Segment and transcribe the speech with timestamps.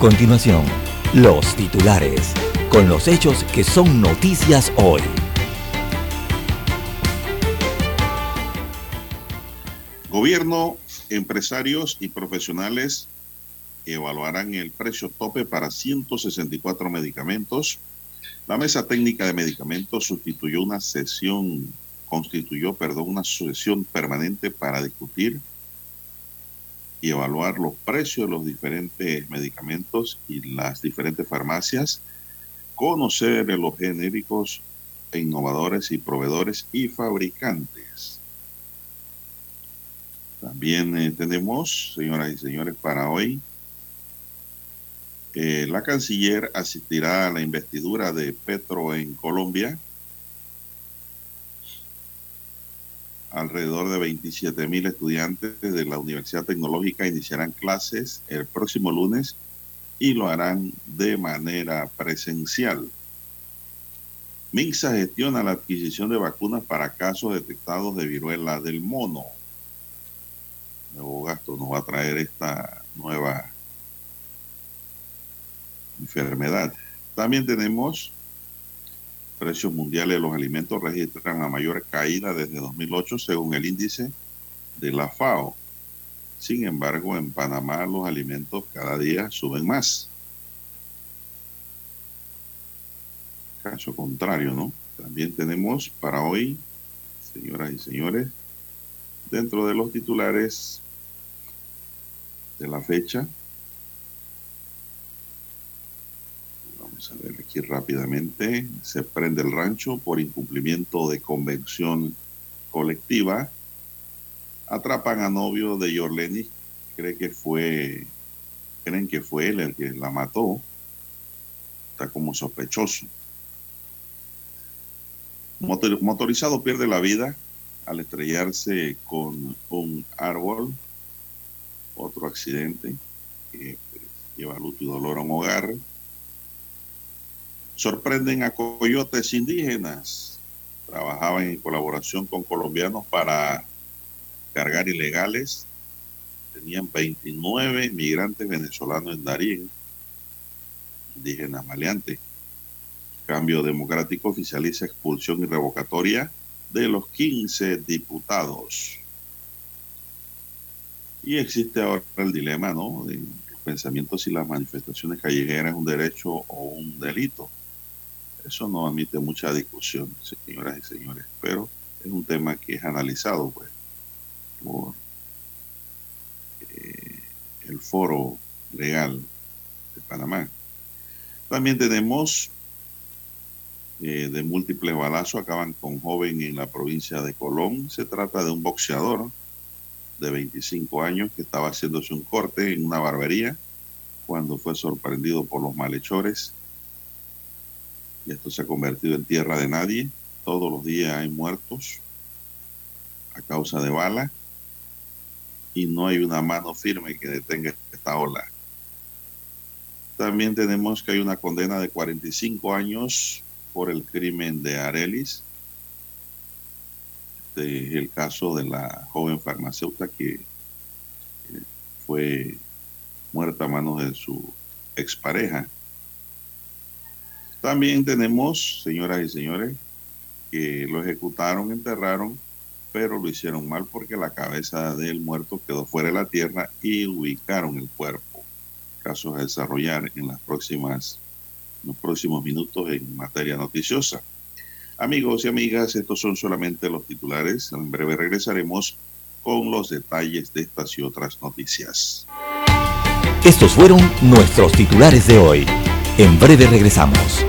[0.00, 0.64] Continuación,
[1.12, 2.32] los titulares,
[2.70, 5.02] con los hechos que son noticias hoy.
[10.08, 10.78] Gobierno,
[11.10, 13.08] empresarios y profesionales
[13.84, 17.78] evaluarán el precio tope para 164 medicamentos.
[18.48, 21.74] La mesa técnica de medicamentos sustituyó una sesión,
[22.06, 25.42] constituyó, perdón, una sesión permanente para discutir
[27.00, 32.02] y evaluar los precios de los diferentes medicamentos y las diferentes farmacias,
[32.74, 34.62] conocer los genéricos
[35.12, 38.20] e innovadores y proveedores y fabricantes.
[40.40, 43.40] También eh, tenemos, señoras y señores, para hoy,
[45.34, 49.78] eh, la canciller asistirá a la investidura de Petro en Colombia.
[53.30, 59.36] Alrededor de 27 mil estudiantes de la Universidad Tecnológica iniciarán clases el próximo lunes
[59.98, 62.88] y lo harán de manera presencial.
[64.52, 69.26] Minsa gestiona la adquisición de vacunas para casos detectados de viruela del mono
[70.94, 73.50] nuevo gasto nos va a traer esta nueva
[76.00, 76.72] enfermedad.
[77.14, 78.12] También tenemos
[79.40, 84.12] precios mundiales de los alimentos registran la mayor caída desde 2008 según el índice
[84.76, 85.56] de la FAO.
[86.38, 90.10] Sin embargo, en Panamá los alimentos cada día suben más.
[93.62, 94.72] Caso contrario, ¿no?
[94.98, 96.58] También tenemos para hoy,
[97.32, 98.28] señoras y señores,
[99.30, 100.82] dentro de los titulares
[102.58, 103.26] de la fecha.
[107.00, 108.68] Vamos a ver aquí rápidamente.
[108.82, 112.14] Se prende el rancho por incumplimiento de convención
[112.70, 113.50] colectiva.
[114.66, 116.46] Atrapan a novio de Yorleni.
[116.96, 118.06] Cree que fue,
[118.84, 120.60] creen que fue él el que la mató.
[121.92, 123.06] Está como sospechoso.
[125.58, 127.34] motorizado pierde la vida
[127.86, 130.74] al estrellarse con un árbol.
[131.94, 132.94] Otro accidente
[133.52, 134.04] que pues,
[134.36, 135.74] lleva luto y dolor a un hogar.
[137.80, 140.38] Sorprenden a coyotes indígenas.
[140.84, 143.64] Trabajaban en colaboración con colombianos para
[144.52, 145.64] cargar ilegales.
[146.52, 149.70] Tenían 29 migrantes venezolanos en Darín,
[151.16, 152.18] indígenas maleantes.
[153.24, 156.30] Cambio Democrático oficializa expulsión y revocatoria
[156.68, 158.98] de los 15 diputados.
[161.22, 163.06] Y existe ahora el dilema, ¿no?
[163.06, 167.48] De los pensamientos si las manifestaciones callejeras es un derecho o un delito.
[168.46, 171.68] Eso no admite mucha discusión, señoras y señores, pero
[172.04, 173.70] es un tema que es analizado, pues,
[174.62, 174.94] por
[176.70, 177.22] eh,
[177.68, 178.38] el foro
[178.72, 179.20] legal
[179.94, 180.48] de Panamá.
[181.48, 182.50] También tenemos
[184.02, 187.90] eh, de múltiples balazos acaban con joven en la provincia de Colón.
[187.90, 189.30] Se trata de un boxeador
[190.18, 193.58] de 25 años que estaba haciéndose un corte en una barbería
[194.26, 196.54] cuando fue sorprendido por los malhechores.
[198.30, 200.08] Esto se ha convertido en tierra de nadie.
[200.44, 201.98] Todos los días hay muertos
[203.34, 204.30] a causa de bala
[205.74, 208.44] y no hay una mano firme que detenga esta ola.
[210.16, 213.42] También tenemos que hay una condena de 45 años
[213.72, 215.42] por el crimen de Arelis.
[217.48, 220.40] Este es el caso de la joven farmacéutica que
[222.06, 222.58] fue
[223.32, 224.52] muerta a manos de su
[224.94, 225.66] expareja.
[227.60, 229.76] También tenemos, señoras y señores,
[230.50, 232.38] que lo ejecutaron, enterraron,
[232.92, 237.06] pero lo hicieron mal porque la cabeza del muerto quedó fuera de la tierra y
[237.06, 238.42] ubicaron el cuerpo.
[239.02, 241.20] Casos a desarrollar en las próximas
[241.84, 244.22] los próximos minutos en materia noticiosa.
[244.98, 247.72] Amigos y amigas, estos son solamente los titulares.
[247.72, 248.96] En breve regresaremos
[249.42, 252.26] con los detalles de estas y otras noticias.
[253.44, 255.66] Estos fueron nuestros titulares de hoy.
[256.18, 257.46] En breve regresamos.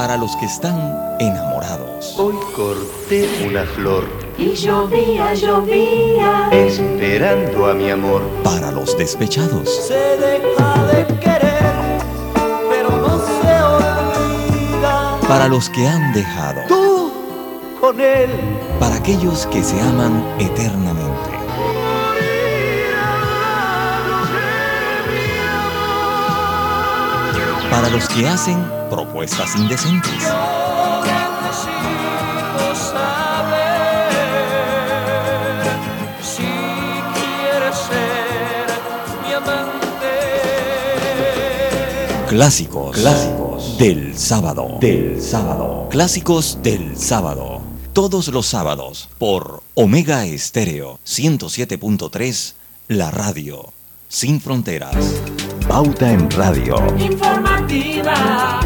[0.00, 0.78] Para los que están
[1.20, 4.08] enamorados Hoy corté una flor.
[4.38, 6.48] Y llovía, llovía.
[6.50, 8.22] Esperando a mi amor.
[8.42, 9.68] Para los despechados.
[9.68, 11.74] Se deja de querer,
[12.70, 15.18] pero no se olvida.
[15.28, 16.62] Para los que han dejado.
[16.66, 17.12] Tú
[17.78, 18.30] con él.
[18.78, 20.99] Para aquellos que se aman eternamente.
[27.70, 30.26] Para los que hacen propuestas indecentes.
[42.30, 42.96] Clásicos.
[42.96, 43.76] Clásicos.
[43.76, 44.78] Del sábado.
[44.80, 45.88] Del sábado.
[45.90, 47.60] Clásicos del sábado.
[47.92, 52.54] Todos los sábados por Omega Estéreo 107.3,
[52.86, 53.72] la radio.
[54.08, 54.94] Sin fronteras.
[55.70, 56.74] Pauta en radio.
[56.98, 58.58] Informativa.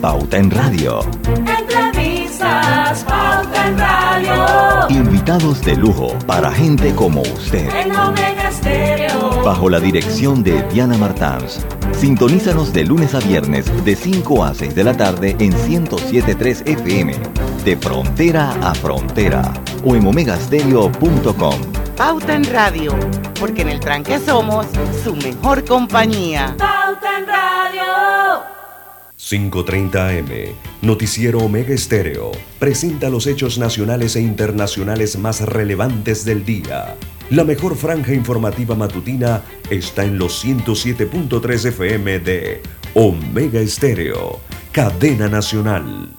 [0.00, 1.00] Pauta en radio.
[1.36, 3.04] Entrevistas.
[3.04, 4.88] Pauta en radio.
[4.88, 7.68] Invitados de lujo para gente como usted.
[7.76, 9.42] En Omega Estéreo.
[9.44, 11.66] Bajo la dirección de Diana Martans.
[11.92, 17.12] Sintonízanos de lunes a viernes de 5 a 6 de la tarde en 107.3 FM.
[17.62, 19.52] De frontera a frontera.
[19.84, 21.87] O en omegastereo.com.
[21.98, 22.96] Pauta en Radio,
[23.40, 24.66] porque en el tranque somos
[25.02, 26.54] su mejor compañía.
[26.56, 28.44] Pauta en radio.
[29.16, 30.28] 530 AM,
[30.80, 32.30] Noticiero Omega Estéreo,
[32.60, 36.94] presenta los hechos nacionales e internacionales más relevantes del día.
[37.30, 42.62] La mejor franja informativa matutina está en los 107.3 FM de
[42.94, 44.38] Omega Estéreo,
[44.70, 46.14] cadena nacional.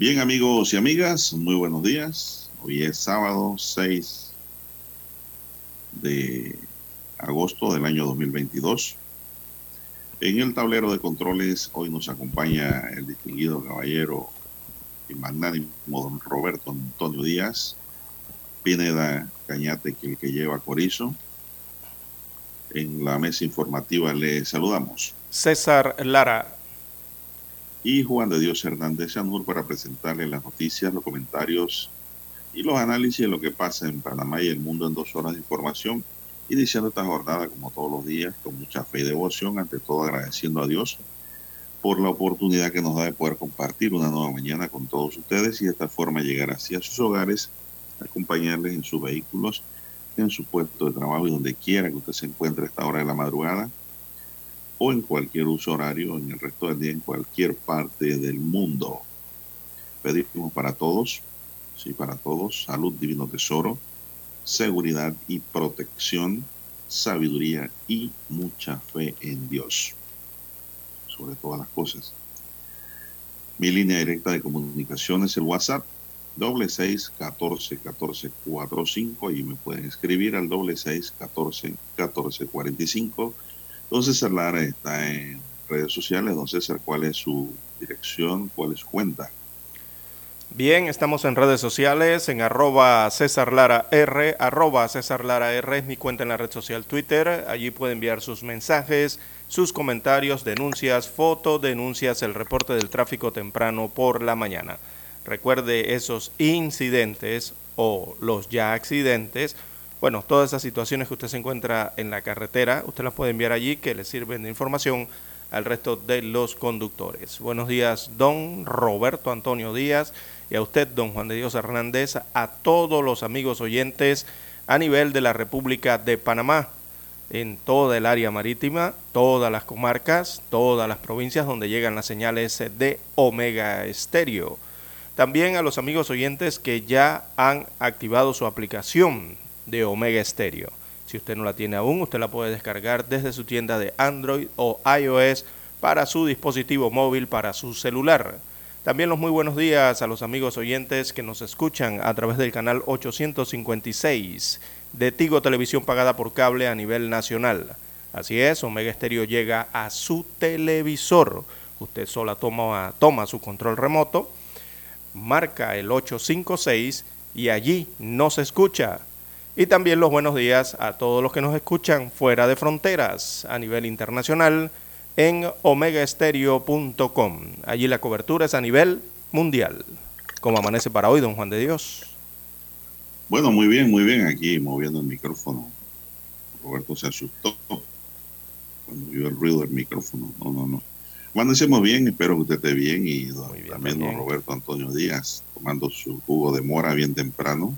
[0.00, 2.50] Bien amigos y amigas, muy buenos días.
[2.62, 4.32] Hoy es sábado 6
[6.00, 6.58] de
[7.18, 8.96] agosto del año 2022.
[10.22, 14.30] En el tablero de controles hoy nos acompaña el distinguido caballero
[15.10, 17.76] y magnánimo don Roberto Antonio Díaz,
[18.62, 21.14] Pineda Cañate, que el que lleva Corizo.
[22.72, 25.12] En la mesa informativa le saludamos.
[25.28, 26.56] César Lara.
[27.82, 31.90] Y Juan de Dios Hernández Sanur para presentarle las noticias, los comentarios
[32.52, 35.32] y los análisis de lo que pasa en Panamá y el mundo en dos horas
[35.32, 36.04] de información.
[36.48, 40.60] Iniciando esta jornada, como todos los días, con mucha fe y devoción, ante todo agradeciendo
[40.60, 40.98] a Dios
[41.80, 45.62] por la oportunidad que nos da de poder compartir una nueva mañana con todos ustedes
[45.62, 47.50] y de esta forma llegar así a sus hogares,
[48.00, 49.62] acompañarles en sus vehículos,
[50.16, 52.98] en su puesto de trabajo y donde quiera que usted se encuentre a esta hora
[52.98, 53.70] de la madrugada
[54.82, 59.02] o en cualquier uso horario en el resto del día en cualquier parte del mundo.
[60.02, 61.20] Pedimos para todos,
[61.76, 63.76] sí, para todos, salud, divino tesoro,
[64.42, 66.42] seguridad y protección,
[66.88, 69.92] sabiduría y mucha fe en Dios,
[71.08, 72.14] sobre todas las cosas.
[73.58, 75.84] Mi línea directa de comunicación es el WhatsApp,
[76.36, 82.46] doble seis catorce catorce cuatro cinco y me pueden escribir al doble seis catorce catorce
[82.46, 83.34] cuarenta y cinco.
[83.90, 86.34] Don César Lara está en redes sociales.
[86.36, 88.48] Don César, ¿cuál es su dirección?
[88.54, 89.30] ¿Cuál es su cuenta?
[90.52, 95.84] Bien, estamos en redes sociales, en arroba César Lara R, arroba César Lara R es
[95.84, 97.44] mi cuenta en la red social Twitter.
[97.48, 103.88] Allí puede enviar sus mensajes, sus comentarios, denuncias, fotos, denuncias, el reporte del tráfico temprano
[103.94, 104.78] por la mañana.
[105.24, 109.54] Recuerde esos incidentes o los ya accidentes
[110.00, 113.52] bueno, todas esas situaciones que usted se encuentra en la carretera, usted las puede enviar
[113.52, 115.08] allí que le sirven de información
[115.50, 117.38] al resto de los conductores.
[117.38, 120.14] Buenos días, don Roberto Antonio Díaz,
[120.48, 124.26] y a usted, don Juan de Dios Hernández, a todos los amigos oyentes
[124.66, 126.68] a nivel de la República de Panamá,
[127.28, 132.62] en toda el área marítima, todas las comarcas, todas las provincias donde llegan las señales
[132.78, 134.58] de Omega Estéreo.
[135.14, 139.36] También a los amigos oyentes que ya han activado su aplicación
[139.70, 140.70] de Omega Stereo.
[141.06, 144.48] Si usted no la tiene aún, usted la puede descargar desde su tienda de Android
[144.56, 145.44] o iOS
[145.80, 148.38] para su dispositivo móvil, para su celular.
[148.84, 152.52] También los muy buenos días a los amigos oyentes que nos escuchan a través del
[152.52, 154.60] canal 856
[154.92, 157.76] de Tigo Televisión pagada por cable a nivel nacional.
[158.12, 161.44] Así es, Omega Stereo llega a su televisor.
[161.78, 164.30] Usted sola toma, toma su control remoto,
[165.12, 169.00] marca el 856 y allí nos escucha
[169.56, 173.58] y también los buenos días a todos los que nos escuchan fuera de fronteras a
[173.58, 174.70] nivel internacional
[175.16, 177.40] en omegaestereo.com.
[177.66, 179.02] Allí la cobertura es a nivel
[179.32, 179.84] mundial.
[180.40, 182.06] ¿Cómo amanece para hoy, don Juan de Dios?
[183.28, 184.26] Bueno, muy bien, muy bien.
[184.26, 185.70] Aquí moviendo el micrófono
[186.62, 187.56] Roberto se asustó
[188.86, 190.32] cuando vio el ruido del micrófono.
[190.42, 190.82] No, no, no.
[191.34, 194.16] Amanecemos bien, espero que usted esté bien y bien, también don.
[194.16, 197.76] Roberto Antonio Díaz tomando su jugo de mora bien temprano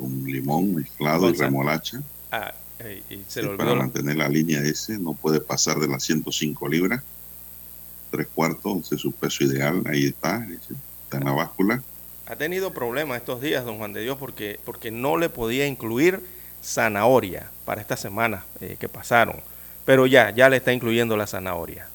[0.00, 2.00] con limón mezclado y remolacha
[2.32, 3.58] Ah, eh, y se olvidó.
[3.58, 7.02] para mantener la línea ese, no puede pasar de las 105 libras,
[8.10, 10.46] tres cuartos, ese es su peso ideal, ahí está,
[11.04, 11.82] está en la báscula.
[12.26, 16.20] Ha tenido problemas estos días, don Juan de Dios, porque, porque no le podía incluir
[16.62, 19.36] zanahoria para esta semana eh, que pasaron.
[19.84, 21.88] Pero ya, ya le está incluyendo la zanahoria.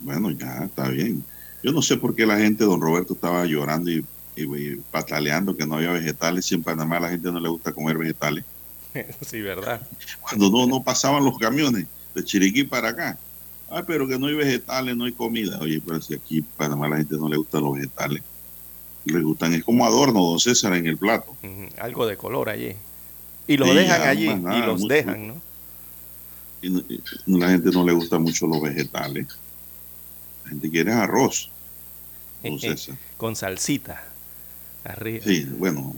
[0.00, 1.24] Bueno, ya está bien.
[1.62, 4.04] Yo no sé por qué la gente, don Roberto, estaba llorando y,
[4.36, 6.46] y- pataleando que no había vegetales.
[6.46, 8.44] Si en Panamá a la gente no le gusta comer vegetales.
[9.20, 9.86] sí, ¿verdad?
[10.20, 13.18] Cuando no, no pasaban los camiones de Chiriquí para acá.
[13.68, 15.58] Ah, pero que no hay vegetales, no hay comida.
[15.60, 18.22] Oye, pero si aquí en Panamá a la gente no le gustan los vegetales.
[19.04, 21.36] Les gustan, es como adorno, don César, en el plato.
[21.78, 22.76] Algo de color allí.
[23.48, 24.94] Y los Sí, dejan allí, nada, y los mucho.
[24.94, 25.42] dejan, ¿no?
[26.60, 26.70] Y
[27.26, 29.26] la gente no le gusta mucho los vegetales.
[30.44, 31.50] La gente quiere arroz,
[32.42, 32.96] don César.
[33.16, 34.11] Con salsita
[34.84, 35.24] arriba.
[35.24, 35.94] Sí, bueno,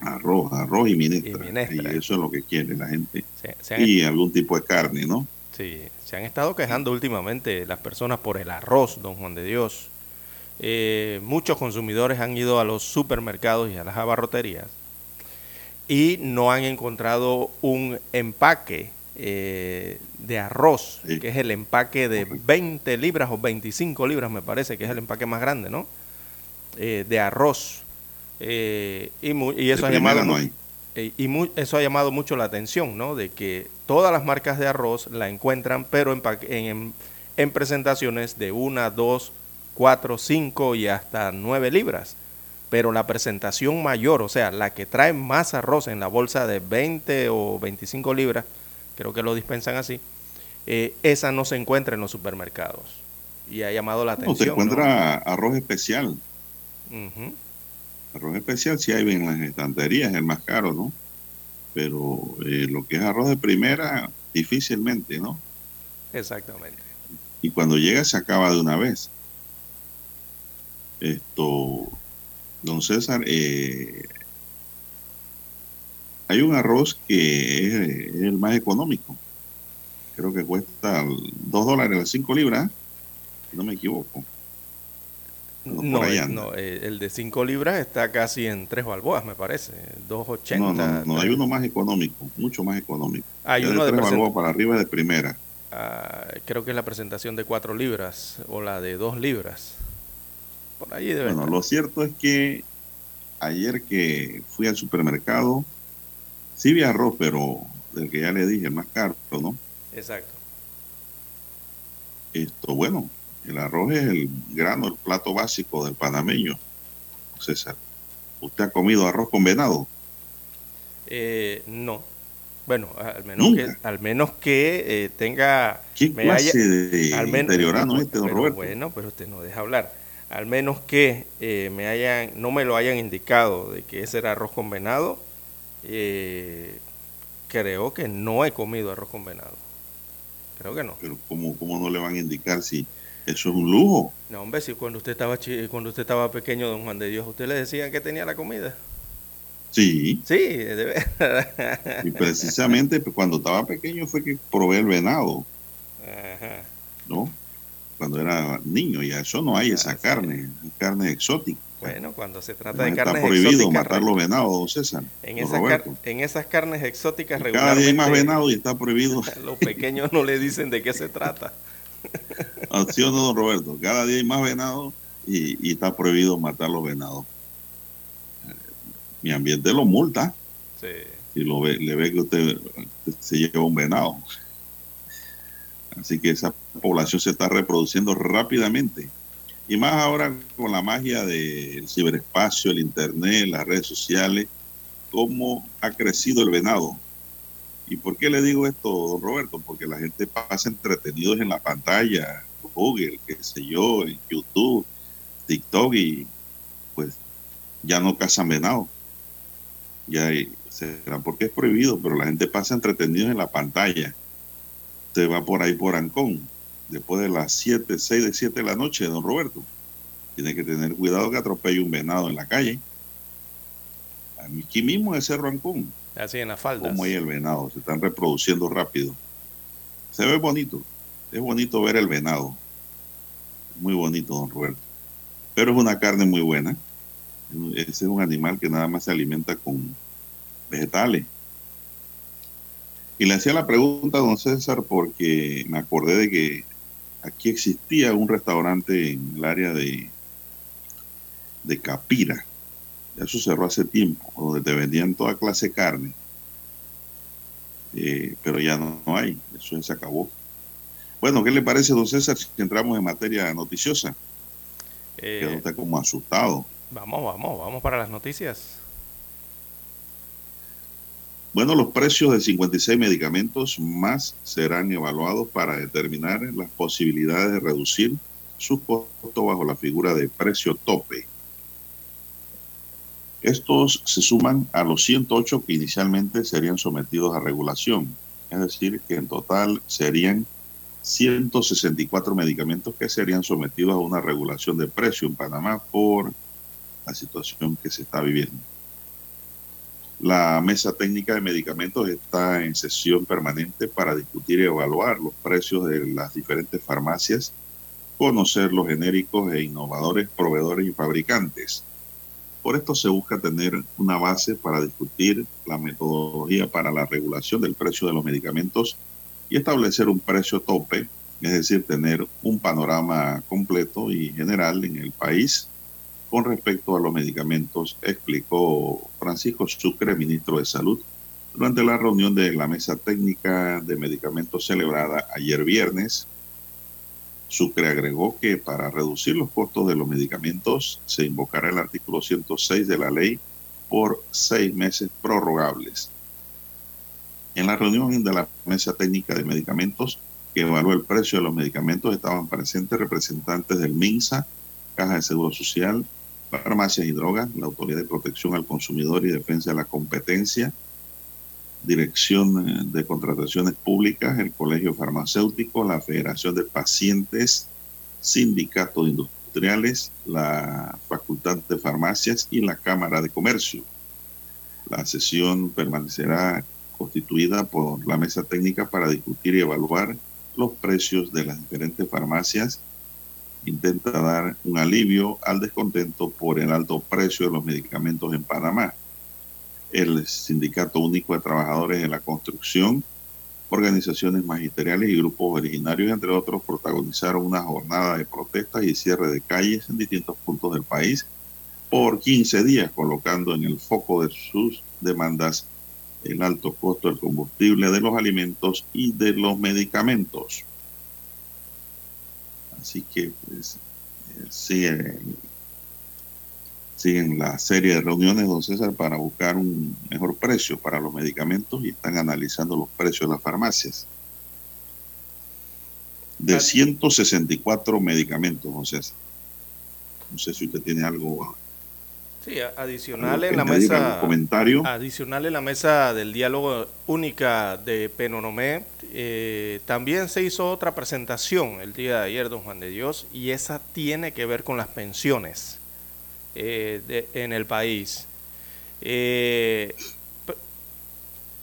[0.00, 1.30] arroz, arroz y minestra.
[1.32, 1.90] Y Y, minestra.
[1.92, 3.24] eso es lo que quiere la gente.
[3.40, 5.26] Se, se han, Y algún tipo de carne, ¿no?
[5.56, 9.88] sí, se han estado quejando últimamente las personas por el arroz, don Juan de Dios.
[10.60, 14.66] Eh, muchos consumidores han ido a los supermercados y a las abarroterías
[15.88, 21.20] y no han encontrado un empaque eh, de arroz, Sí.
[21.20, 22.44] que es el empaque de Correcto.
[22.46, 25.86] 20 libras o 25 libras, me parece, que es el empaque más grande, ¿no?
[26.76, 27.82] Eh, de arroz.
[28.40, 32.96] Eh, y, y eso ha llamado no eh, y eso ha llamado mucho la atención,
[32.96, 33.14] ¿no?
[33.16, 36.94] De que todas las marcas de arroz la encuentran, pero en, pa- en, en-
[37.36, 39.32] en presentaciones de una, dos,
[39.74, 42.16] cuatro, cinco y hasta nueve libras.
[42.70, 46.60] Pero la presentación mayor, o sea, la que trae más arroz en la bolsa de
[46.60, 48.44] 20 o 25 libras,
[48.96, 50.00] creo que lo dispensan así,
[50.66, 53.04] eh, esa no se encuentra en los supermercados.
[53.48, 54.64] Y ha llamado la No, se atención.
[54.64, 54.74] ¿no?
[54.74, 56.16] encuentra arroz especial.
[56.90, 57.34] Ujú.
[58.14, 60.92] Arroz especial sí hay en las estanterías, es el más caro, ¿no?
[61.74, 65.38] Pero eh, lo que es arroz de primera, difícilmente, ¿no?
[66.12, 66.82] Exactamente.
[67.42, 69.10] Y cuando llega se acaba de una vez.
[71.00, 71.90] Esto,
[72.62, 74.04] don César, eh,
[76.28, 77.74] hay un arroz que es,
[78.14, 79.16] es el más económico.
[80.14, 82.70] Creo que cuesta 2 dólares las 5 libras,
[83.50, 84.24] si no me equivoco.
[85.64, 89.72] No, eh, no, eh, el de 5 libras está casi en 3 balboas, me parece.
[90.08, 90.58] 2.80.
[90.58, 93.26] No, no, no, hay uno más económico, mucho más económico.
[93.44, 95.36] Hay uno de tres present- balboas para arriba de primera.
[95.72, 99.76] Ah, creo que es la presentación de 4 libras o la de 2 libras.
[100.78, 101.50] Por ahí debe Bueno, estar.
[101.50, 102.62] lo cierto es que
[103.40, 105.64] ayer que fui al supermercado,
[106.54, 107.58] sí vi arroz, pero
[107.92, 109.56] del que ya le dije, el más caro, ¿no?
[109.94, 110.32] Exacto.
[112.32, 113.08] Esto, bueno,
[113.46, 116.58] el arroz es el grano, el plato básico del panameño.
[117.40, 117.76] César,
[118.40, 119.86] ¿usted ha comido arroz con venado?
[121.06, 122.02] Eh, no.
[122.66, 123.66] Bueno, al menos Nunca.
[123.80, 125.82] que, al menos que eh, tenga...
[125.94, 128.56] ¿Qué me clase haya- de al menos- interiorano este, don Roberto?
[128.56, 129.92] Bueno, pero usted no deja hablar.
[130.30, 134.32] Al menos que eh, me hayan, no me lo hayan indicado de que ese era
[134.32, 135.22] arroz con venado,
[135.82, 136.78] eh,
[137.48, 139.54] creo que no he comido arroz con venado.
[140.58, 140.96] Creo que no.
[141.00, 142.86] Pero ¿cómo, ¿cómo no le van a indicar si
[143.26, 144.12] eso es un lujo?
[144.28, 147.26] No, hombre, si cuando usted estaba chi- cuando usted estaba pequeño, don Juan de Dios,
[147.26, 148.74] usted le decía que tenía la comida.
[149.70, 150.84] Sí, Sí, de
[151.18, 152.04] verdad.
[152.04, 155.44] y precisamente pues, cuando estaba pequeño fue que probé el venado,
[156.02, 156.62] Ajá.
[157.08, 157.28] ¿no?
[157.98, 161.60] Cuando era niño, y a eso no hay esa Ah, carne, carne exótica.
[161.80, 165.02] Bueno, cuando se trata de está carnes prohibido exóticas, matar los venados, César.
[165.22, 165.90] en, Roberto.
[165.90, 169.22] car- en esas carnes exóticas Cada día hay regularmente más venado y está prohibido.
[169.44, 171.52] los pequeños no le dicen de qué se trata.
[172.92, 173.78] ¿Sí o no, don Roberto?
[173.80, 174.92] Cada día hay más venado
[175.26, 177.24] y, y está prohibido matar los venados.
[179.22, 180.34] Mi ambiente lo multa
[180.80, 180.88] Sí.
[181.32, 182.56] si lo ve, le ve que usted,
[183.06, 184.16] usted se lleva un venado.
[185.96, 189.08] Así que esa población se está reproduciendo rápidamente.
[189.66, 194.46] Y más ahora con la magia del ciberespacio, el internet, las redes sociales,
[195.10, 196.98] cómo ha crecido el venado.
[197.86, 199.58] ¿Y por qué le digo esto, don Roberto?
[199.58, 204.86] Porque la gente pasa entretenidos en la pantalla, Google, qué sé yo, YouTube,
[205.46, 206.26] TikTok y
[206.94, 207.16] pues
[207.82, 208.88] ya no cazan venado.
[210.06, 210.30] Ya
[210.68, 214.14] será porque es prohibido, pero la gente pasa entretenidos en la pantalla.
[215.08, 216.40] Usted va por ahí por Ancón,
[216.88, 219.62] después de las 7, 6 de 7 de la noche, don Roberto.
[220.34, 222.78] Tiene que tener cuidado que atropelle un venado en la calle.
[224.38, 226.90] Aquí mismo en Cerro Ancón, Así en las faldas.
[226.90, 229.14] Como hay el venado, se están reproduciendo rápido.
[230.12, 230.82] Se ve bonito,
[231.32, 232.56] es bonito ver el venado.
[233.80, 234.78] Muy bonito, don Roberto.
[235.54, 236.76] Pero es una carne muy buena.
[237.74, 239.94] Ese es un animal que nada más se alimenta con
[240.70, 241.26] vegetales.
[243.18, 246.64] Y le hacía la pregunta a don César porque me acordé de que
[247.22, 250.10] aquí existía un restaurante en el área de,
[251.62, 252.44] de Capira.
[253.16, 256.14] Eso cerró hace tiempo, donde te vendían toda clase de carne.
[257.94, 260.28] Eh, pero ya no, no, hay, eso se acabó.
[261.20, 264.14] Bueno, ¿qué le parece, don César, si entramos en materia noticiosa?
[265.16, 266.66] Eh, Quedó usted como asustado.
[266.90, 268.78] Vamos, vamos, vamos para las noticias.
[271.52, 278.16] Bueno, los precios de 56 medicamentos más serán evaluados para determinar las posibilidades de reducir
[278.58, 281.28] su costo bajo la figura de precio tope.
[283.44, 288.08] Estos se suman a los 108 que inicialmente serían sometidos a regulación,
[288.48, 290.46] es decir, que en total serían
[291.02, 296.32] 164 medicamentos que serían sometidos a una regulación de precio en Panamá por
[297.04, 298.56] la situación que se está viviendo.
[300.20, 305.84] La mesa técnica de medicamentos está en sesión permanente para discutir y evaluar los precios
[305.84, 307.52] de las diferentes farmacias,
[308.16, 311.84] conocer los genéricos e innovadores proveedores y fabricantes.
[312.64, 317.74] Por esto se busca tener una base para discutir la metodología para la regulación del
[317.74, 318.96] precio de los medicamentos
[319.50, 321.06] y establecer un precio tope,
[321.42, 325.68] es decir, tener un panorama completo y general en el país
[326.30, 330.98] con respecto a los medicamentos, explicó Francisco Sucre, ministro de Salud,
[331.52, 336.26] durante la reunión de la mesa técnica de medicamentos celebrada ayer viernes.
[337.48, 342.88] Sucre agregó que para reducir los costos de los medicamentos se invocará el artículo 106
[342.88, 343.38] de la ley
[343.88, 346.10] por seis meses prorrogables.
[347.54, 350.18] En la reunión de la mesa técnica de medicamentos
[350.54, 354.46] que evaluó el precio de los medicamentos estaban presentes representantes del MINSA,
[354.96, 356.04] Caja de Seguro Social,
[356.50, 360.72] Farmacias y Drogas, la Autoridad de Protección al Consumidor y Defensa de la Competencia,
[361.86, 367.68] Dirección de Contrataciones Públicas, el Colegio Farmacéutico, la Federación de Pacientes,
[368.20, 373.84] Sindicatos Industriales, la Facultad de Farmacias y la Cámara de Comercio.
[374.88, 376.64] La sesión permanecerá
[376.96, 380.16] constituida por la mesa técnica para discutir y evaluar
[380.56, 382.80] los precios de las diferentes farmacias
[383.66, 388.94] intenta dar un alivio al descontento por el alto precio de los medicamentos en Panamá.
[389.94, 393.04] El Sindicato Único de Trabajadores de la Construcción,
[393.70, 399.40] organizaciones magisteriales y grupos originarios, entre otros, protagonizaron una jornada de protestas y cierre de
[399.40, 401.24] calles en distintos puntos del país
[401.88, 405.64] por 15 días, colocando en el foco de sus demandas
[406.24, 410.64] el alto costo del combustible, de los alimentos y de los medicamentos.
[412.80, 413.76] Así que pues,
[414.30, 415.36] eh, siguen,
[416.96, 421.84] siguen la serie de reuniones, don César, para buscar un mejor precio para los medicamentos
[421.84, 424.06] y están analizando los precios de las farmacias.
[426.38, 429.16] De 164 medicamentos, don César.
[430.30, 431.56] No sé si usted tiene algo
[432.44, 434.18] Sí, adicional en la mesa.
[434.20, 434.86] Comentario.
[434.86, 441.80] Adicional en la mesa del diálogo única de Penonomé, eh, también se hizo otra presentación
[441.80, 444.88] el día de ayer, don Juan de Dios, y esa tiene que ver con las
[444.88, 445.80] pensiones
[446.54, 448.26] eh, en el país.
[449.00, 449.94] Eh,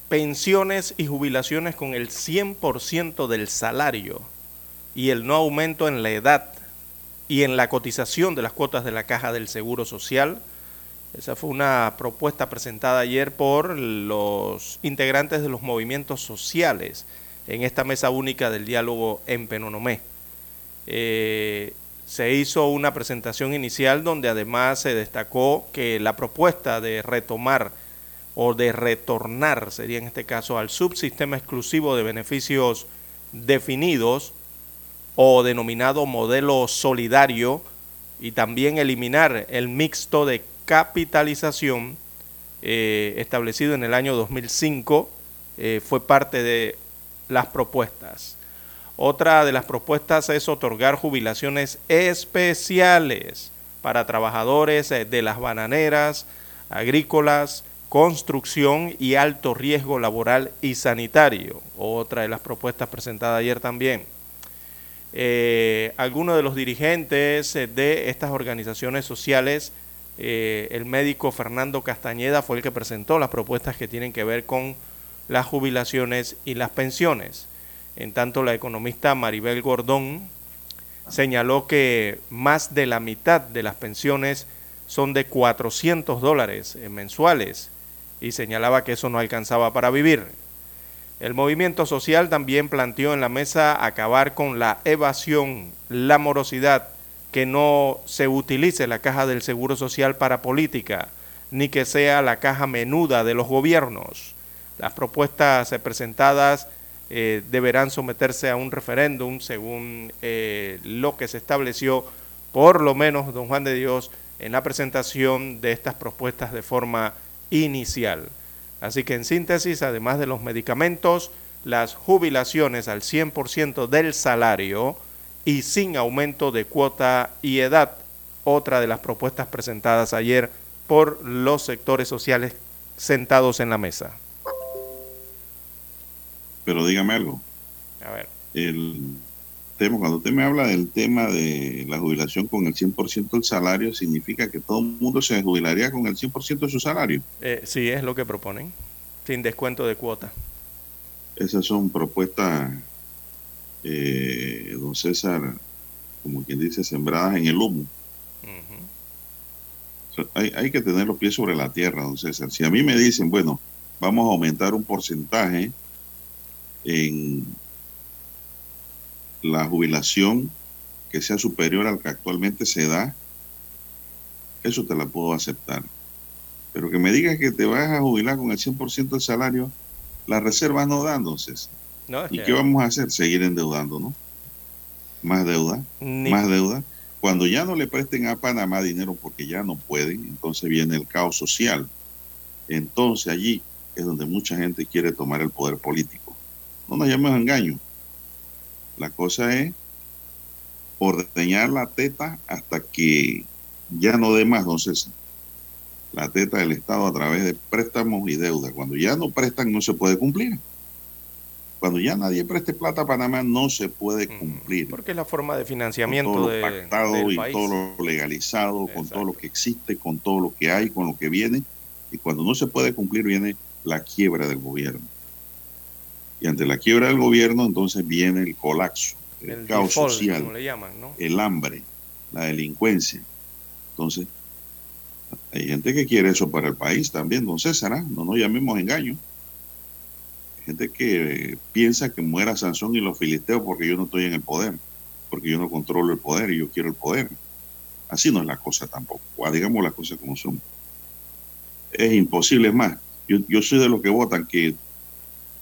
[0.09, 4.21] pensiones y jubilaciones con el 100% del salario
[4.93, 6.53] y el no aumento en la edad
[7.27, 10.41] y en la cotización de las cuotas de la caja del Seguro Social
[11.17, 17.05] esa fue una propuesta presentada ayer por los integrantes de los movimientos sociales
[17.47, 19.99] en esta mesa única del diálogo en Penonomé.
[20.87, 21.73] Eh,
[22.11, 27.71] se hizo una presentación inicial donde además se destacó que la propuesta de retomar
[28.35, 32.85] o de retornar, sería en este caso, al subsistema exclusivo de beneficios
[33.31, 34.33] definidos
[35.15, 37.61] o denominado modelo solidario
[38.19, 41.95] y también eliminar el mixto de capitalización
[42.61, 45.09] eh, establecido en el año 2005
[45.57, 46.75] eh, fue parte de
[47.29, 48.35] las propuestas.
[48.95, 53.51] Otra de las propuestas es otorgar jubilaciones especiales
[53.81, 56.25] para trabajadores eh, de las bananeras,
[56.69, 61.61] agrícolas, construcción y alto riesgo laboral y sanitario.
[61.77, 64.05] Otra de las propuestas presentadas ayer también.
[65.97, 69.73] algunos de los dirigentes de estas organizaciones sociales
[70.17, 74.45] eh, el médico Fernando Castañeda fue el que presentó las propuestas que tienen que ver
[74.45, 74.75] con
[75.27, 77.47] las jubilaciones y las pensiones.
[77.95, 80.21] En tanto, la economista Maribel Gordón
[81.09, 84.47] señaló que más de la mitad de las pensiones
[84.87, 87.69] son de 400 dólares eh, mensuales
[88.19, 90.25] y señalaba que eso no alcanzaba para vivir.
[91.19, 96.89] El movimiento social también planteó en la mesa acabar con la evasión, la morosidad,
[97.31, 101.09] que no se utilice la caja del Seguro Social para política,
[101.51, 104.35] ni que sea la caja menuda de los gobiernos.
[104.77, 106.67] Las propuestas presentadas
[107.13, 112.05] eh, deberán someterse a un referéndum según eh, lo que se estableció,
[112.53, 117.13] por lo menos, don Juan de Dios, en la presentación de estas propuestas de forma
[117.49, 118.29] inicial.
[118.79, 121.31] Así que en síntesis, además de los medicamentos,
[121.65, 124.95] las jubilaciones al 100% del salario
[125.43, 127.97] y sin aumento de cuota y edad,
[128.45, 130.49] otra de las propuestas presentadas ayer
[130.87, 132.55] por los sectores sociales
[132.95, 134.13] sentados en la mesa.
[136.65, 137.41] Pero dígame algo.
[138.05, 138.27] A ver.
[138.53, 139.15] El
[139.77, 143.93] tema, cuando usted me habla del tema de la jubilación con el 100% del salario,
[143.93, 147.23] ¿significa que todo el mundo se jubilaría con el 100% de su salario?
[147.41, 148.71] Eh, sí, es lo que proponen,
[149.25, 150.31] sin descuento de cuota.
[151.35, 152.71] Esas son propuestas,
[153.83, 155.55] eh, don César,
[156.21, 157.85] como quien dice, sembradas en el humo.
[160.35, 162.51] Hay, hay que tener los pies sobre la tierra, don César.
[162.51, 163.59] Si a mí me dicen, bueno,
[163.99, 165.71] vamos a aumentar un porcentaje
[166.83, 167.61] en
[169.41, 170.55] la jubilación
[171.09, 173.17] que sea superior al que actualmente se da,
[174.63, 175.83] eso te la puedo aceptar.
[176.71, 179.73] Pero que me digas que te vas a jubilar con el 100% del salario,
[180.27, 181.71] las reservas no dan, entonces.
[182.07, 183.11] No, ¿Y que- qué vamos a hacer?
[183.11, 184.15] Seguir endeudando, ¿no?
[185.21, 186.83] Más deuda, Ni- más deuda.
[187.19, 191.07] Cuando ya no le presten a Panamá dinero porque ya no pueden, entonces viene el
[191.07, 191.89] caos social.
[192.67, 193.65] Entonces allí
[193.95, 196.20] es donde mucha gente quiere tomar el poder político.
[196.91, 197.79] No nos llamemos engaño.
[198.97, 199.73] La cosa es
[200.99, 203.45] ordeñar la teta hasta que
[203.97, 205.13] ya no dé más, don César.
[206.11, 208.73] La teta del Estado a través de préstamos y deuda.
[208.73, 210.59] Cuando ya no prestan, no se puede cumplir.
[211.79, 214.89] Cuando ya nadie preste plata a Panamá, no se puede cumplir.
[214.89, 217.53] Porque es la forma de Con financiamiento todo lo de, pactado del y país.
[217.53, 221.17] todo lo legalizado, con todo lo que existe, con todo lo que hay, con lo
[221.17, 221.63] que viene.
[222.11, 225.07] Y cuando no se puede cumplir, viene la quiebra del gobierno.
[226.41, 230.41] Y ante la quiebra del gobierno, entonces viene el colapso, el, el caos default, social,
[230.41, 231.13] como le llaman, ¿no?
[231.19, 231.83] el hambre,
[232.33, 233.21] la delincuencia.
[233.91, 234.27] Entonces,
[235.53, 238.03] hay gente que quiere eso para el país también, don César, ¿ah?
[238.09, 239.15] no nos llamemos engaño.
[240.57, 244.33] Hay gente que piensa que muera Sansón y los filisteos porque yo no estoy en
[244.33, 244.79] el poder,
[245.29, 247.29] porque yo no controlo el poder y yo quiero el poder.
[248.09, 250.59] Así no es la cosa tampoco, Ah, digamos las cosas como son.
[251.91, 254.75] Es imposible, es más, yo, yo soy de los que votan que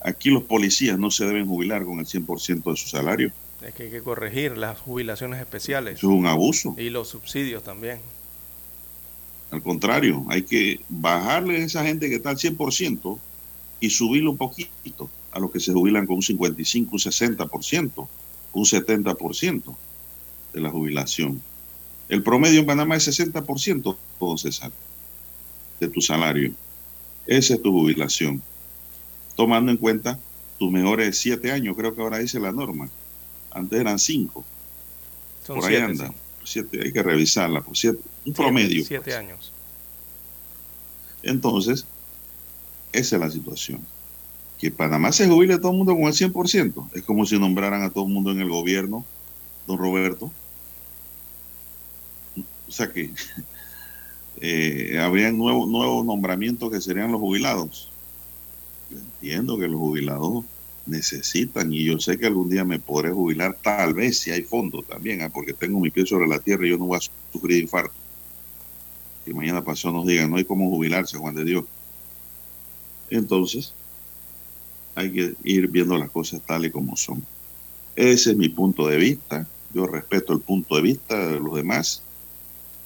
[0.03, 3.31] aquí los policías no se deben jubilar con el 100% de su salario.
[3.61, 6.75] Es que hay que corregir las jubilaciones especiales Eso es un abuso.
[6.77, 7.99] y los subsidios también.
[9.51, 13.17] Al contrario, hay que bajarle a esa gente que está al 100%
[13.79, 18.07] y subirle un poquito a los que se jubilan con un 55, un 60%,
[18.53, 19.75] un 70%
[20.53, 21.41] de la jubilación.
[22.07, 24.71] El promedio en Panamá es 60%, don César,
[25.79, 26.53] de tu salario.
[27.27, 28.41] Esa es tu jubilación.
[29.39, 30.19] Tomando en cuenta
[30.57, 32.89] tus mejores siete años, creo que ahora dice la norma.
[33.51, 34.43] Antes eran cinco.
[35.47, 36.09] Son por ahí anda.
[36.09, 36.13] sí.
[36.43, 37.61] Siete, hay que revisarla.
[37.61, 38.83] Por siete, un Siete- promedio.
[38.83, 39.15] Siete pues.
[39.15, 39.53] años.
[41.23, 41.85] Entonces,
[42.91, 43.79] esa es la situación.
[44.59, 46.89] Que Panamá se jubile todo el mundo con el 100%.
[46.93, 49.05] Es como si nombraran a todo el mundo en el gobierno,
[49.67, 50.29] don Roberto.
[52.67, 53.13] O sea que
[54.41, 57.89] eh, habrían nuevos nuevos nombramientos que serían los jubilados.
[58.91, 60.45] Entiendo que los jubilados
[60.85, 64.85] necesitan y yo sé que algún día me podré jubilar, tal vez si hay fondos
[64.87, 67.61] también, ah, porque tengo mi pie sobre la tierra y yo no voy a sufrir
[67.61, 67.93] infarto.
[69.25, 71.65] Que mañana pasado nos digan, no hay cómo jubilarse, Juan de Dios.
[73.09, 73.73] Entonces,
[74.95, 77.23] hay que ir viendo las cosas tal y como son.
[77.95, 79.47] Ese es mi punto de vista.
[79.73, 82.01] Yo respeto el punto de vista de los demás,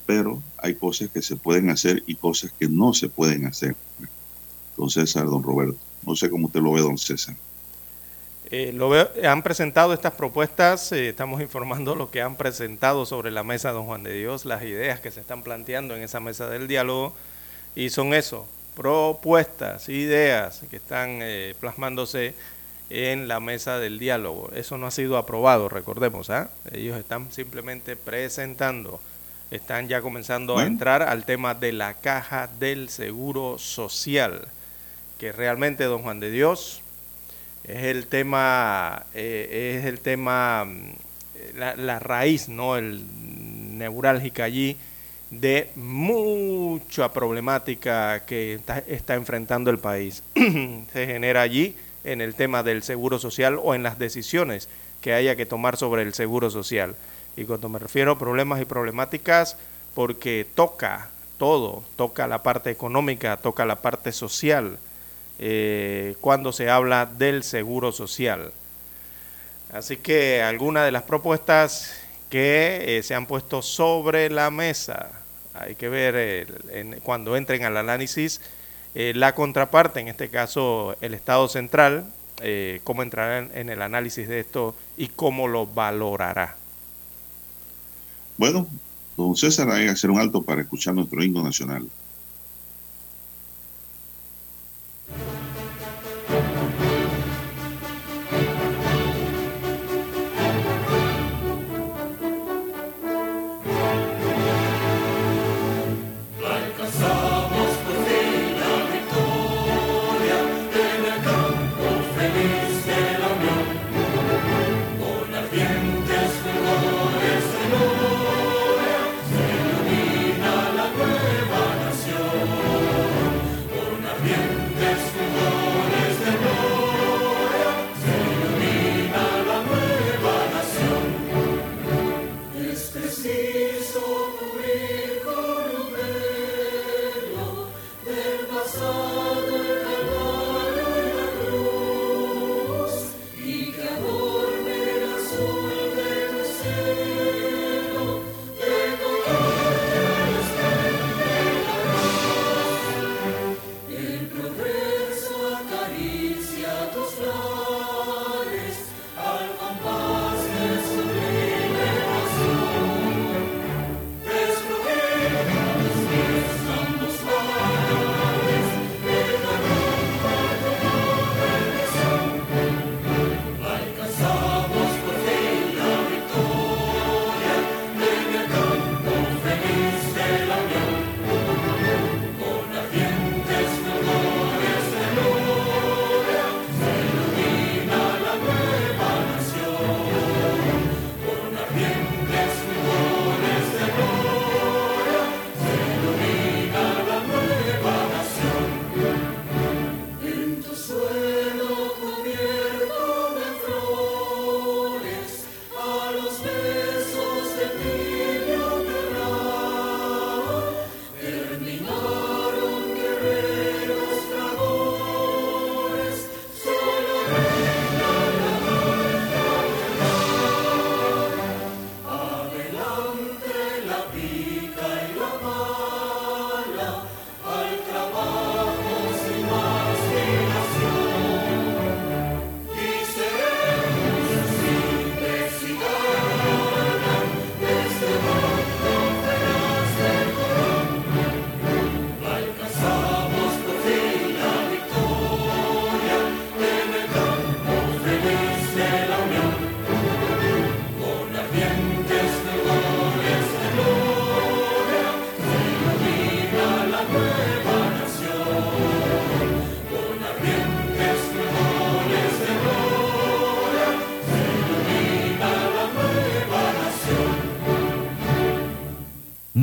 [0.06, 3.76] pero hay cosas que se pueden hacer y cosas que no se pueden hacer.
[4.76, 5.78] Don César, don Roberto.
[6.06, 7.36] No sé cómo usted lo ve, don César.
[8.52, 13.32] Eh, lo veo- han presentado estas propuestas, eh, estamos informando lo que han presentado sobre
[13.32, 16.50] la mesa, don Juan de Dios, las ideas que se están planteando en esa mesa
[16.50, 17.14] del diálogo,
[17.76, 22.36] y son eso, propuestas, ideas que están eh, plasmándose
[22.90, 24.52] en la mesa del diálogo.
[24.54, 26.50] Eso no ha sido aprobado, recordemos, ¿ah?
[26.72, 29.00] ellos están simplemente presentando
[29.52, 34.48] están ya comenzando a entrar al tema de la caja del seguro social,
[35.24, 36.82] que realmente, don Juan de Dios,
[37.64, 40.92] es el tema, eh, es el tema, mm,
[41.56, 42.76] la, raíz, ¿no?
[42.76, 43.06] El
[43.78, 44.76] neurálgica allí
[45.32, 50.24] de mucha problemática que está, está enfrentando el país.
[50.36, 54.68] Se genera allí en el tema del seguro social o en las decisiones
[55.00, 56.98] que haya que tomar sobre el seguro social.
[57.38, 59.56] Y cuando me refiero a problemas y problemáticas,
[59.96, 64.80] porque toca todo, toca la parte económica, toca la parte social,
[65.40, 68.52] eh, cuando se habla del seguro social.
[69.72, 71.94] Así que algunas de las propuestas
[72.30, 75.12] que eh, se han puesto sobre la mesa,
[75.54, 76.48] hay que ver
[77.04, 78.42] cuando entren al análisis
[78.96, 82.06] eh, la contraparte, en este caso el Estado central,
[82.84, 86.58] cómo entrará en el análisis de esto y cómo lo valorará.
[88.38, 88.68] Bueno,
[89.16, 91.88] don César, hay que hacer un alto para escuchar nuestro himno nacional.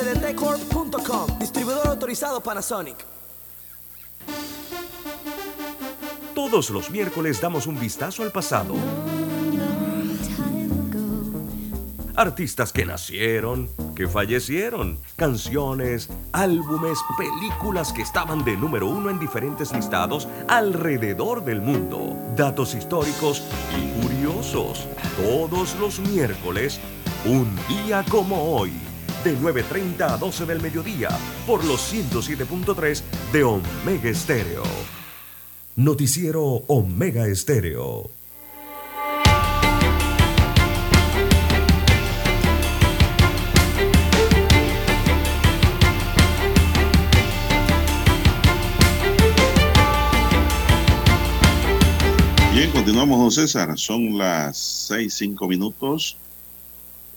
[0.00, 1.38] 465 lsdtcorp.com.
[1.38, 2.96] Distribuidor autorizado Panasonic.
[6.34, 8.74] Todos los miércoles damos un vistazo al pasado.
[12.16, 19.72] Artistas que nacieron, que fallecieron, canciones, álbumes, películas que estaban de número uno en diferentes
[19.72, 23.42] listados alrededor del mundo, datos históricos
[23.78, 24.86] y curiosos.
[25.16, 26.78] Todos los miércoles,
[27.24, 28.72] un día como hoy,
[29.24, 31.10] de 9.30 a 12 del mediodía,
[31.46, 33.02] por los 107.3
[33.32, 34.62] de Omega Estéreo.
[35.76, 38.10] Noticiero Omega Estéreo.
[52.52, 53.78] Bien, continuamos, don César.
[53.78, 56.18] Son las seis, cinco minutos.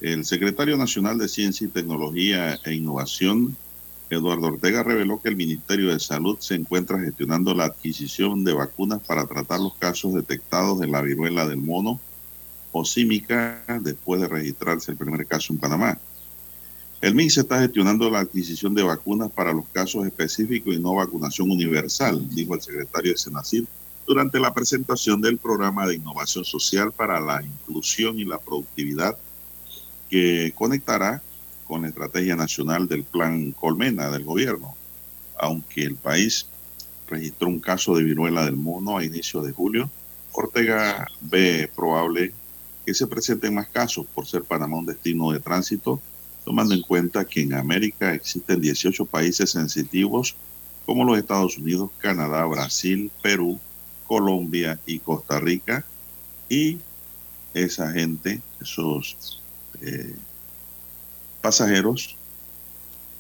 [0.04, 3.56] El secretario nacional de Ciencia y Tecnología e Innovación,
[4.10, 9.00] Eduardo Ortega, reveló que el Ministerio de Salud se encuentra gestionando la adquisición de vacunas
[9.00, 12.02] para tratar los casos detectados de la viruela del mono
[12.74, 15.98] o símica después de registrarse el primer caso en Panamá.
[17.00, 21.50] El MINSA está gestionando la adquisición de vacunas para los casos específicos y no vacunación
[21.50, 23.64] universal, dijo el secretario de Senacid
[24.06, 29.18] durante la presentación del programa de innovación social para la inclusión y la productividad
[30.14, 31.24] que conectará
[31.66, 34.76] con la estrategia nacional del plan Colmena del gobierno.
[35.40, 36.46] Aunque el país
[37.08, 39.90] registró un caso de viruela del mono a inicios de julio,
[40.32, 42.32] Ortega ve probable
[42.86, 46.00] que se presenten más casos por ser Panamá un destino de tránsito,
[46.46, 50.36] tomando en cuenta que en América existen 18 países sensitivos
[50.86, 53.60] como los Estados Unidos, Canadá, Brasil, Perú,
[54.06, 55.84] Colombia y Costa Rica,
[56.50, 56.78] y
[57.56, 59.42] esa gente, esos
[59.86, 60.16] eh,
[61.42, 62.16] pasajeros,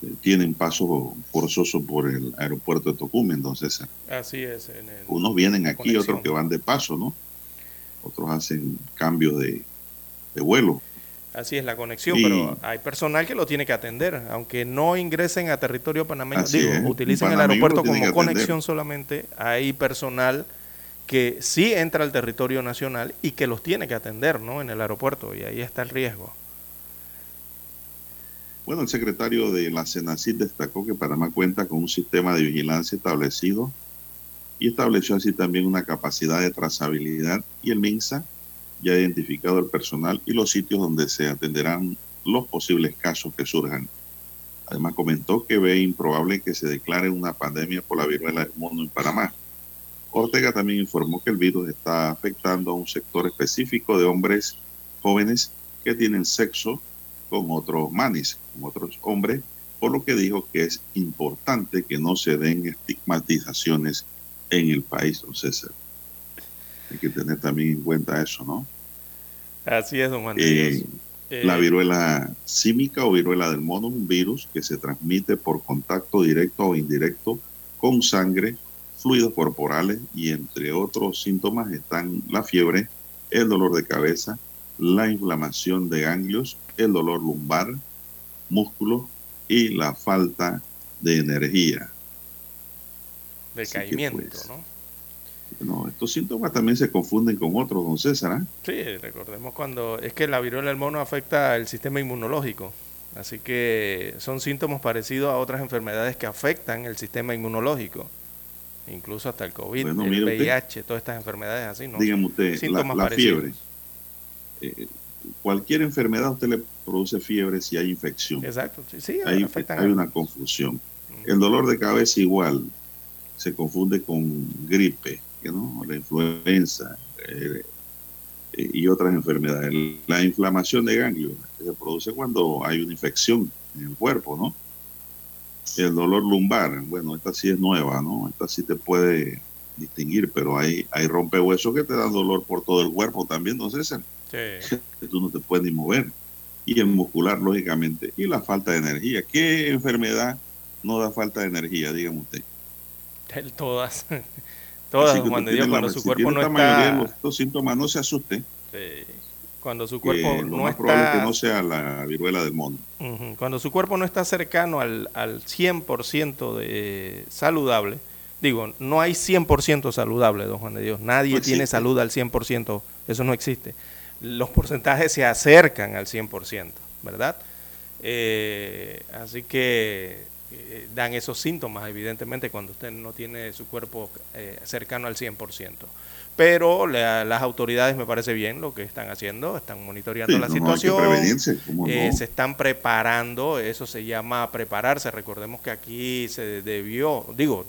[0.01, 4.69] eh, tienen paso forzoso por el aeropuerto de Tocumen, entonces Así es.
[4.69, 6.01] En el, unos vienen aquí, conexión.
[6.01, 7.13] otros que van de paso, ¿no?
[8.03, 9.61] Otros hacen cambios de,
[10.35, 10.81] de vuelo.
[11.33, 14.95] Así es la conexión, Y- pero hay personal que lo tiene que atender, aunque no
[14.97, 20.45] ingresen a territorio panameño, digo, es, utilicen el aeropuerto como conexión solamente, hay personal
[21.07, 24.61] que sí entra al territorio nacional y que los tiene que atender, ¿no?
[24.61, 26.33] En el aeropuerto y ahí está el riesgo.
[28.65, 32.95] Bueno, el secretario de la Senacid destacó que Panamá cuenta con un sistema de vigilancia
[32.95, 33.71] establecido
[34.57, 38.23] y estableció así también una capacidad de trazabilidad y el MINSA
[38.81, 43.45] ya ha identificado el personal y los sitios donde se atenderán los posibles casos que
[43.45, 43.89] surjan.
[44.67, 48.81] Además comentó que ve improbable que se declare una pandemia por la viruela del mono
[48.81, 49.33] en Panamá.
[50.11, 54.57] Ortega también informó que el virus está afectando a un sector específico de hombres
[55.01, 55.51] jóvenes
[55.83, 56.81] que tienen sexo
[57.33, 59.41] con otros manis, con otros hombres,
[59.79, 64.05] por lo que dijo que es importante que no se den estigmatizaciones
[64.51, 65.71] en el país, don César.
[66.91, 68.67] Hay que tener también en cuenta eso, ¿no?
[69.65, 70.85] Así es, don Juan Eh.
[71.31, 76.21] Eh, La viruela símica o viruela del mono un virus que se transmite por contacto
[76.21, 77.39] directo o indirecto
[77.79, 78.57] con sangre,
[78.99, 82.89] fluidos corporales y entre otros síntomas están la fiebre,
[83.31, 84.37] el dolor de cabeza,
[84.77, 87.67] la inflamación de ganglios, el dolor lumbar,
[88.49, 89.03] músculos
[89.47, 90.61] y la falta
[91.01, 91.89] de energía.
[93.55, 94.63] decaimiento, pues, ¿no?
[95.59, 98.31] No, estos síntomas también se confunden con otros, don César.
[98.31, 98.45] ¿ah?
[98.63, 102.73] Sí, recordemos cuando es que la viruela del mono afecta el sistema inmunológico,
[103.15, 108.09] así que son síntomas parecidos a otras enfermedades que afectan el sistema inmunológico,
[108.87, 110.39] incluso hasta el COVID, Bueno, el usted.
[110.39, 111.99] VIH, todas estas enfermedades así, ¿no?
[111.99, 113.41] Dígame usted, la, Síntomas la parecidos.
[113.43, 113.53] fiebre.
[114.63, 114.87] Eh,
[115.41, 118.43] cualquier enfermedad a usted le produce fiebre si hay infección.
[118.43, 119.45] Exacto, sí, sí Hay,
[119.85, 120.79] una confusión.
[121.25, 122.63] El dolor de cabeza igual
[123.35, 125.81] se confunde con gripe, ¿no?
[125.85, 126.97] la influenza
[127.27, 127.61] eh,
[128.53, 129.73] eh, y otras enfermedades.
[130.07, 134.55] La inflamación de ganglios que se produce cuando hay una infección en el cuerpo, ¿no?
[135.77, 138.29] El dolor lumbar, bueno, esta sí es nueva, ¿no?
[138.29, 139.41] Esta sí te puede
[139.77, 143.69] distinguir, pero hay, hay rompehuesos que te dan dolor por todo el cuerpo también, ¿no,
[143.69, 144.03] César?
[144.61, 144.77] Sí.
[144.99, 146.07] que tú no te puedes ni mover.
[146.65, 148.13] Y el muscular, lógicamente.
[148.17, 149.21] Y la falta de energía.
[149.21, 150.37] ¿Qué enfermedad
[150.81, 151.93] no da falta de energía?
[151.93, 152.41] Dígame usted.
[153.55, 154.05] Todas,
[154.91, 157.77] todas, Dios, cuando la- su si cuerpo no esta mayoría de está, los- estos síntomas,
[157.77, 158.43] no se asuste.
[158.71, 159.03] sí,
[159.59, 162.53] cuando su cuerpo lo no más probable es que está, no sea la viruela del
[162.53, 162.77] mono.
[163.39, 167.97] Cuando su cuerpo no está cercano al, al 100% de saludable,
[168.41, 172.81] digo, no hay 100% saludable, don Juan de Dios, nadie No tiene salud al 100%,
[173.07, 173.73] eso no existe.
[174.23, 176.71] Los porcentajes se acercan al 100%,
[177.03, 177.35] ¿verdad?
[178.01, 184.59] Eh, así que eh, dan esos síntomas, evidentemente, cuando usted no tiene su cuerpo eh,
[184.63, 185.71] cercano al 100%.
[186.37, 192.23] Pero las autoridades me parece bien lo que están haciendo, están monitoreando la situación, se
[192.23, 195.11] están preparando, eso se llama prepararse.
[195.11, 197.67] Recordemos que aquí se debió, digo,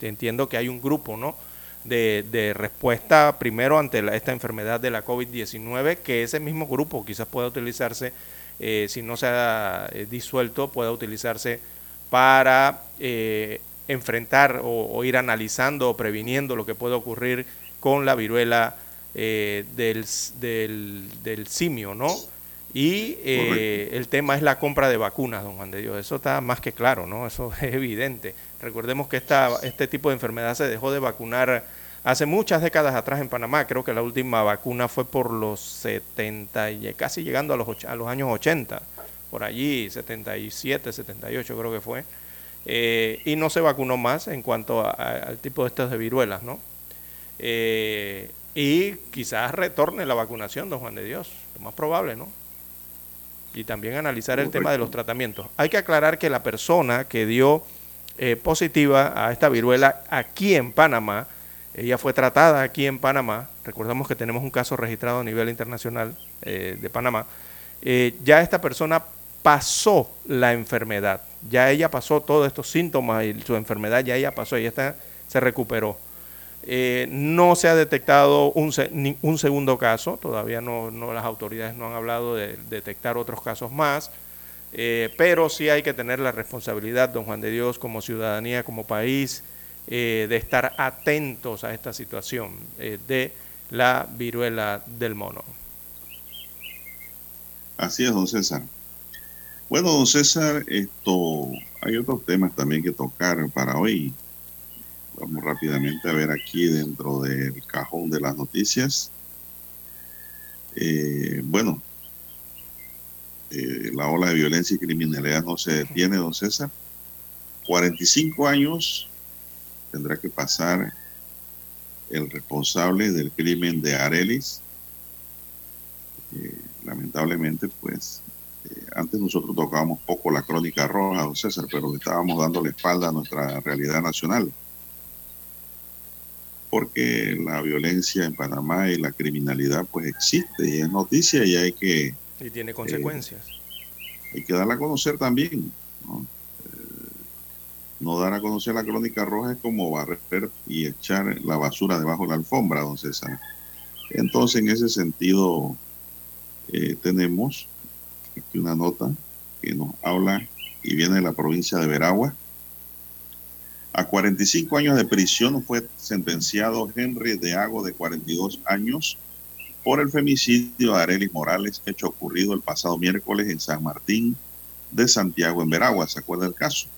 [0.00, 1.36] entiendo que hay un grupo, ¿no?
[1.88, 7.48] De, respuesta primero ante esta enfermedad de la COVID-19, que ese mismo grupo quizás pueda
[7.48, 8.12] utilizarse
[8.60, 11.60] eh, si no se ha eh, disuelto, pueda utilizarse
[12.10, 17.46] para eh, enfrentar o, ir analizando o previniendo lo que puede ocurrir
[17.80, 18.76] con la viruela
[19.14, 20.04] del,
[21.22, 22.14] del, simio, ¿no?
[22.74, 25.96] Y el tema es la compra de vacunas, don Juan de Dios.
[25.98, 27.26] Eso está más que claro, ¿no?
[27.26, 28.34] Eso es evidente.
[28.60, 31.64] Recordemos que esta, este tipo de enfermedad se dejó de vacunar
[32.08, 33.66] hace muchas décadas atrás en Panamá.
[33.66, 37.94] Creo que la última vacuna fue por los 70, y casi llegando a los, a
[37.96, 38.80] los años 80,
[39.30, 42.04] por allí, 77, 78 creo que fue.
[42.64, 46.58] Eh, y no se vacunó más en cuanto al tipo de estos de viruelas, ¿no?
[47.38, 52.28] Eh, y quizás retorne la vacunación, don Juan de Dios, lo más probable, ¿no?
[53.52, 55.46] Y también analizar el tema de los tratamientos.
[55.58, 57.62] Hay que aclarar que la persona que dio
[58.16, 61.28] eh, positiva a esta viruela aquí en Panamá,
[61.78, 66.16] ella fue tratada aquí en Panamá, recordamos que tenemos un caso registrado a nivel internacional
[66.42, 67.26] eh, de Panamá,
[67.82, 69.02] eh, ya esta persona
[69.42, 74.56] pasó la enfermedad, ya ella pasó todos estos síntomas y su enfermedad ya ella pasó,
[74.56, 74.96] ella está,
[75.28, 75.96] se recuperó.
[76.64, 78.72] Eh, no se ha detectado un,
[79.22, 83.70] un segundo caso, todavía no, no, las autoridades no han hablado de detectar otros casos
[83.70, 84.10] más,
[85.16, 89.44] pero sí hay que tener la responsabilidad, don Juan de Dios, como ciudadanía, como país,
[89.90, 93.32] eh, de estar atentos a esta situación eh, de
[93.70, 95.42] la viruela del mono.
[97.78, 98.62] Así es, don César.
[99.70, 101.48] Bueno, don César, esto
[101.80, 104.12] hay otros temas también que tocar para hoy.
[105.18, 109.10] Vamos rápidamente a ver aquí dentro del cajón de las noticias.
[110.76, 111.80] Eh, bueno,
[113.50, 116.70] la ola de violencia y criminalidad no se detiene, don César.
[117.66, 119.07] 45 años
[119.90, 120.92] tendrá que pasar
[122.10, 124.60] el responsable del crimen de Arelis.
[126.34, 128.22] Eh, lamentablemente, pues,
[128.64, 133.08] eh, antes nosotros tocábamos poco la crónica roja, don César, pero estábamos dando la espalda
[133.08, 134.52] a nuestra realidad nacional.
[136.70, 141.72] Porque la violencia en Panamá y la criminalidad, pues, existe y es noticia y hay
[141.72, 142.14] que...
[142.40, 143.46] Y tiene consecuencias.
[143.48, 145.72] Eh, hay que darla a conocer también,
[146.06, 146.26] ¿no?
[148.00, 152.24] No dar a conocer la crónica roja es como barrer y echar la basura debajo
[152.24, 153.40] de la alfombra, don César.
[154.10, 155.76] Entonces, en ese sentido,
[156.72, 157.68] eh, tenemos
[158.36, 159.10] aquí una nota
[159.60, 160.46] que nos habla
[160.82, 162.34] y viene de la provincia de Veragua.
[163.92, 169.18] A 45 años de prisión fue sentenciado Henry de Ago, de 42 años,
[169.82, 174.36] por el femicidio de Arelis Morales, hecho ocurrido el pasado miércoles en San Martín
[174.92, 176.06] de Santiago, en Veragua.
[176.06, 176.88] ¿Se acuerda el caso?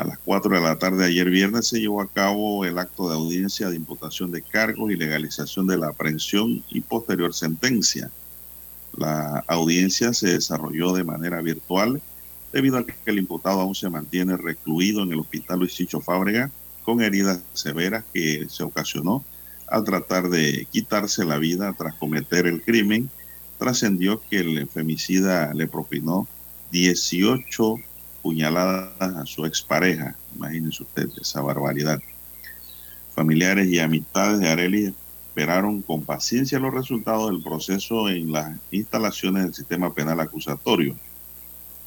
[0.00, 3.10] A las 4 de la tarde de ayer viernes se llevó a cabo el acto
[3.10, 8.10] de audiencia de imputación de cargos y legalización de la aprehensión y posterior sentencia.
[8.96, 12.00] La audiencia se desarrolló de manera virtual
[12.50, 16.50] debido a que el imputado aún se mantiene recluido en el hospital Luis Chicho Fábrega
[16.82, 19.22] con heridas severas que se ocasionó
[19.66, 23.10] al tratar de quitarse la vida tras cometer el crimen.
[23.58, 26.26] Trascendió que el femicida le propinó
[26.72, 27.76] 18
[28.22, 30.16] puñaladas a su expareja.
[30.36, 32.00] Imagínense usted esa barbaridad.
[33.14, 34.94] Familiares y amistades de Areli
[35.28, 40.96] esperaron con paciencia los resultados del proceso en las instalaciones del sistema penal acusatorio.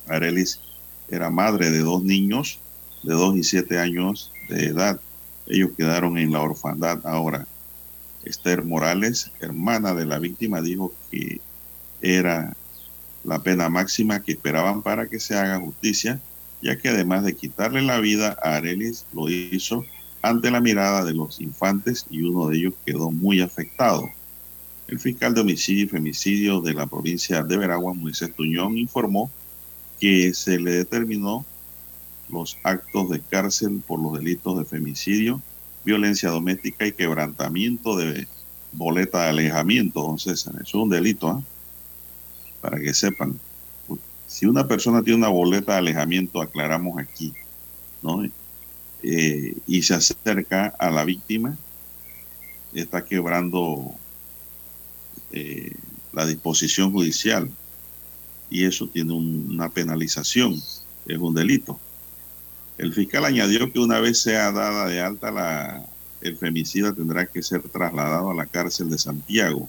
[0.07, 0.59] Arelis
[1.09, 2.59] era madre de dos niños
[3.03, 4.99] de 2 y 7 años de edad.
[5.45, 7.45] Ellos quedaron en la orfandad ahora.
[8.23, 11.41] Esther Morales, hermana de la víctima, dijo que
[12.01, 12.55] era
[13.23, 16.19] la pena máxima que esperaban para que se haga justicia,
[16.61, 19.85] ya que además de quitarle la vida a Arelis, lo hizo
[20.21, 24.09] ante la mirada de los infantes y uno de ellos quedó muy afectado.
[24.87, 29.31] El fiscal de homicidio y femicidio de la provincia de Veraguas, Moisés Tuñón, informó
[29.99, 31.45] que se le determinó
[32.29, 35.41] los actos de cárcel por los delitos de femicidio,
[35.85, 38.27] violencia doméstica y quebrantamiento de
[38.71, 40.53] boleta de alejamiento, don César.
[40.61, 41.43] Es un delito, ¿ah?
[42.63, 43.37] Para que sepan.
[44.25, 47.33] Si una persona tiene una boleta de alejamiento, aclaramos aquí,
[48.01, 48.23] ¿no?
[49.03, 51.57] Eh, y se acerca a la víctima,
[52.73, 53.91] está quebrando
[55.33, 55.73] eh,
[56.13, 57.51] la disposición judicial
[58.49, 60.53] y eso tiene una penalización,
[61.05, 61.77] es un delito.
[62.77, 65.85] El fiscal añadió que una vez sea dada de alta
[66.21, 69.67] el femicida tendrá que ser trasladado a la cárcel de Santiago.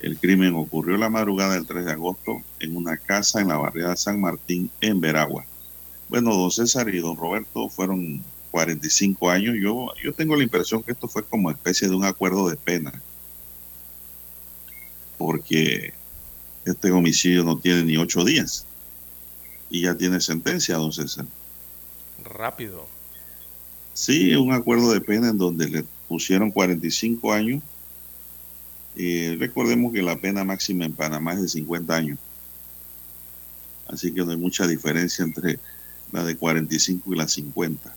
[0.00, 3.96] El crimen ocurrió la madrugada del 3 de agosto en una casa en la barriada
[3.96, 5.44] San Martín, en Veragua.
[6.08, 9.56] Bueno, don César y don Roberto fueron 45 años.
[9.60, 12.92] Yo, yo tengo la impresión que esto fue como especie de un acuerdo de pena.
[15.18, 15.92] Porque
[16.64, 18.66] este homicidio no tiene ni ocho días.
[19.68, 21.26] Y ya tiene sentencia, don César.
[22.24, 22.88] Rápido.
[23.92, 27.62] Sí, un acuerdo de pena en donde le pusieron 45 años.
[28.96, 32.18] Y recordemos que la pena máxima en Panamá es de 50 años.
[33.86, 35.58] Así que no hay mucha diferencia entre
[36.12, 37.94] la de 45 y la 50.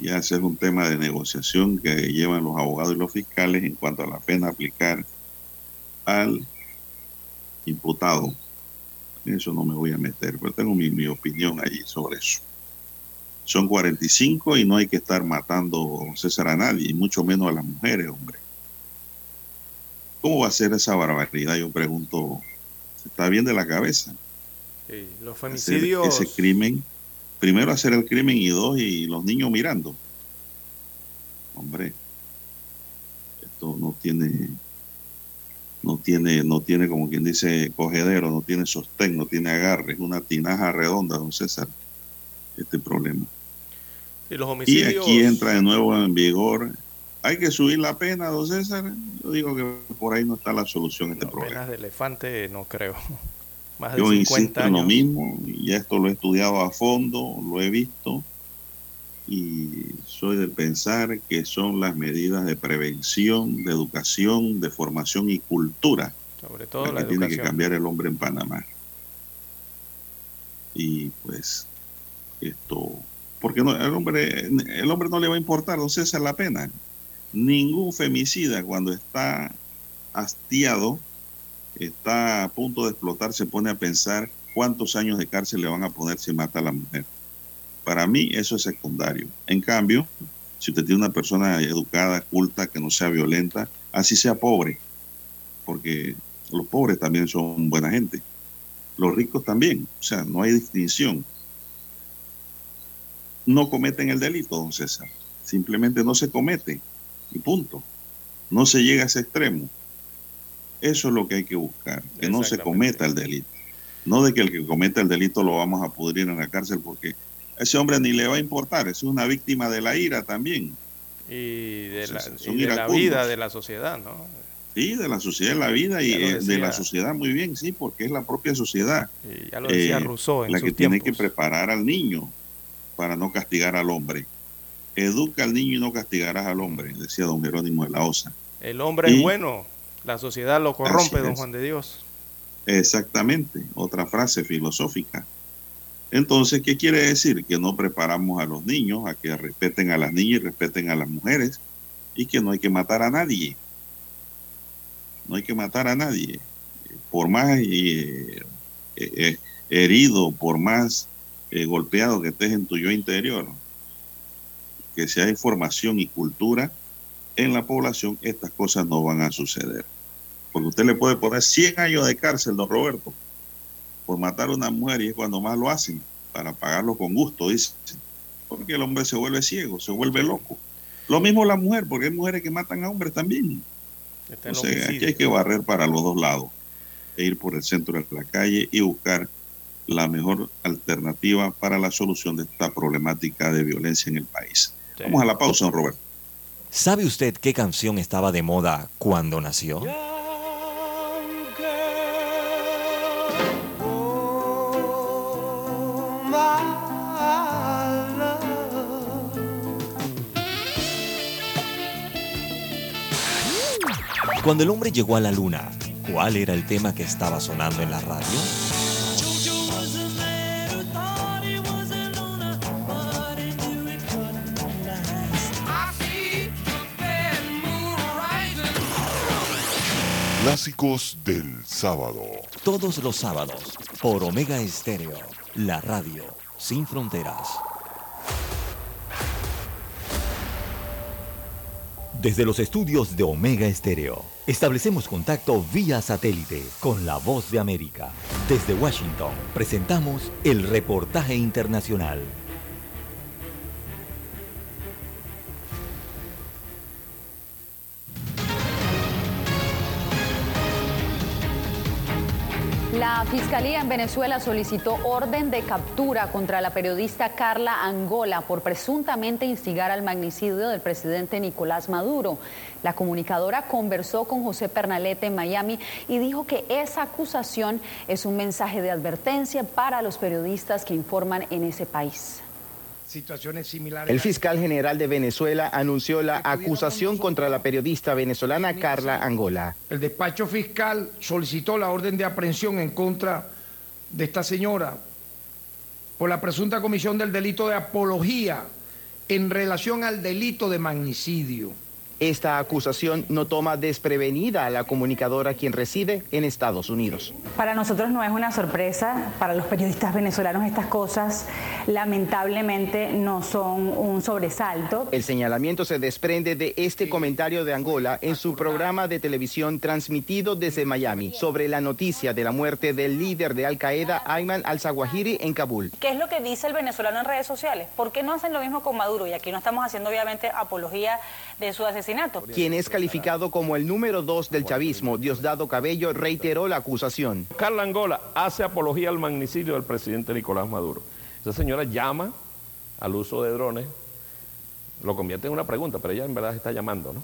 [0.00, 3.74] Ya ese es un tema de negociación que llevan los abogados y los fiscales en
[3.74, 5.04] cuanto a la pena aplicar
[6.04, 6.46] al
[7.66, 8.34] imputado.
[9.24, 12.40] Eso no me voy a meter, pero tengo mi, mi opinión allí sobre eso.
[13.44, 17.52] Son 45 y no hay que estar matando César a nadie, y mucho menos a
[17.52, 18.41] las mujeres, hombre.
[20.22, 21.56] ¿Cómo va a ser esa barbaridad?
[21.56, 22.46] Yo pregunto,
[22.96, 24.18] ¿se está bien de la cabeza?
[24.88, 26.08] Sí, los Hacer femicidios.
[26.20, 26.86] ese crimen,
[27.40, 30.00] primero hacer el crimen y dos, y los niños mirando.
[31.54, 31.98] Hombre,
[33.40, 34.58] esto no tiene,
[35.82, 40.00] no tiene, no tiene como quien dice cogedero, no tiene sostén, no tiene agarre, es
[40.00, 41.68] una tinaja redonda, don César,
[42.56, 43.26] este problema.
[44.28, 45.04] Sí, los Y homicidios.
[45.04, 46.78] aquí entra de nuevo en vigor.
[47.22, 48.92] Hay que subir la pena, don César.
[49.22, 49.64] Yo digo que
[49.98, 51.54] por ahí no está la solución a este no, problema.
[51.54, 52.94] penas de elefante, no creo.
[53.78, 56.70] Más de Yo 50 insisto en lo mismo, y ya esto lo he estudiado a
[56.70, 58.22] fondo, lo he visto,
[59.26, 65.38] y soy de pensar que son las medidas de prevención, de educación, de formación y
[65.38, 68.64] cultura Sobre todo las la que tiene que cambiar el hombre en Panamá.
[70.74, 71.66] Y pues
[72.40, 72.92] esto,
[73.40, 76.68] porque no, el hombre, el hombre no le va a importar, don César, la pena.
[77.32, 79.54] Ningún femicida cuando está
[80.12, 80.98] hastiado,
[81.76, 85.82] está a punto de explotar, se pone a pensar cuántos años de cárcel le van
[85.82, 87.06] a poner si mata a la mujer.
[87.84, 89.28] Para mí eso es secundario.
[89.46, 90.06] En cambio,
[90.58, 94.78] si usted tiene una persona educada, culta, que no sea violenta, así sea pobre,
[95.64, 96.14] porque
[96.52, 98.22] los pobres también son buena gente,
[98.98, 101.24] los ricos también, o sea, no hay distinción.
[103.46, 105.08] No cometen el delito, don César,
[105.42, 106.80] simplemente no se comete
[107.32, 107.82] y punto.
[108.50, 109.68] No se llega a ese extremo.
[110.80, 113.46] Eso es lo que hay que buscar, que no se cometa el delito.
[114.04, 116.80] No de que el que cometa el delito lo vamos a pudrir en la cárcel
[116.82, 117.14] porque
[117.58, 120.76] a ese hombre ni le va a importar, es una víctima de la ira también.
[121.28, 124.26] Y de la, y de la vida de la sociedad, ¿no?
[124.74, 127.72] Sí, de la sociedad, de la vida y eh, de la sociedad muy bien, sí,
[127.72, 130.72] porque es la propia sociedad Y ya lo decía eh, Rousseau en la sus que
[130.74, 132.30] tiene que preparar al niño
[132.96, 134.26] para no castigar al hombre.
[134.96, 138.32] Educa al niño y no castigarás al hombre, decía don Jerónimo de la Osa.
[138.60, 139.66] El hombre Y- es bueno,
[140.04, 141.34] la sociedad lo corrompe, don.
[141.34, 142.04] Juan de Dios.
[142.66, 145.26] Exactamente, otra frase filosófica.
[146.10, 147.44] Entonces, ¿qué quiere decir?
[147.44, 150.94] Que no preparamos a los niños a que respeten a las niñas y respeten a
[150.94, 151.58] las mujeres
[152.14, 153.56] y que no hay que matar a nadie.
[155.26, 156.38] No hay que matar a nadie.
[157.10, 158.42] Por más eh,
[158.96, 159.36] eh,
[159.70, 161.08] herido, por más
[161.50, 163.48] eh, golpeado que estés en tu yo interior,
[164.94, 166.70] que si hay formación y cultura
[167.36, 169.84] en la población, estas cosas no van a suceder.
[170.52, 173.12] Porque usted le puede poner 100 años de cárcel, don Roberto,
[174.04, 176.00] por matar a una mujer y es cuando más lo hacen,
[176.32, 177.72] para pagarlo con gusto, dice.
[178.48, 180.58] Porque el hombre se vuelve ciego, se vuelve loco.
[181.08, 183.62] Lo mismo la mujer, porque hay mujeres que matan a hombres también.
[184.28, 186.50] Entonces, aquí hay que barrer para los dos lados,
[187.16, 189.28] e ir por el centro de la calle y buscar
[189.86, 194.74] la mejor alternativa para la solución de esta problemática de violencia en el país.
[194.96, 195.04] Sí.
[195.04, 195.98] Vamos a la pausa, don Roberto.
[196.70, 199.82] ¿Sabe usted qué canción estaba de moda cuando nació?
[214.42, 215.70] Cuando el hombre llegó a la luna,
[216.10, 218.81] ¿cuál era el tema que estaba sonando en la radio?
[230.42, 232.24] Clásicos del sábado.
[232.64, 235.12] Todos los sábados, por Omega Estéreo,
[235.54, 236.24] la radio
[236.58, 237.48] sin fronteras.
[242.20, 248.10] Desde los estudios de Omega Estéreo, establecemos contacto vía satélite con la voz de América.
[248.48, 252.20] Desde Washington, presentamos el reportaje internacional.
[262.92, 269.46] La Fiscalía en Venezuela solicitó orden de captura contra la periodista Carla Angola por presuntamente
[269.46, 272.36] instigar al magnicidio del presidente Nicolás Maduro.
[272.82, 278.36] La comunicadora conversó con José Pernalete en Miami y dijo que esa acusación es un
[278.36, 282.42] mensaje de advertencia para los periodistas que informan en ese país
[283.12, 284.10] situaciones similares.
[284.10, 289.76] El fiscal general de Venezuela anunció la acusación contra la periodista venezolana Carla Angola.
[289.90, 293.48] El despacho fiscal solicitó la orden de aprehensión en contra
[294.10, 294.96] de esta señora
[296.18, 298.64] por la presunta comisión del delito de apología
[299.28, 301.72] en relación al delito de magnicidio.
[302.22, 307.34] Esta acusación no toma desprevenida a la comunicadora quien reside en Estados Unidos.
[307.56, 311.48] Para nosotros no es una sorpresa, para los periodistas venezolanos estas cosas
[311.88, 315.08] lamentablemente no son un sobresalto.
[315.10, 320.54] El señalamiento se desprende de este comentario de Angola en su programa de televisión transmitido
[320.54, 325.38] desde Miami sobre la noticia de la muerte del líder de Al Qaeda, Ayman al-Zawahiri,
[325.40, 325.90] en Kabul.
[325.98, 327.88] ¿Qué es lo que dice el venezolano en redes sociales?
[327.96, 329.26] ¿Por qué no hacen lo mismo con Maduro?
[329.26, 331.18] Y aquí no estamos haciendo obviamente apología
[331.58, 332.11] de su asesinato
[332.54, 337.46] quien es calificado como el número dos del chavismo, Diosdado Cabello, reiteró la acusación.
[337.56, 341.02] Carla Angola hace apología al magnicidio del presidente Nicolás Maduro.
[341.40, 342.32] Esa señora llama
[343.00, 343.86] al uso de drones,
[345.02, 347.22] lo convierte en una pregunta, pero ella en verdad está llamando, ¿no?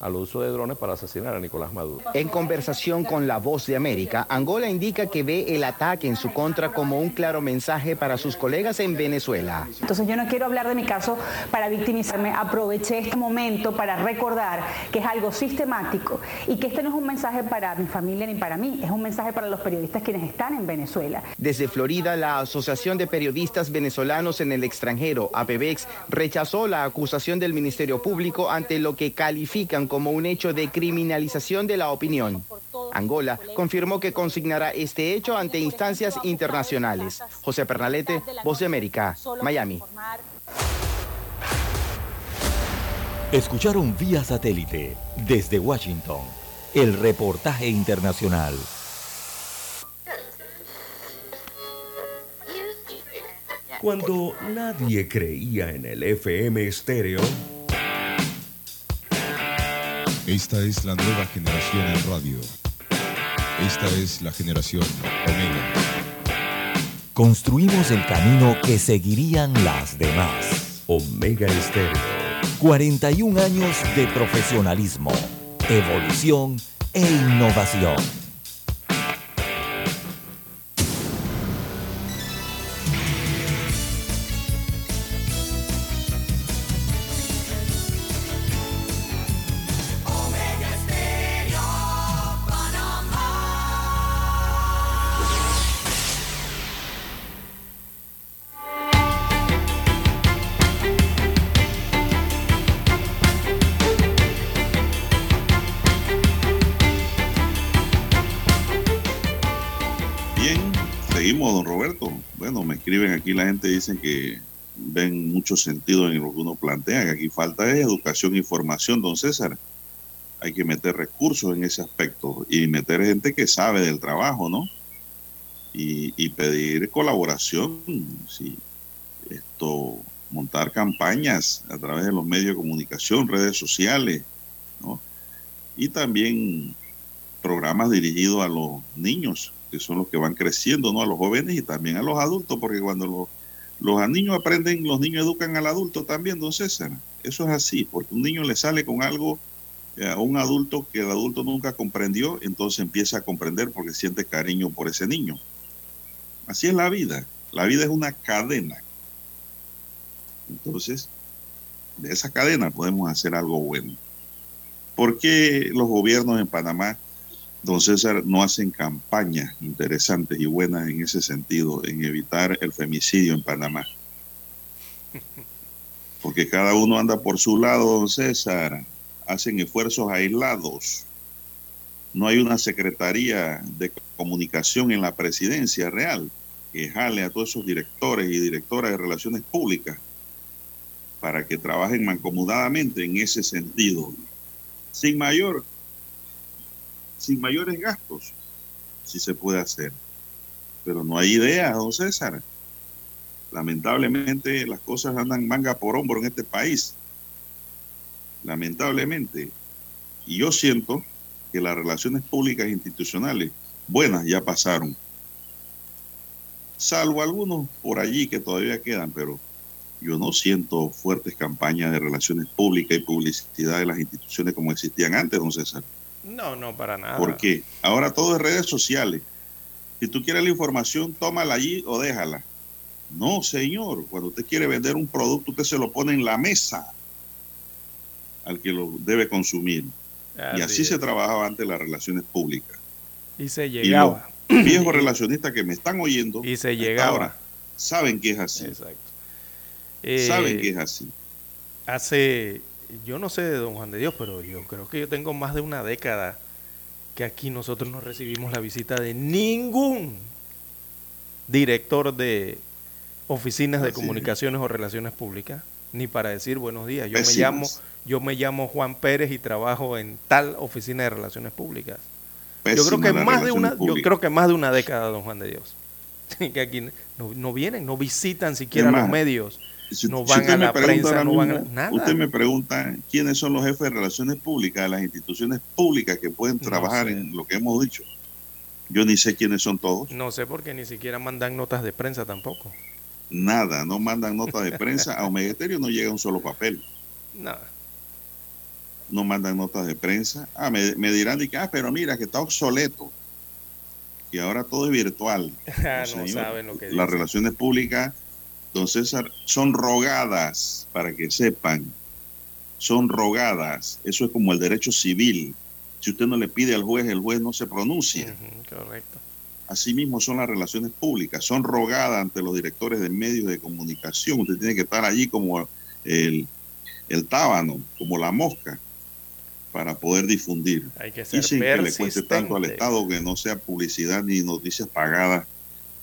[0.00, 2.04] Al uso de drones para asesinar a Nicolás Maduro.
[2.14, 6.32] En conversación con La Voz de América, Angola indica que ve el ataque en su
[6.32, 9.68] contra como un claro mensaje para sus colegas en Venezuela.
[9.80, 11.16] Entonces yo no quiero hablar de mi caso
[11.50, 14.60] para victimizarme, aproveché este momento para recordar
[14.92, 18.34] que es algo sistemático y que este no es un mensaje para mi familia ni
[18.34, 21.22] para mí, es un mensaje para los periodistas quienes están en Venezuela.
[21.38, 27.52] Desde Florida, la Asociación de Periodistas Venezolanos en el Extranjero, APEVEX, rechazó la acusación del
[27.52, 32.44] Ministerio Público ante lo que califican como un hecho de criminalización de la opinión.
[32.92, 37.22] Angola confirmó que consignará este hecho ante instancias internacionales.
[37.42, 39.80] José Pernalete, Voz de América, Miami.
[43.32, 46.20] Escucharon vía satélite desde Washington
[46.74, 48.54] el reportaje internacional.
[53.80, 57.20] Cuando nadie creía en el FM estéreo,
[60.26, 62.38] esta es la nueva generación en radio.
[63.64, 64.82] Esta es la generación
[65.24, 65.72] Omega.
[67.14, 70.82] Construimos el camino que seguirían las demás.
[70.86, 71.92] Omega Estéreo.
[72.58, 75.12] 41 años de profesionalismo,
[75.68, 76.56] evolución
[76.92, 77.96] e innovación.
[112.86, 114.38] Escriben aquí la gente dicen que
[114.76, 119.02] ven mucho sentido en lo que uno plantea, que aquí falta es educación e información,
[119.02, 119.58] don César.
[120.40, 124.68] Hay que meter recursos en ese aspecto y meter gente que sabe del trabajo, ¿no?
[125.72, 127.80] Y, pedir colaboración,
[128.28, 128.56] sí.
[129.28, 129.98] Esto,
[130.30, 134.22] montar campañas a través de los medios de comunicación, redes sociales,
[134.80, 135.00] ¿no?
[135.76, 136.76] Y también
[137.42, 141.02] programas dirigidos a los niños, que son los que van creciendo, ¿no?
[141.02, 143.28] A los jóvenes y también a los adultos, porque cuando los,
[143.78, 146.92] los niños aprenden, los niños educan al adulto también, don César.
[147.22, 149.38] Eso es así, porque un niño le sale con algo
[149.98, 154.24] eh, a un adulto que el adulto nunca comprendió, entonces empieza a comprender porque siente
[154.24, 155.38] cariño por ese niño.
[156.46, 157.26] Así es la vida.
[157.52, 158.76] La vida es una cadena.
[160.48, 161.10] Entonces,
[161.98, 163.94] de esa cadena podemos hacer algo bueno.
[164.94, 166.98] ¿Por qué los gobiernos en Panamá
[167.66, 173.34] don César, no hacen campañas interesantes y buenas en ese sentido, en evitar el femicidio
[173.34, 173.84] en Panamá.
[176.22, 178.86] Porque cada uno anda por su lado, don César.
[179.26, 181.04] Hacen esfuerzos aislados.
[182.14, 186.30] No hay una secretaría de comunicación en la presidencia real
[186.72, 189.98] que jale a todos esos directores y directoras de relaciones públicas
[191.20, 194.12] para que trabajen mancomunadamente en ese sentido,
[194.92, 195.64] sin mayor,
[197.18, 198.32] sin mayores gastos,
[199.04, 199.92] si se puede hacer.
[200.84, 202.42] Pero no hay idea, don César.
[203.52, 206.94] Lamentablemente las cosas andan manga por hombro en este país.
[208.44, 209.50] Lamentablemente.
[210.26, 211.04] Y yo siento
[211.52, 213.52] que las relaciones públicas e institucionales
[213.88, 214.96] buenas ya pasaron.
[216.76, 219.40] Salvo algunos por allí que todavía quedan, pero
[220.00, 225.14] yo no siento fuertes campañas de relaciones públicas y publicidad de las instituciones como existían
[225.14, 225.82] antes, don César.
[226.26, 227.16] No, no, para nada.
[227.16, 227.62] ¿Por qué?
[227.82, 229.22] Ahora todo es redes sociales.
[230.00, 232.42] Si tú quieres la información, tómala allí o déjala.
[233.16, 234.06] No, señor.
[234.08, 236.92] Cuando usted quiere vender un producto, usted se lo pone en la mesa
[238.44, 239.84] al que lo debe consumir.
[240.56, 242.78] y así se trabajaba antes las relaciones públicas.
[243.38, 244.28] Y se llegaba.
[244.48, 247.08] Y los viejos relacionistas que me están oyendo y se llegaba.
[247.08, 247.36] ahora
[247.76, 248.64] saben que es así.
[248.64, 248.96] Exacto.
[250.26, 251.08] saben Eh, que es así.
[251.86, 252.60] Hace,
[253.04, 255.54] yo no sé de don Juan de Dios, pero yo creo que yo tengo más
[255.54, 256.38] de una década
[257.14, 260.18] que aquí nosotros no recibimos la visita de ningún
[261.48, 262.58] director de
[263.28, 264.06] oficinas de Así es.
[264.06, 265.62] comunicaciones o relaciones públicas,
[265.92, 267.10] ni para decir buenos días.
[267.10, 267.66] Yo me llamo,
[268.04, 271.98] yo me llamo Juan Pérez y trabajo en tal oficina de relaciones públicas.
[272.64, 275.38] yo creo que más de una, yo creo que más de una década, don Juan
[275.38, 275.74] de Dios.
[276.52, 276.80] que aquí
[277.18, 279.60] no, no vienen, no visitan siquiera los medios,
[279.90, 281.92] Si- no van a la prensa, no van a nada.
[281.92, 286.30] Usted me pregunta quiénes son los jefes de relaciones públicas de las instituciones públicas que
[286.30, 287.12] pueden No trabajar sé.
[287.12, 288.02] en lo que hemos dicho.
[288.88, 290.10] Yo ni sé quiénes son todos.
[290.10, 292.72] No sé porque ni siquiera mandan notas de prensa tampoco.
[293.30, 295.14] Nada, no mandan nota de prensa.
[295.14, 296.82] A Omega Estéreo no llega un solo papel.
[297.34, 297.68] Nada.
[299.10, 300.48] No mandan notas de prensa.
[300.54, 303.10] Ah, me, me dirán de que, ah, pero mira, que está obsoleto.
[304.32, 305.52] Que ahora todo es virtual.
[305.84, 307.08] Ah, no saben lo que Las dicen.
[307.10, 308.12] relaciones públicas,
[308.76, 311.84] don César, son rogadas, para que sepan.
[312.78, 313.98] Son rogadas.
[314.04, 315.54] Eso es como el derecho civil.
[316.00, 318.34] Si usted no le pide al juez, el juez no se pronuncia.
[318.68, 319.18] Correcto.
[319.66, 324.40] Asimismo son las relaciones públicas, son rogadas ante los directores de medios de comunicación.
[324.40, 325.68] Usted tiene que estar allí como
[326.04, 326.46] el,
[327.08, 328.78] el tábano, como la mosca,
[329.72, 330.88] para poder difundir.
[331.00, 332.64] Hay que ser Y sin que le cueste tanto al.
[332.64, 335.46] Estado que no sea publicidad ni noticias pagadas,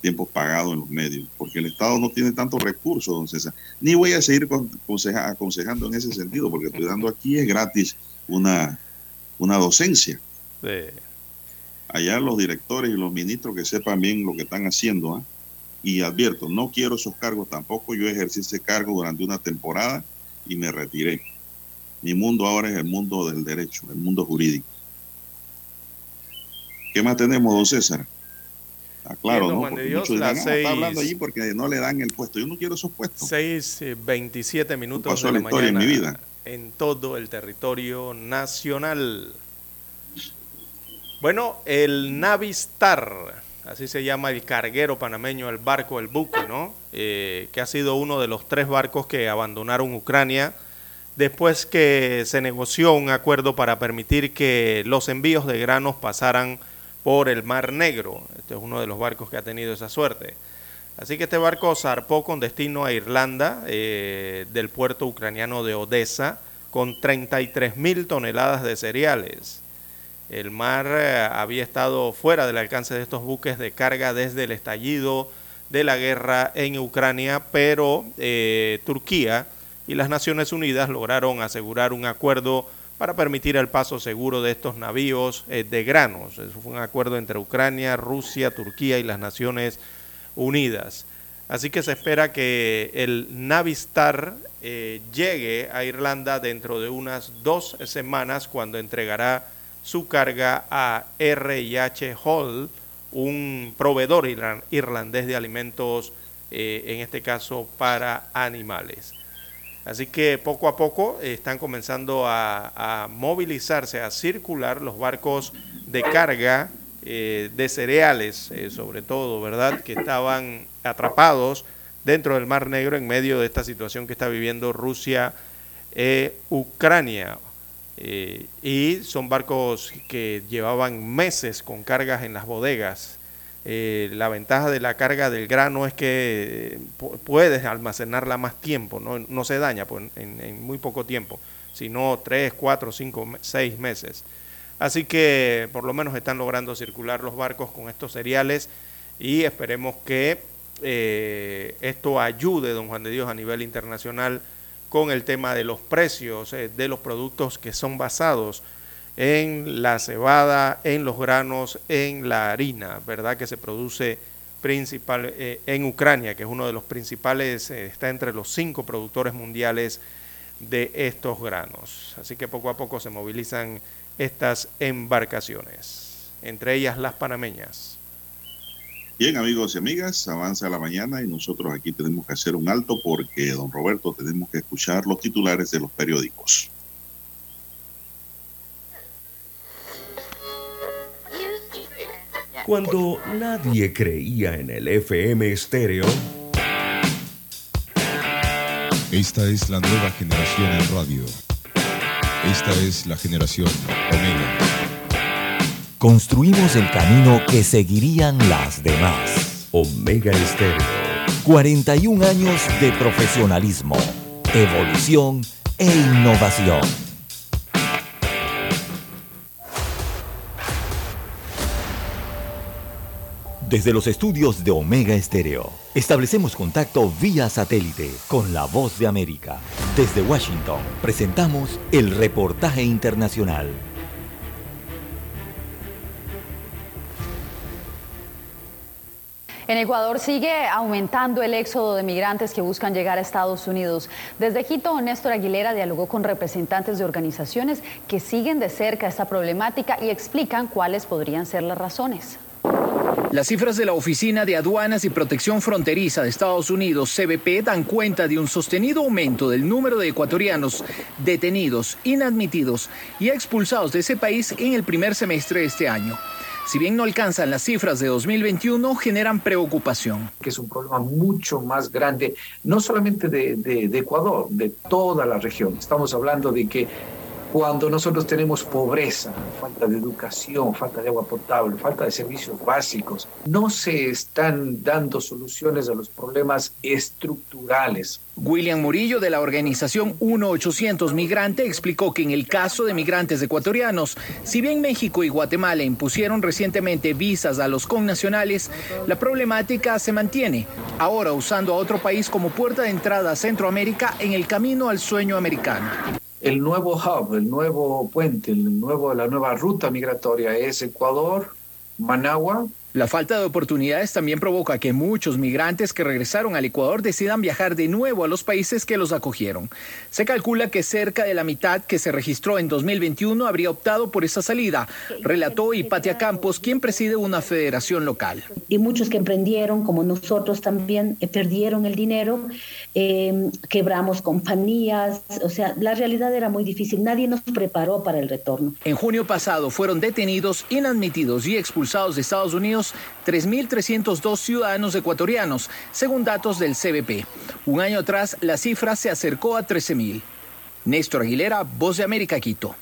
[0.04, 3.54] tiempos pagados en los medios, porque el Estado no tiene tantos recursos, don César.
[3.80, 7.47] Ni voy a seguir con- aconseja- aconsejando en ese sentido, porque estoy dando aquí es
[7.47, 7.95] gratis
[8.28, 8.78] una,
[9.39, 10.20] una docencia.
[10.62, 10.70] Sí.
[11.88, 15.16] Allá los directores y los ministros que sepan bien lo que están haciendo.
[15.16, 15.24] ¿ah?
[15.84, 17.95] Y advierto, no quiero esos cargos tampoco.
[17.95, 20.04] Yo ejercí ese cargo durante una temporada
[20.45, 21.22] y me retiré.
[22.01, 24.68] Mi mundo ahora es el mundo del derecho, el mundo jurídico.
[26.93, 28.06] ¿Qué más tenemos, don César?
[29.06, 29.60] Ah, claro, ¿no?
[29.60, 32.39] Juan de Dios, dirán, "Ah, está hablando allí porque no le dan el puesto.
[32.39, 33.28] Yo no quiero esos puestos.
[33.28, 36.20] 6, eh, 27 minutos de la la historia en mi vida.
[36.45, 39.32] en todo el territorio nacional.
[41.22, 46.74] Bueno, el Navistar, así se llama el carguero panameño, el barco, el buque, ¿no?
[46.91, 50.54] Eh, que ha sido uno de los tres barcos que abandonaron Ucrania
[51.16, 56.60] después que se negoció un acuerdo para permitir que los envíos de granos pasaran
[57.04, 58.24] por el Mar Negro.
[58.38, 60.36] Este es uno de los barcos que ha tenido esa suerte.
[60.97, 66.39] Así que este barco zarpó con destino a Irlanda eh, del puerto ucraniano de Odessa
[66.72, 69.62] con 33 mil toneladas de cereales.
[70.30, 74.51] El mar eh, había estado fuera del alcance de estos buques de carga desde el
[74.51, 75.30] estallido
[75.70, 79.47] de la guerra en Ucrania, pero eh, Turquía
[79.88, 84.78] y las Naciones Unidas lograron asegurar un acuerdo para permitir el paso seguro de estos
[84.78, 86.38] navíos eh, de granos.
[86.38, 89.80] Eso fue un acuerdo entre Ucrania, Rusia, Turquía y las Naciones
[90.36, 91.06] Unidas.
[91.50, 97.76] Así que se espera que el Navistar eh, llegue a Irlanda dentro de unas dos
[97.86, 99.48] semanas cuando entregará
[99.84, 102.70] su carga a RH Hall,
[103.12, 106.14] un proveedor irlan- irlandés de alimentos,
[106.50, 109.14] eh, en este caso para animales.
[109.86, 115.54] Así que poco a poco eh, están comenzando a, movilizarse, a circular los barcos
[115.88, 116.70] de carga
[117.04, 119.82] eh, de cereales, eh, sobre todo, ¿verdad?
[119.82, 121.66] Que estaban atrapados
[122.06, 125.34] dentro del Mar Negro en medio de esta situación que está viviendo Rusia
[125.92, 127.38] e Ucrania.
[128.62, 133.18] Y son barcos que llevaban meses con cargas en las bodegas.
[133.66, 138.59] Eh, la ventaja de la carga del grano es que eh, pu- puedes almacenarla más
[138.59, 141.39] tiempo, no, no se daña pues, en, muy poco tiempo,
[141.74, 144.24] sino 3, 4, 5, 6 meses.
[144.80, 148.68] Así que por lo menos están logrando circular los barcos con estos cereales
[149.18, 150.39] y esperemos que
[150.82, 154.41] eh, esto ayude, don Juan de Dios, a nivel internacional
[154.89, 158.61] con el tema de los precios de los productos que son basados
[159.18, 163.38] en la cebada, en los granos, en la harina, ¿verdad?
[163.38, 164.18] Que se produce
[164.61, 168.86] principal eh, en Ucrania, que es uno de los principales, eh, está entre los cinco
[168.86, 169.99] productores mundiales
[170.59, 172.16] de estos granos.
[172.20, 173.82] Así que poco a poco se movilizan
[174.18, 177.99] estas embarcaciones, entre ellas las panameñas.
[179.20, 182.99] Bien, amigos y amigas, avanza la mañana y nosotros aquí tenemos que hacer un alto
[183.03, 186.72] porque, don Roberto, tenemos que escuchar los titulares de los periódicos.
[192.66, 196.05] Cuando nadie creía en el FM estéreo,
[199.11, 201.26] Esta es la nueva generación en radio.
[202.49, 203.68] Esta es la generación
[204.11, 204.57] Omega.
[205.97, 209.68] Construimos el camino que seguirían las demás.
[209.72, 210.78] Omega Estéreo.
[211.43, 213.97] 41 años de profesionalismo,
[214.53, 215.41] evolución
[215.78, 216.82] e innovación.
[223.74, 229.57] Desde los estudios de Omega Estéreo, establecemos contacto vía satélite con la voz de América.
[229.97, 233.71] Desde Washington, presentamos el reportaje internacional.
[239.67, 244.07] En Ecuador sigue aumentando el éxodo de migrantes que buscan llegar a Estados Unidos.
[244.38, 249.97] Desde Quito, Néstor Aguilera dialogó con representantes de organizaciones que siguen de cerca esta problemática
[249.99, 252.38] y explican cuáles podrían ser las razones.
[253.34, 257.84] Las cifras de la Oficina de Aduanas y Protección Fronteriza de Estados Unidos, CBP, dan
[257.84, 260.84] cuenta de un sostenido aumento del número de ecuatorianos
[261.18, 266.16] detenidos, inadmitidos y expulsados de ese país en el primer semestre de este año.
[266.66, 270.30] Si bien no alcanzan las cifras de 2021, generan preocupación.
[270.39, 275.76] que es un problema mucho más grande, no solamente de, Ecuador, de toda la región.
[275.78, 276.88] Estamos hablando de que
[277.54, 279.32] cuando nosotros tenemos pobreza,
[279.62, 285.22] falta de educación, falta de agua potable, falta de servicios básicos, no se están dando
[285.22, 288.22] soluciones a los problemas estructurales.
[288.38, 294.18] William Murillo de la organización 1-800 Migrante explicó que en el caso de migrantes ecuatorianos,
[294.43, 298.72] si bien México y Guatemala impusieron recientemente visas a los connacionales,
[299.06, 300.66] la problemática se mantiene,
[300.97, 304.97] ahora usando a otro país como puerta de entrada a Centroamérica en el camino al
[304.97, 306.22] sueño americano.
[306.44, 311.56] El nuevo hub, el nuevo puente, el nuevo, la nueva ruta migratoria es Ecuador,
[311.98, 317.41] Managua, La falta de oportunidades también provoca que muchos migrantes que regresaron al Ecuador decidan
[317.41, 319.72] viajar de nuevo a los países que los acogieron.
[320.12, 324.24] Se calcula que cerca de la mitad que se registró en 2021 habría optado por
[324.24, 324.88] esa salida,
[325.22, 328.44] relató Hipatia Campos, quien preside una federación local.
[328.70, 332.48] y muchos que emprendieron, como nosotros también, eh, perdieron el dinero,
[332.96, 338.30] eh, quebramos compañías, o sea, la realidad era muy difícil, nadie nos preparó para el
[338.30, 338.76] retorno.
[338.84, 342.94] En junio pasado fueron detenidos, inadmitidos y expulsados de Estados Unidos
[343.26, 347.26] 3.302 ciudadanos ecuatorianos, según datos del CBP.
[347.66, 350.22] Un año atrás, la cifra se acercó a 13.000.
[350.86, 352.76] Néstor Aguilera, Voz de América, Quito.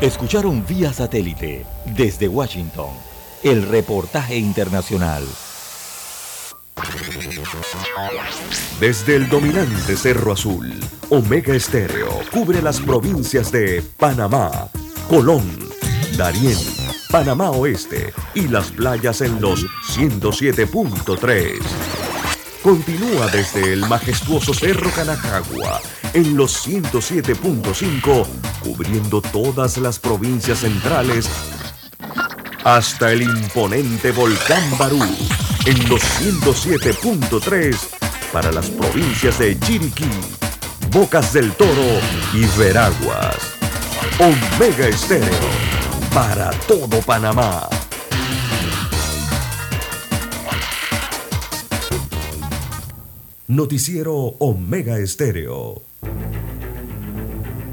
[0.00, 2.88] Escucharon vía satélite desde Washington
[3.42, 5.24] el reportaje internacional.
[8.80, 10.72] Desde el dominante Cerro Azul,
[11.10, 14.50] Omega Estéreo cubre las provincias de Panamá,
[15.08, 15.44] Colón,
[16.16, 16.58] Darién,
[17.10, 21.58] Panamá Oeste y las playas en los 107.3.
[22.62, 25.80] Continúa desde el majestuoso Cerro Canajagua
[26.14, 28.26] en los 107.5,
[28.62, 31.28] cubriendo todas las provincias centrales
[32.64, 35.00] hasta el imponente volcán Barú
[35.66, 37.76] en los 107.3
[38.32, 40.10] para las provincias de Chiriquí,
[40.90, 42.00] Bocas del Toro
[42.32, 43.36] y Veraguas.
[44.18, 45.28] Omega Estéreo
[46.12, 47.68] para todo Panamá.
[53.48, 55.82] Noticiero Omega Estéreo.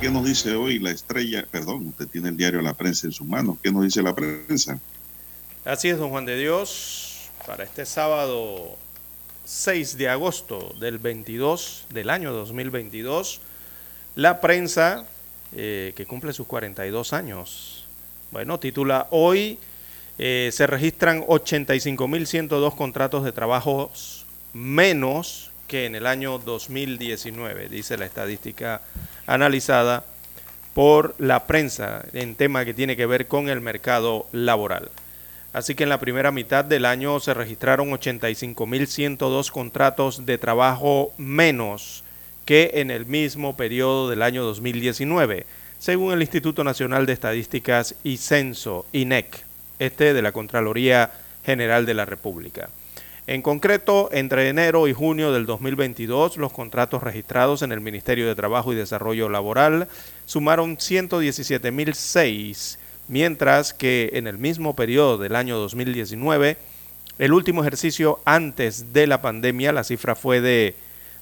[0.00, 1.44] ¿Qué nos dice hoy la estrella?
[1.50, 3.58] Perdón, usted tiene el diario La Prensa en sus manos.
[3.62, 4.78] ¿Qué nos dice la prensa?
[5.66, 8.76] Así es, don Juan de Dios, para este sábado
[9.44, 13.40] 6 de agosto del 22 del año 2022,
[14.14, 15.04] la prensa
[15.54, 17.84] eh, que cumple sus 42 años.
[18.30, 19.58] Bueno, titula Hoy
[20.16, 24.24] eh, se registran 85.102 contratos de trabajos
[24.54, 28.80] menos que en el año 2019, dice la estadística
[29.26, 30.04] analizada
[30.74, 34.90] por la prensa en tema que tiene que ver con el mercado laboral.
[35.52, 42.04] Así que en la primera mitad del año se registraron 85.102 contratos de trabajo menos
[42.44, 45.46] que en el mismo periodo del año 2019,
[45.78, 49.44] según el Instituto Nacional de Estadísticas y Censo, INEC,
[49.78, 51.10] este de la Contraloría
[51.44, 52.68] General de la República.
[53.28, 58.36] En concreto, entre enero y junio del 2022, los contratos registrados en el Ministerio de
[58.36, 59.88] Trabajo y Desarrollo Laboral
[60.26, 66.56] sumaron 117.006, mientras que en el mismo periodo del año 2019,
[67.18, 70.76] el último ejercicio antes de la pandemia, la cifra fue de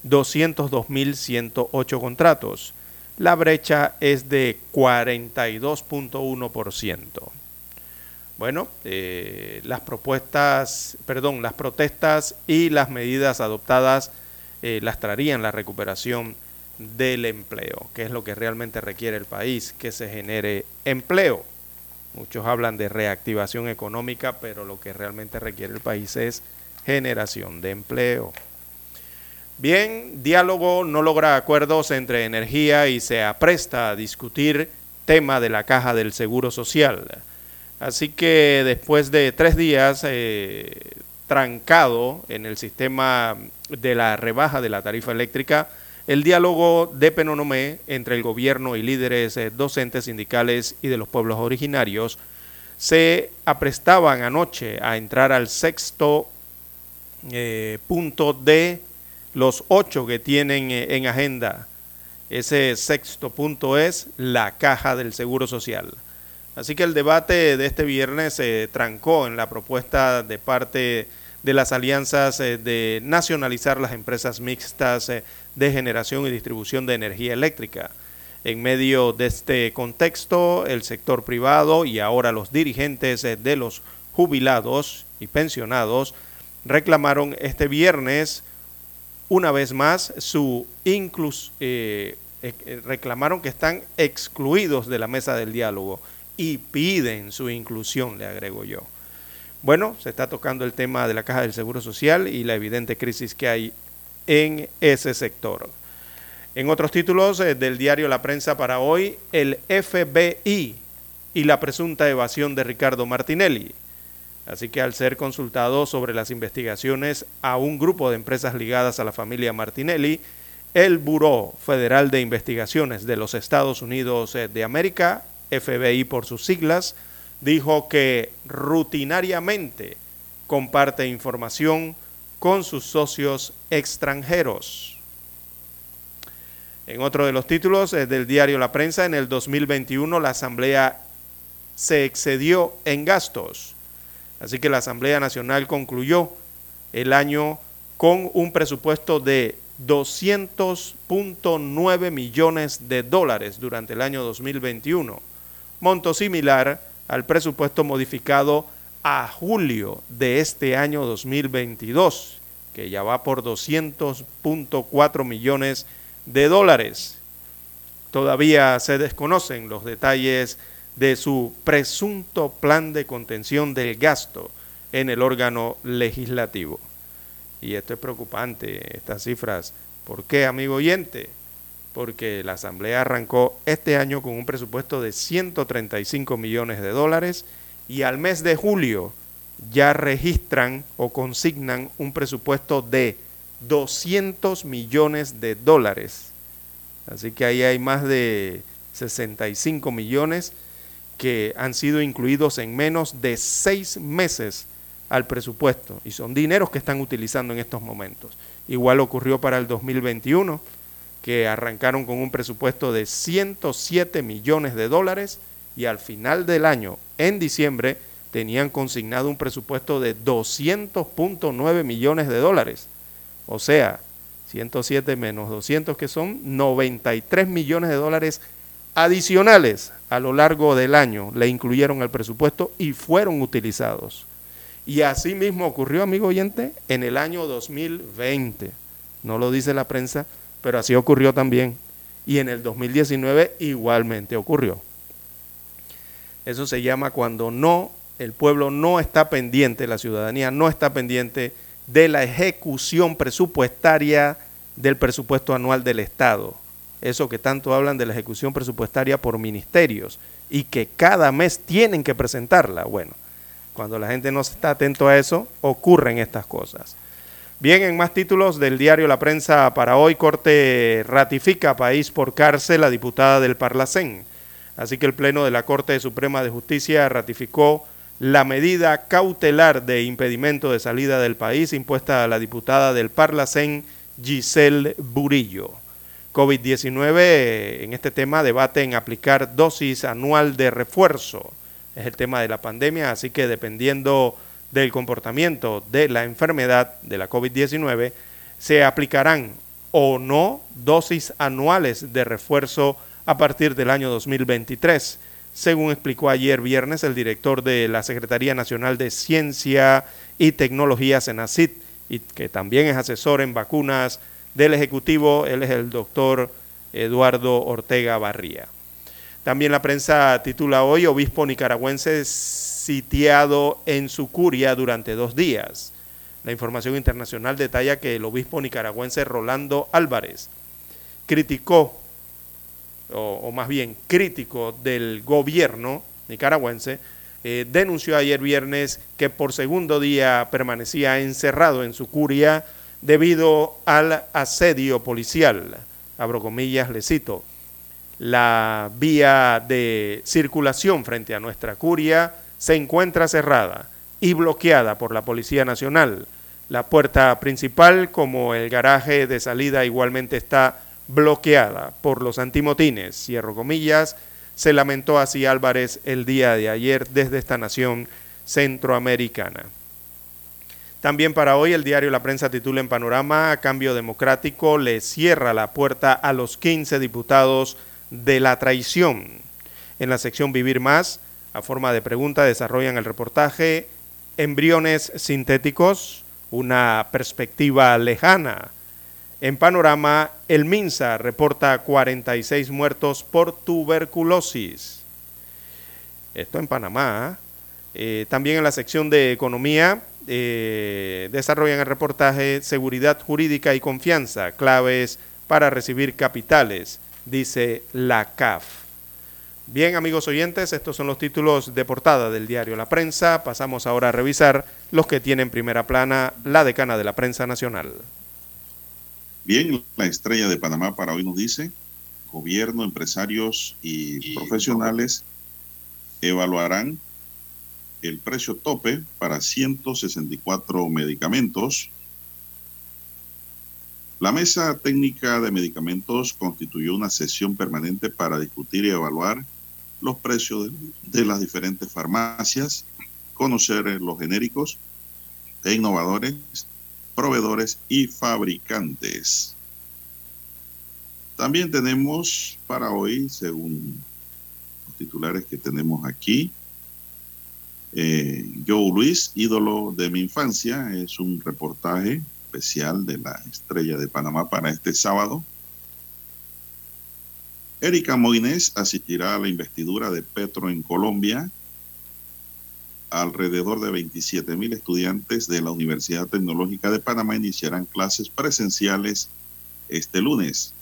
[0.06, 2.74] 202.108 contratos.
[3.16, 7.33] La brecha es de 42.1%.
[8.36, 14.10] Bueno, eh, las propuestas, perdón, las protestas y las medidas adoptadas
[14.62, 16.34] eh, las traerían la recuperación
[16.78, 21.44] del empleo, que es lo que realmente requiere el país, que se genere empleo.
[22.14, 26.42] Muchos hablan de reactivación económica, pero lo que realmente requiere el país es
[26.84, 28.32] generación de empleo.
[29.58, 34.68] Bien, diálogo no logra acuerdos entre energía y se apresta a discutir
[35.04, 37.22] tema de la caja del Seguro Social.
[37.80, 40.92] Así que después de tres días eh,
[41.26, 43.36] trancado en el sistema
[43.68, 45.68] de la rebaja de la tarifa eléctrica,
[46.06, 51.08] el diálogo de Penonomé entre el gobierno y líderes eh, docentes sindicales y de los
[51.08, 52.18] pueblos originarios
[52.76, 56.28] se aprestaban anoche a entrar al sexto
[57.30, 58.80] eh, punto de
[59.32, 61.66] los ocho que tienen en agenda.
[62.30, 65.94] Ese sexto punto es la caja del Seguro Social.
[66.56, 71.08] Así que el debate de este viernes se trancó en la propuesta de parte
[71.42, 75.24] de las alianzas eh, de nacionalizar las empresas mixtas eh,
[75.56, 77.90] de generación y distribución de energía eléctrica.
[78.44, 83.82] En medio de este contexto, el sector privado y ahora los dirigentes eh, de los
[84.12, 86.14] jubilados y pensionados
[86.64, 88.44] reclamaron este viernes
[89.28, 91.50] una vez más su inclus
[92.84, 96.00] reclamaron que están excluidos de la mesa del diálogo
[96.36, 98.80] y piden su inclusión, le agrego yo.
[99.62, 102.96] Bueno, se está tocando el tema de la caja del Seguro Social y la evidente
[102.96, 103.72] crisis que hay
[104.26, 105.70] en ese sector.
[106.54, 110.74] En otros títulos eh, del diario La Prensa para hoy, el FBI
[111.34, 113.74] y la presunta evasión de Ricardo Martinelli.
[114.46, 119.04] Así que al ser consultado sobre las investigaciones a un grupo de empresas ligadas a
[119.04, 120.20] la familia Martinelli,
[120.74, 125.24] el Buró Federal de Investigaciones de los Estados Unidos eh, de América
[125.60, 126.94] FBI por sus siglas,
[127.40, 129.96] dijo que rutinariamente
[130.46, 131.96] comparte información
[132.38, 134.98] con sus socios extranjeros.
[136.86, 141.00] En otro de los títulos del diario La Prensa, en el 2021 la Asamblea
[141.74, 143.74] se excedió en gastos.
[144.40, 146.30] Así que la Asamblea Nacional concluyó
[146.92, 147.58] el año
[147.96, 155.33] con un presupuesto de 200.9 millones de dólares durante el año 2021
[155.84, 158.66] monto similar al presupuesto modificado
[159.02, 162.38] a julio de este año 2022,
[162.72, 165.84] que ya va por 200.4 millones
[166.24, 167.18] de dólares.
[168.10, 170.56] Todavía se desconocen los detalles
[170.96, 174.50] de su presunto plan de contención del gasto
[174.92, 176.80] en el órgano legislativo.
[177.60, 179.74] Y esto es preocupante, estas cifras.
[180.06, 181.28] ¿Por qué, amigo oyente?
[181.94, 187.46] Porque la Asamblea arrancó este año con un presupuesto de 135 millones de dólares
[187.88, 189.12] y al mes de julio
[189.72, 193.16] ya registran o consignan un presupuesto de
[193.60, 196.32] 200 millones de dólares.
[197.06, 200.52] Así que ahí hay más de 65 millones
[201.16, 204.66] que han sido incluidos en menos de seis meses
[205.08, 208.36] al presupuesto y son dineros que están utilizando en estos momentos.
[208.66, 210.60] Igual ocurrió para el 2021
[211.24, 215.38] que arrancaron con un presupuesto de 107 millones de dólares
[215.74, 217.96] y al final del año, en diciembre,
[218.30, 222.88] tenían consignado un presupuesto de 200.9 millones de dólares.
[223.46, 224.00] O sea,
[224.50, 228.42] 107 menos 200 que son 93 millones de dólares
[228.94, 234.26] adicionales a lo largo del año le incluyeron al presupuesto y fueron utilizados.
[234.84, 238.72] Y así mismo ocurrió, amigo oyente, en el año 2020.
[239.22, 240.26] No lo dice la prensa,
[240.64, 241.76] pero así ocurrió también.
[242.26, 244.80] Y en el 2019 igualmente ocurrió.
[246.46, 251.52] Eso se llama cuando no, el pueblo no está pendiente, la ciudadanía no está pendiente
[251.86, 254.38] de la ejecución presupuestaria
[254.76, 256.54] del presupuesto anual del Estado.
[257.02, 262.02] Eso que tanto hablan de la ejecución presupuestaria por ministerios y que cada mes tienen
[262.02, 262.84] que presentarla.
[262.84, 263.12] Bueno,
[263.74, 266.96] cuando la gente no está atento a eso, ocurren estas cosas.
[267.60, 272.82] Bien, en más títulos del diario La Prensa para hoy, Corte ratifica país por cárcel
[272.82, 274.24] a diputada del Parlacén.
[274.76, 277.86] Así que el Pleno de la Corte Suprema de Justicia ratificó
[278.18, 283.84] la medida cautelar de impedimento de salida del país impuesta a la diputada del Parlacén,
[284.22, 285.70] Giselle Burillo.
[286.32, 291.52] COVID-19, en este tema debate en aplicar dosis anual de refuerzo.
[291.94, 294.36] Es el tema de la pandemia, así que dependiendo
[294.74, 298.12] del comportamiento de la enfermedad de la COVID-19,
[298.58, 299.52] se aplicarán
[299.92, 305.18] o no dosis anuales de refuerzo a partir del año 2023,
[305.54, 310.04] según explicó ayer viernes el director de la Secretaría Nacional de Ciencia
[310.36, 311.72] y Tecnología, SENACIT,
[312.08, 314.18] y que también es asesor en vacunas
[314.54, 316.50] del Ejecutivo, él es el doctor
[316.92, 318.66] Eduardo Ortega Barría.
[319.44, 322.24] También la prensa titula hoy, obispo nicaragüense
[322.84, 325.92] sitiado en su curia durante dos días.
[326.44, 330.50] La información internacional detalla que el obispo nicaragüense Rolando Álvarez
[331.24, 331.98] criticó
[333.10, 336.98] o, más bien crítico del gobierno nicaragüense,
[337.42, 342.64] eh, denunció ayer viernes que por segundo día permanecía encerrado en su curia
[343.00, 345.76] debido al asedio policial.
[346.18, 347.44] Abro comillas, le cito.
[348.18, 352.32] La vía de circulación frente a nuestra curia
[352.64, 353.90] se encuentra cerrada
[354.22, 356.26] y bloqueada por la Policía Nacional.
[356.70, 363.54] La puerta principal, como el garaje de salida, igualmente está bloqueada por los antimotines, cierro
[363.54, 364.16] comillas,
[364.54, 368.08] se lamentó así Álvarez el día de ayer desde esta nación
[368.46, 369.64] centroamericana.
[371.02, 375.74] También para hoy el diario La Prensa titula en Panorama, Cambio Democrático le cierra la
[375.74, 377.76] puerta a los 15 diputados
[378.10, 379.42] de la traición.
[379.98, 381.20] En la sección Vivir Más,
[381.54, 383.88] a forma de pregunta, desarrollan el reportaje
[384.36, 388.70] Embriones sintéticos, una perspectiva lejana
[389.44, 395.02] en panorama, el MINSA reporta 46 muertos por tuberculosis.
[396.34, 397.38] Esto en Panamá.
[397.92, 404.52] Eh, también en la sección de economía eh, desarrollan el reportaje Seguridad Jurídica y Confianza,
[404.52, 408.83] claves para recibir capitales, dice la CAF.
[409.66, 413.42] Bien, amigos oyentes, estos son los títulos de portada del diario La Prensa.
[413.44, 417.92] Pasamos ahora a revisar los que tienen primera plana la decana de la prensa nacional.
[419.44, 421.72] Bien, la estrella de Panamá para hoy nos dice,
[422.30, 425.24] gobierno, empresarios y profesionales
[426.20, 426.98] evaluarán
[428.02, 431.88] el precio tope para 164 medicamentos.
[434.20, 439.44] La Mesa Técnica de Medicamentos constituyó una sesión permanente para discutir y evaluar
[440.04, 440.70] los precios
[441.02, 442.84] de, las diferentes farmacias,
[443.32, 444.78] conocer los genéricos
[445.64, 446.34] e innovadores
[447.14, 449.54] proveedores y fabricantes.
[451.36, 453.96] También tenemos para hoy, según
[454.86, 456.50] los titulares que tenemos aquí,
[457.92, 464.08] eh, Joe Luis, ídolo de mi infancia, es un reportaje especial de la estrella de
[464.08, 465.44] Panamá para este sábado.
[467.84, 471.50] Erika Moines asistirá a la investidura de Petro en Colombia
[473.10, 479.28] alrededor de 27 mil estudiantes de la Universidad Tecnológica de Panamá iniciarán clases presenciales
[479.90, 480.72] este lunes.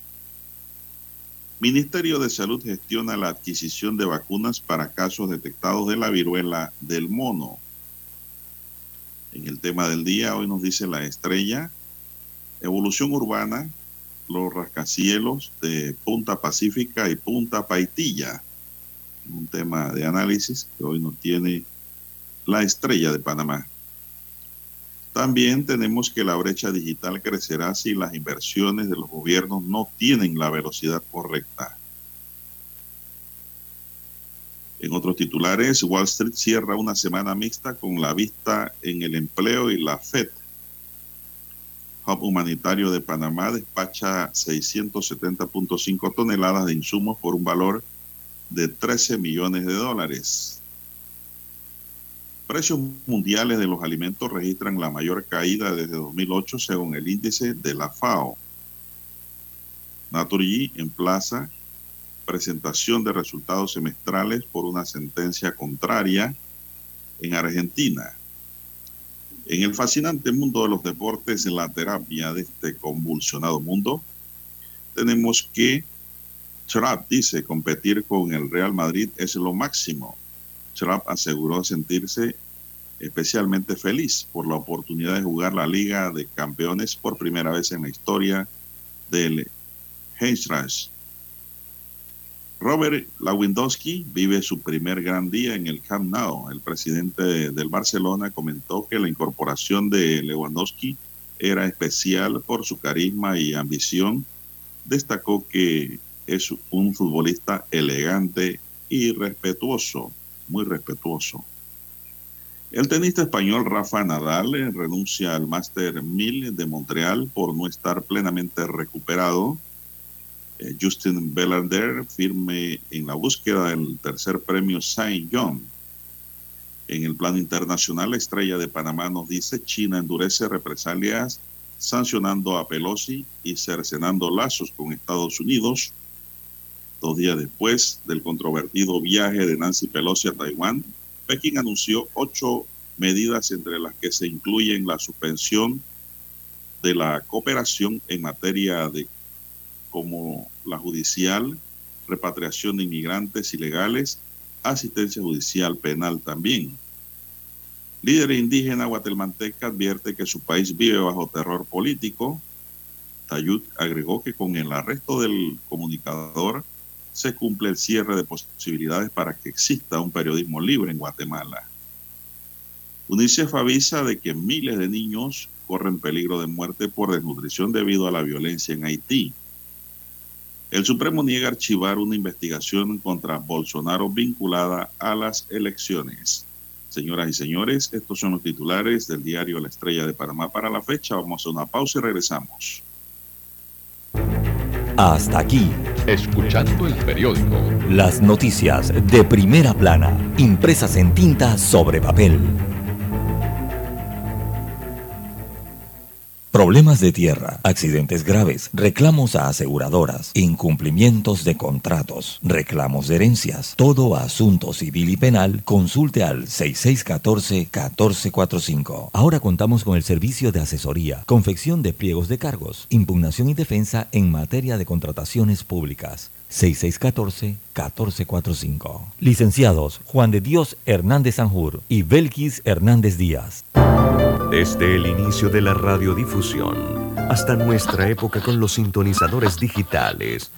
[1.58, 7.08] Ministerio de Salud gestiona la adquisición de vacunas para casos detectados de la viruela del
[7.08, 7.58] mono.
[9.32, 11.72] En el tema del día, hoy nos dice la estrella,
[12.60, 13.68] evolución urbana,
[14.32, 18.42] los rascacielos de Punta Pacífica y Punta Paitilla.
[19.30, 21.64] Un tema de análisis que hoy nos tiene
[22.46, 23.66] la estrella de Panamá.
[25.12, 30.38] También tenemos que la brecha digital crecerá si las inversiones de los gobiernos no tienen
[30.38, 31.76] la velocidad correcta.
[34.80, 39.70] En otros titulares, Wall Street cierra una semana mixta con la vista en el empleo
[39.70, 40.30] y la FED.
[42.06, 47.84] Hub Humanitario de Panamá despacha 670.5 toneladas de insumos por un valor
[48.50, 50.60] de 13 millones de dólares.
[52.46, 57.74] Precios mundiales de los alimentos registran la mayor caída desde 2008 según el índice de
[57.74, 58.36] la FAO.
[60.10, 61.48] Naturgy emplaza
[62.26, 66.34] presentación de resultados semestrales por una sentencia contraria
[67.20, 68.12] en Argentina.
[69.52, 74.02] En el fascinante mundo de los deportes, en la terapia de este convulsionado mundo,
[74.94, 75.84] tenemos que
[76.66, 80.16] Trapp dice competir con el Real Madrid es lo máximo.
[80.74, 82.34] Trapp aseguró sentirse
[82.98, 87.82] especialmente feliz por la oportunidad de jugar la Liga de Campeones por primera vez en
[87.82, 88.48] la historia
[89.10, 89.50] del
[90.18, 90.88] Eintracht.
[92.62, 96.48] Robert Lewandowski vive su primer gran día en el Camp Nou.
[96.48, 100.96] El presidente del Barcelona comentó que la incorporación de Lewandowski
[101.40, 104.24] era especial por su carisma y ambición.
[104.84, 105.98] Destacó que
[106.28, 110.12] es un futbolista elegante y respetuoso,
[110.46, 111.44] muy respetuoso.
[112.70, 118.66] El tenista español Rafa Nadal renuncia al Master 1000 de Montreal por no estar plenamente
[118.68, 119.58] recuperado.
[120.80, 125.62] Justin Belander firme en la búsqueda del tercer premio Saint John.
[126.88, 131.40] En el plano internacional, la estrella de Panamá nos dice China endurece represalias
[131.78, 135.92] sancionando a Pelosi y cercenando lazos con Estados Unidos.
[137.00, 140.84] Dos días después del controvertido viaje de Nancy Pelosi a Taiwán,
[141.26, 142.66] Pekín anunció ocho
[142.98, 145.82] medidas entre las que se incluyen la suspensión
[146.82, 149.08] de la cooperación en materia de
[149.92, 151.56] como la judicial,
[152.08, 154.18] repatriación de inmigrantes ilegales,
[154.64, 156.76] asistencia judicial penal también.
[158.02, 162.40] Líder indígena guatemalteca advierte que su país vive bajo terror político.
[163.28, 166.64] Tayud agregó que con el arresto del comunicador
[167.12, 171.68] se cumple el cierre de posibilidades para que exista un periodismo libre en Guatemala.
[173.08, 178.10] UNICEF avisa de que miles de niños corren peligro de muerte por desnutrición debido a
[178.10, 179.32] la violencia en Haití.
[180.72, 186.46] El Supremo niega archivar una investigación contra Bolsonaro vinculada a las elecciones.
[186.88, 190.80] Señoras y señores, estos son los titulares del diario La Estrella de Panamá para la
[190.80, 191.16] fecha.
[191.16, 192.82] Vamos a una pausa y regresamos.
[194.96, 195.70] Hasta aquí.
[196.06, 197.60] Escuchando el periódico.
[197.90, 202.40] Las noticias de primera plana, impresas en tinta sobre papel.
[206.52, 214.16] Problemas de tierra, accidentes graves, reclamos a aseguradoras, incumplimientos de contratos, reclamos de herencias, todo
[214.16, 219.08] asunto civil y penal, consulte al 6614-1445.
[219.14, 224.08] Ahora contamos con el servicio de asesoría, confección de pliegos de cargos, impugnación y defensa
[224.12, 226.32] en materia de contrataciones públicas.
[226.52, 229.00] 6614-1445.
[229.18, 233.64] Licenciados Juan de Dios Hernández Sanjur y Belkis Hernández Díaz.
[234.50, 240.50] Desde el inicio de la radiodifusión hasta nuestra época con los sintonizadores digitales.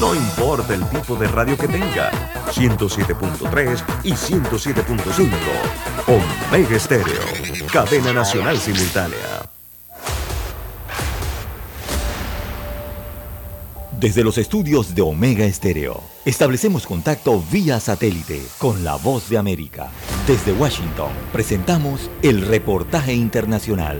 [0.00, 2.12] No importa el tipo de radio que tenga,
[2.52, 5.28] 107.3 y 107.5.
[6.06, 7.22] Omega Estéreo,
[7.72, 9.57] cadena nacional simultánea.
[13.98, 19.90] Desde los estudios de Omega Estéreo, establecemos contacto vía satélite con la voz de América.
[20.24, 23.98] Desde Washington, presentamos el reportaje internacional.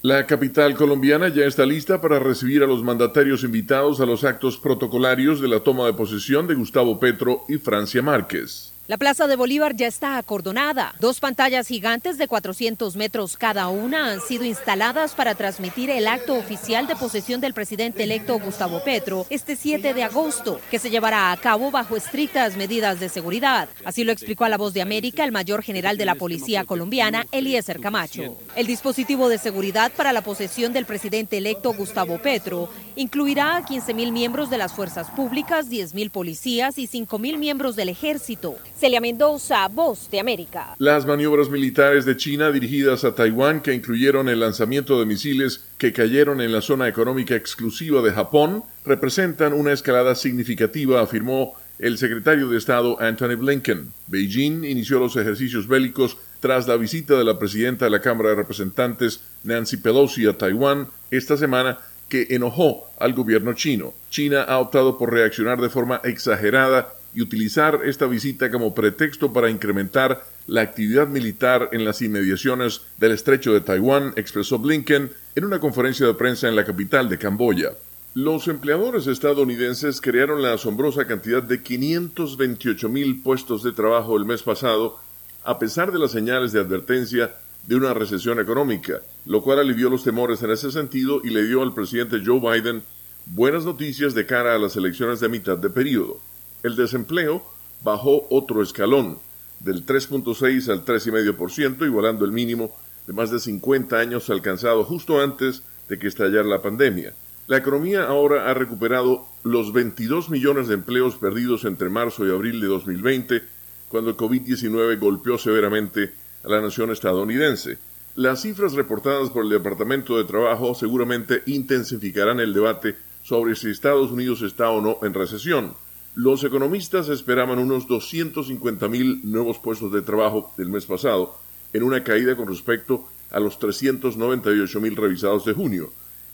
[0.00, 4.56] La capital colombiana ya está lista para recibir a los mandatarios invitados a los actos
[4.56, 8.69] protocolarios de la toma de posesión de Gustavo Petro y Francia Márquez.
[8.90, 10.96] La Plaza de Bolívar ya está acordonada.
[10.98, 16.34] Dos pantallas gigantes de 400 metros cada una han sido instaladas para transmitir el acto
[16.34, 21.30] oficial de posesión del presidente electo Gustavo Petro este 7 de agosto, que se llevará
[21.30, 23.68] a cabo bajo estrictas medidas de seguridad.
[23.84, 27.26] Así lo explicó a La Voz de América el mayor general de la Policía colombiana,
[27.30, 28.38] Eliezer Camacho.
[28.56, 34.10] El dispositivo de seguridad para la posesión del presidente electo Gustavo Petro incluirá a 15.000
[34.10, 38.56] miembros de las fuerzas públicas, 10.000 policías y 5.000 miembros del ejército.
[38.80, 40.74] Celia Mendoza, Voz de América.
[40.78, 45.92] Las maniobras militares de China dirigidas a Taiwán, que incluyeron el lanzamiento de misiles que
[45.92, 52.48] cayeron en la zona económica exclusiva de Japón, representan una escalada significativa, afirmó el secretario
[52.48, 53.92] de Estado Anthony Blinken.
[54.06, 58.36] Beijing inició los ejercicios bélicos tras la visita de la presidenta de la Cámara de
[58.36, 61.76] Representantes, Nancy Pelosi, a Taiwán esta semana
[62.08, 63.92] que enojó al gobierno chino.
[64.08, 69.50] China ha optado por reaccionar de forma exagerada y utilizar esta visita como pretexto para
[69.50, 75.60] incrementar la actividad militar en las inmediaciones del estrecho de Taiwán, expresó Blinken en una
[75.60, 77.72] conferencia de prensa en la capital de Camboya.
[78.14, 84.42] Los empleadores estadounidenses crearon la asombrosa cantidad de 528 mil puestos de trabajo el mes
[84.42, 84.98] pasado,
[85.44, 87.32] a pesar de las señales de advertencia
[87.66, 91.62] de una recesión económica, lo cual alivió los temores en ese sentido y le dio
[91.62, 92.82] al presidente Joe Biden
[93.26, 96.20] buenas noticias de cara a las elecciones de mitad de periodo.
[96.62, 97.42] El desempleo
[97.82, 99.18] bajó otro escalón,
[99.60, 102.74] del 3.6 al 3,5%, igualando el mínimo
[103.06, 107.14] de más de 50 años alcanzado justo antes de que estallara la pandemia.
[107.46, 112.60] La economía ahora ha recuperado los 22 millones de empleos perdidos entre marzo y abril
[112.60, 113.42] de 2020,
[113.88, 116.12] cuando el COVID-19 golpeó severamente
[116.44, 117.78] a la nación estadounidense.
[118.14, 124.10] Las cifras reportadas por el Departamento de Trabajo seguramente intensificarán el debate sobre si Estados
[124.10, 125.74] Unidos está o no en recesión.
[126.14, 131.38] Los economistas esperaban unos 250 mil nuevos puestos de trabajo del mes pasado,
[131.72, 135.92] en una caída con respecto a los 398 mil revisados de junio.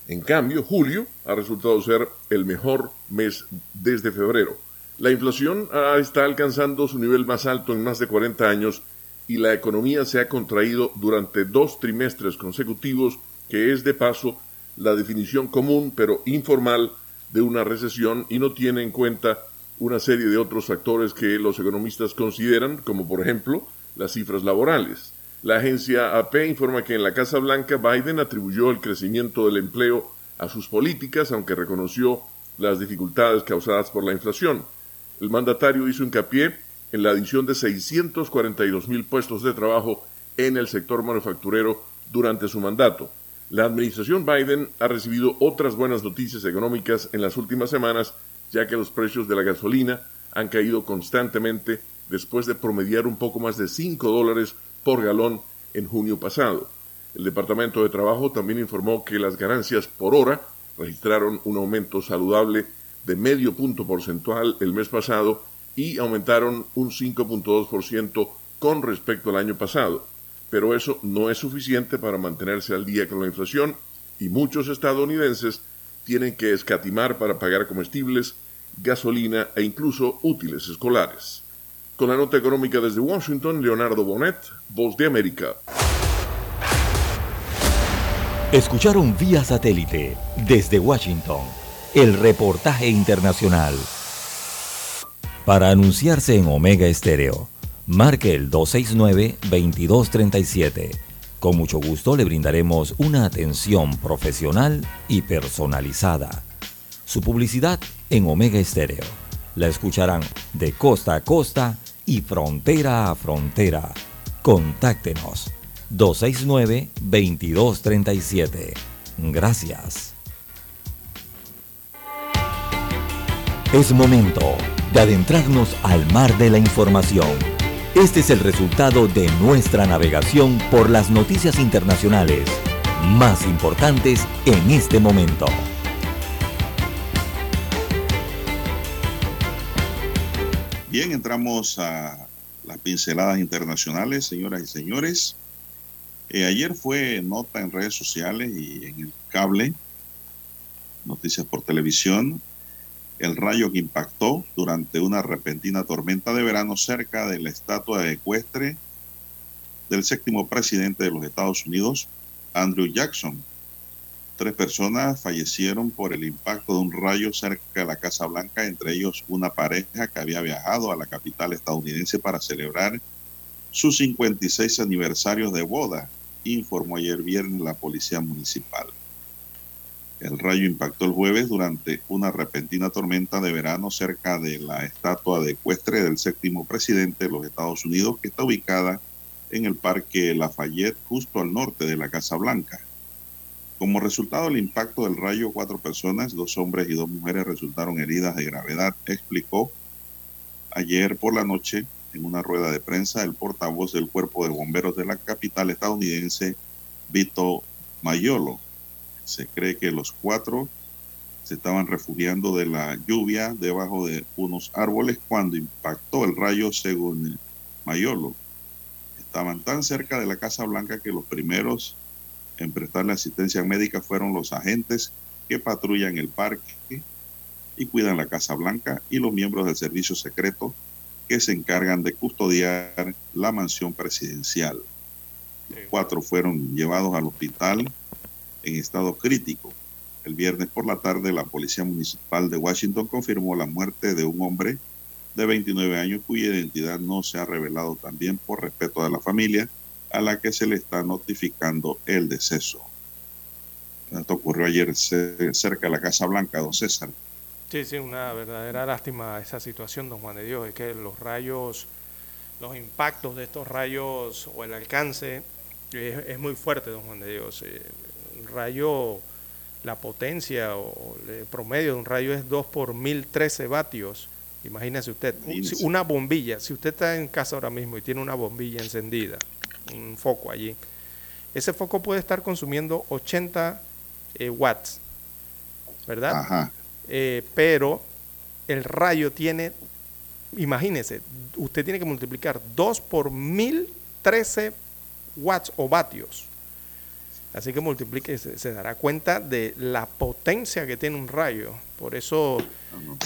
[0.09, 3.45] En cambio, julio ha resultado ser el mejor mes
[3.75, 4.57] desde febrero.
[4.99, 8.83] La inflación está alcanzando su nivel más alto en más de 40 años
[9.29, 13.19] y la economía se ha contraído durante dos trimestres consecutivos,
[13.51, 14.41] que es de paso
[14.77, 16.93] la definición común pero informal
[17.33, 19.39] de una recesión y no tiene en cuenta
[19.79, 23.67] una serie de otros factores que los economistas consideran, como por ejemplo
[23.97, 25.13] las cifras laborales.
[25.43, 30.11] La agencia AP informa que en la Casa Blanca Biden atribuyó el crecimiento del empleo
[30.39, 32.23] a sus políticas, aunque reconoció
[32.59, 34.65] las dificultades causadas por la inflación.
[35.21, 36.57] El mandatario hizo hincapié
[36.93, 41.83] en la adición de 642 mil puestos de trabajo en el sector manufacturero
[42.13, 43.11] durante su mandato.
[43.51, 48.15] La administración Biden ha recibido otras buenas noticias económicas en las últimas semanas,
[48.57, 50.01] ya que los precios de la gasolina
[50.33, 55.43] han caído constantemente después de promediar un poco más de 5 dólares por galón
[55.75, 56.71] en junio pasado.
[57.15, 60.41] El Departamento de Trabajo también informó que las ganancias por hora
[60.79, 62.65] registraron un aumento saludable
[63.05, 65.43] de medio punto porcentual el mes pasado
[65.75, 68.29] y aumentaron un 5.2%
[68.59, 70.07] con respecto al año pasado.
[70.49, 73.77] Pero eso no es suficiente para mantenerse al día con la inflación
[74.19, 75.61] y muchos estadounidenses
[76.05, 78.37] tienen que escatimar para pagar comestibles,
[78.77, 81.45] gasolina e incluso útiles escolares.
[81.97, 84.37] Con la nota económica desde Washington, Leonardo Bonet,
[84.69, 85.57] Voz de América.
[88.53, 90.17] Escucharon vía satélite
[90.47, 91.41] desde Washington
[91.95, 93.75] el reportaje internacional.
[95.47, 97.49] Para anunciarse en Omega Estéreo,
[97.87, 100.91] marque el 269-2237.
[101.41, 106.43] Con mucho gusto le brindaremos una atención profesional y personalizada.
[107.07, 107.79] Su publicidad
[108.11, 109.05] en Omega Estéreo.
[109.55, 110.23] La escucharán
[110.53, 113.95] de costa a costa y frontera a frontera.
[114.43, 115.53] Contáctenos
[115.95, 118.75] 269-2237.
[119.19, 120.15] Gracias.
[123.73, 124.57] Es momento
[124.93, 127.39] de adentrarnos al mar de la información.
[127.95, 132.51] Este es el resultado de nuestra navegación por las noticias internacionales
[133.11, 135.47] más importantes en este momento.
[140.97, 142.27] Bien, entramos a
[142.65, 145.37] las pinceladas internacionales, señoras y señores.
[146.31, 149.75] Eh, ayer fue nota en redes sociales y en el cable,
[151.05, 152.41] noticias por televisión,
[153.19, 158.79] el rayo que impactó durante una repentina tormenta de verano cerca de la estatua ecuestre
[159.91, 162.09] del séptimo presidente de los Estados Unidos,
[162.55, 163.45] Andrew Jackson.
[164.37, 168.93] Tres personas fallecieron por el impacto de un rayo cerca de la Casa Blanca, entre
[168.93, 173.01] ellos una pareja que había viajado a la capital estadounidense para celebrar
[173.71, 176.11] su 56 aniversario de boda,
[176.45, 178.87] informó ayer viernes la policía municipal.
[180.21, 185.41] El rayo impactó el jueves durante una repentina tormenta de verano cerca de la estatua
[185.41, 189.01] de ecuestre del séptimo presidente de los Estados Unidos, que está ubicada
[189.51, 192.86] en el Parque Lafayette, justo al norte de la Casa Blanca.
[193.79, 198.35] Como resultado del impacto del rayo, cuatro personas, dos hombres y dos mujeres, resultaron heridas
[198.35, 199.71] de gravedad, explicó
[200.71, 201.85] ayer por la noche
[202.15, 206.57] en una rueda de prensa el portavoz del Cuerpo de Bomberos de la capital estadounidense,
[207.11, 207.63] Vito
[208.01, 208.59] Mayolo.
[209.25, 210.69] Se cree que los cuatro
[211.43, 217.39] se estaban refugiando de la lluvia debajo de unos árboles cuando impactó el rayo, según
[217.85, 218.35] Mayolo.
[219.19, 221.95] Estaban tan cerca de la Casa Blanca que los primeros
[222.59, 225.13] en prestarle asistencia médica fueron los agentes
[225.49, 227.03] que patrullan el parque
[227.77, 230.75] y cuidan la Casa Blanca y los miembros del servicio secreto
[231.29, 234.81] que se encargan de custodiar la mansión presidencial.
[235.69, 237.91] Los cuatro fueron llevados al hospital
[238.63, 239.73] en estado crítico.
[240.25, 244.41] El viernes por la tarde, la Policía Municipal de Washington confirmó la muerte de un
[244.41, 244.79] hombre
[245.35, 249.69] de 29 años cuya identidad no se ha revelado también por respeto a la familia
[250.17, 252.81] a la que se le está notificando el deceso.
[254.11, 257.11] Esto ocurrió ayer cerca de la Casa Blanca, don César.
[257.71, 261.87] Sí, sí, una verdadera lástima esa situación, don Juan de Dios, es que los rayos,
[262.61, 265.43] los impactos de estos rayos o el alcance
[265.93, 267.63] es, muy fuerte, don Juan de Dios.
[267.63, 267.83] Eh,
[268.39, 269.19] el rayo,
[269.85, 274.31] la potencia o el promedio de un rayo es 2 por 1013 vatios.
[274.65, 275.35] Imagínese usted,
[275.83, 279.39] una bombilla, si usted está en casa ahora mismo y tiene una bombilla encendida,
[279.95, 280.77] un foco allí,
[281.55, 283.81] ese foco puede estar consumiendo 80
[284.35, 285.01] eh, watts,
[286.07, 286.41] ¿verdad?
[286.41, 286.73] Ajá.
[287.09, 288.03] Eh, pero
[288.69, 289.73] el rayo tiene,
[290.57, 291.23] imagínese,
[291.57, 294.73] usted tiene que multiplicar 2 por 1013
[295.37, 296.47] watts o vatios.
[297.57, 301.73] Así que multiplique, se, se, dará cuenta de la potencia que tiene un rayo.
[301.99, 302.59] Por eso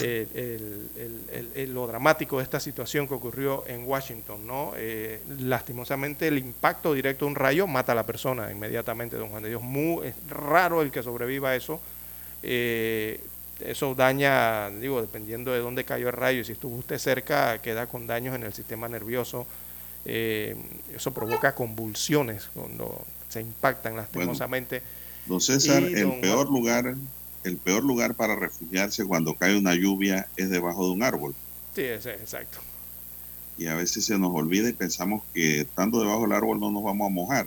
[0.01, 4.73] eh, lo dramático de esta situación que ocurrió en Washington, ¿no?
[4.77, 9.43] Eh, lastimosamente el impacto directo de un rayo mata a la persona inmediatamente, don Juan
[9.43, 9.63] de Dios.
[9.63, 11.81] Muy, es raro el que sobreviva a eso.
[12.45, 13.21] Eh,
[13.59, 18.07] eso daña, digo, dependiendo de dónde cayó el rayo, si estuvo usted cerca, queda con
[18.07, 19.45] daños en el sistema nervioso.
[20.05, 24.83] eso provoca convulsiones cuando se impactan lastimosamente.
[25.27, 26.95] don César, el peor lugar
[27.45, 31.35] el peor lugar para refugiarse cuando cae una lluvia es debajo de un árbol.
[31.75, 32.59] Sí, exacto.
[33.57, 36.83] Y a veces se nos olvida y pensamos que estando debajo del árbol no nos
[36.83, 37.47] vamos a mojar.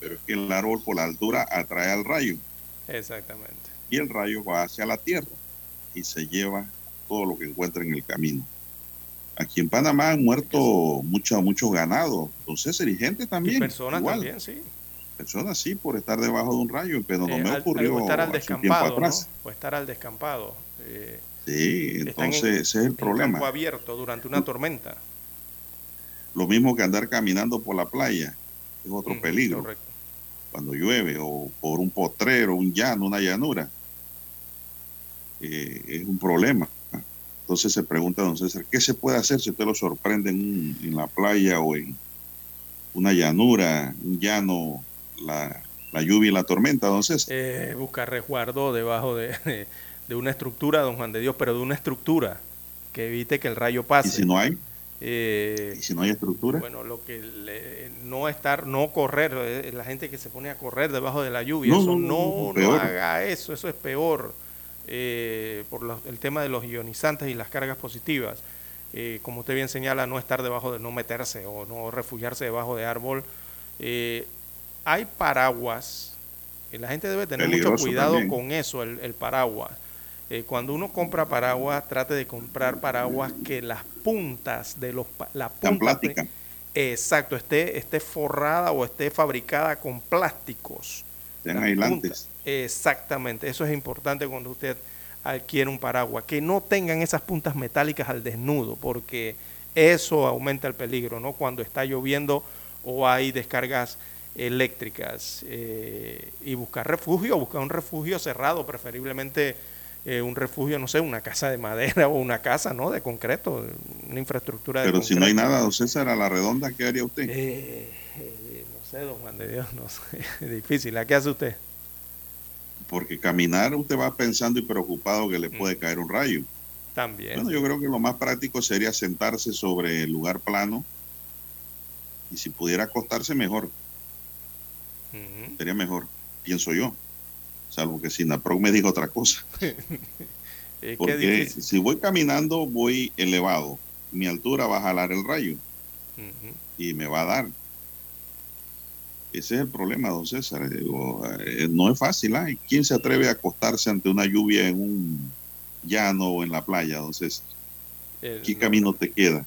[0.00, 2.36] Pero es que el árbol por la altura atrae al rayo.
[2.88, 3.54] Exactamente.
[3.90, 5.28] Y el rayo va hacia la tierra
[5.94, 6.66] y se lleva
[7.08, 8.44] todo lo que encuentra en el camino.
[9.36, 12.30] Aquí en Panamá han muerto mucho, mucho ganado.
[12.40, 13.56] Entonces, y gente también.
[13.56, 14.62] Y personas también, sí
[15.16, 17.96] personas sí por estar debajo de un rayo, pero no me ocurrió.
[17.96, 19.10] O estar al descampado, ¿no?
[19.42, 20.54] O estar al descampado.
[20.84, 23.38] Eh, sí, entonces ese es el problema.
[23.46, 24.96] Abierto durante una tormenta.
[26.34, 28.34] Lo mismo que andar caminando por la playa,
[28.84, 29.60] es otro mm, peligro.
[29.62, 29.84] Correcto.
[30.52, 33.68] Cuando llueve, o por un potrero, un llano, una llanura,
[35.40, 36.68] eh, es un problema.
[37.40, 40.96] Entonces se pregunta, don César, ¿qué se puede hacer si usted lo sorprende en, en
[40.96, 41.96] la playa o en
[42.94, 44.82] una llanura, un llano
[45.22, 45.62] la,
[46.02, 49.66] lluvia y la tormenta, entonces Eh, buscar resguardo debajo de,
[50.10, 52.40] una estructura, don Juan de Dios, pero de una estructura
[52.92, 54.08] que evite que el rayo pase.
[54.08, 54.56] ¿Y si no hay?
[55.00, 56.58] Eh, ¿Y si no hay estructura?
[56.58, 60.90] Bueno, lo que no estar, no correr, eh, la gente que se pone a correr
[60.90, 64.32] debajo de la lluvia, no, eso no, no, haga eso, eso es peor
[64.86, 68.42] eh, por el tema de los ionizantes y las cargas positivas.
[69.20, 72.86] como usted bien señala, no estar debajo de, no meterse o no refugiarse debajo de
[72.86, 73.22] árbol
[74.86, 76.12] hay paraguas,
[76.72, 79.72] y la gente debe tener mucho cuidado con eso, el, paraguas.
[80.30, 85.06] Eh, cuando uno compra paraguas, trate de comprar paraguas que las puntas de los...
[85.34, 86.00] La punta
[86.72, 91.04] exacto, esté, esté forrada o esté fabricada con plásticos.
[91.44, 92.28] Aislantes.
[92.44, 94.76] exactamente, eso es importante cuando usted
[95.24, 99.34] adquiere un paraguas, que no tengan esas puntas metálicas al desnudo, porque
[99.74, 101.32] eso aumenta el peligro, ¿no?
[101.32, 102.44] Cuando está lloviendo
[102.84, 103.98] o hay descargas
[104.36, 109.56] eléctricas eh, y buscar refugio, buscar un refugio cerrado, preferiblemente
[110.04, 112.90] eh, un refugio, no sé, una casa de madera o una casa, ¿no?
[112.90, 113.66] De concreto,
[114.08, 117.04] una infraestructura de Pero si no hay nada, don César, a la redonda, ¿qué haría
[117.04, 117.28] usted?
[117.28, 120.96] Eh, no sé, don Juan de Dios, no sé, es difícil.
[120.96, 121.56] ¿A qué hace usted?
[122.88, 125.78] Porque caminar usted va pensando y preocupado que le puede mm.
[125.78, 126.42] caer un rayo.
[126.94, 127.34] También.
[127.34, 130.84] Bueno, yo creo que lo más práctico sería sentarse sobre el lugar plano
[132.30, 133.70] y si pudiera acostarse mejor
[135.56, 136.06] Sería mejor,
[136.42, 136.94] pienso yo.
[137.68, 139.44] Salvo que Sinaproc me diga otra cosa.
[140.98, 143.78] Porque si voy caminando, voy elevado.
[144.12, 145.56] Mi altura va a jalar el rayo.
[146.78, 147.48] Y me va a dar.
[149.32, 150.70] Ese es el problema, don César.
[150.72, 152.36] Eh, no es fácil.
[152.36, 152.58] ¿eh?
[152.68, 155.32] ¿Quién se atreve a acostarse ante una lluvia en un
[155.82, 157.46] llano o en la playa, don César?
[158.44, 159.44] ¿Qué camino te queda?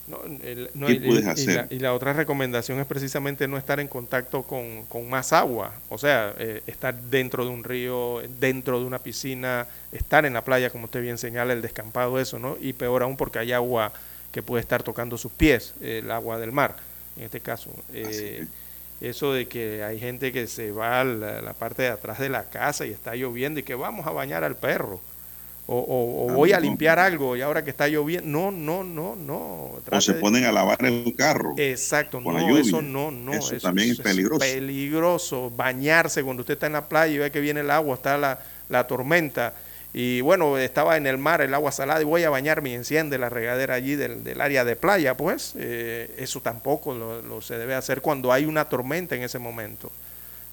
[0.87, 1.67] ¿Qué puedes hacer?
[1.69, 6.33] Y la, otra recomendación es precisamente no estar en contacto con, más agua, o sea,
[6.37, 10.85] eh, estar dentro de un río, dentro de una piscina, estar en la playa, como
[10.85, 12.57] usted bien señala, el descampado, eso, ¿no?
[12.59, 13.91] Y peor aún porque hay agua
[14.31, 16.75] que puede estar tocando sus pies, el agua del mar,
[17.17, 17.71] en este caso.
[17.93, 18.45] Eh,
[19.01, 22.43] eso de que hay gente que se va a la parte de atrás de la
[22.43, 24.99] casa y está lloviendo y que vamos a bañar al perro
[25.71, 28.27] o, voy a limpiar algo y ahora que está lloviendo.
[28.27, 29.79] No, no, no, no.
[29.91, 31.53] o se ponen a lavar el carro.
[31.57, 33.33] Exacto, no, eso no, no.
[33.33, 34.39] Eso, también es peligroso.
[34.39, 35.51] peligroso.
[35.55, 38.39] Bañarse cuando usted está en la playa y ve que viene el agua, está la,
[38.67, 39.53] la tormenta.
[39.93, 43.17] Y bueno, estaba en el mar, el agua salada, y voy a bañarme y enciende
[43.17, 47.57] la regadera allí del, del área de playa, pues eh, eso tampoco lo, lo, se
[47.57, 49.91] debe hacer cuando hay una tormenta en ese momento.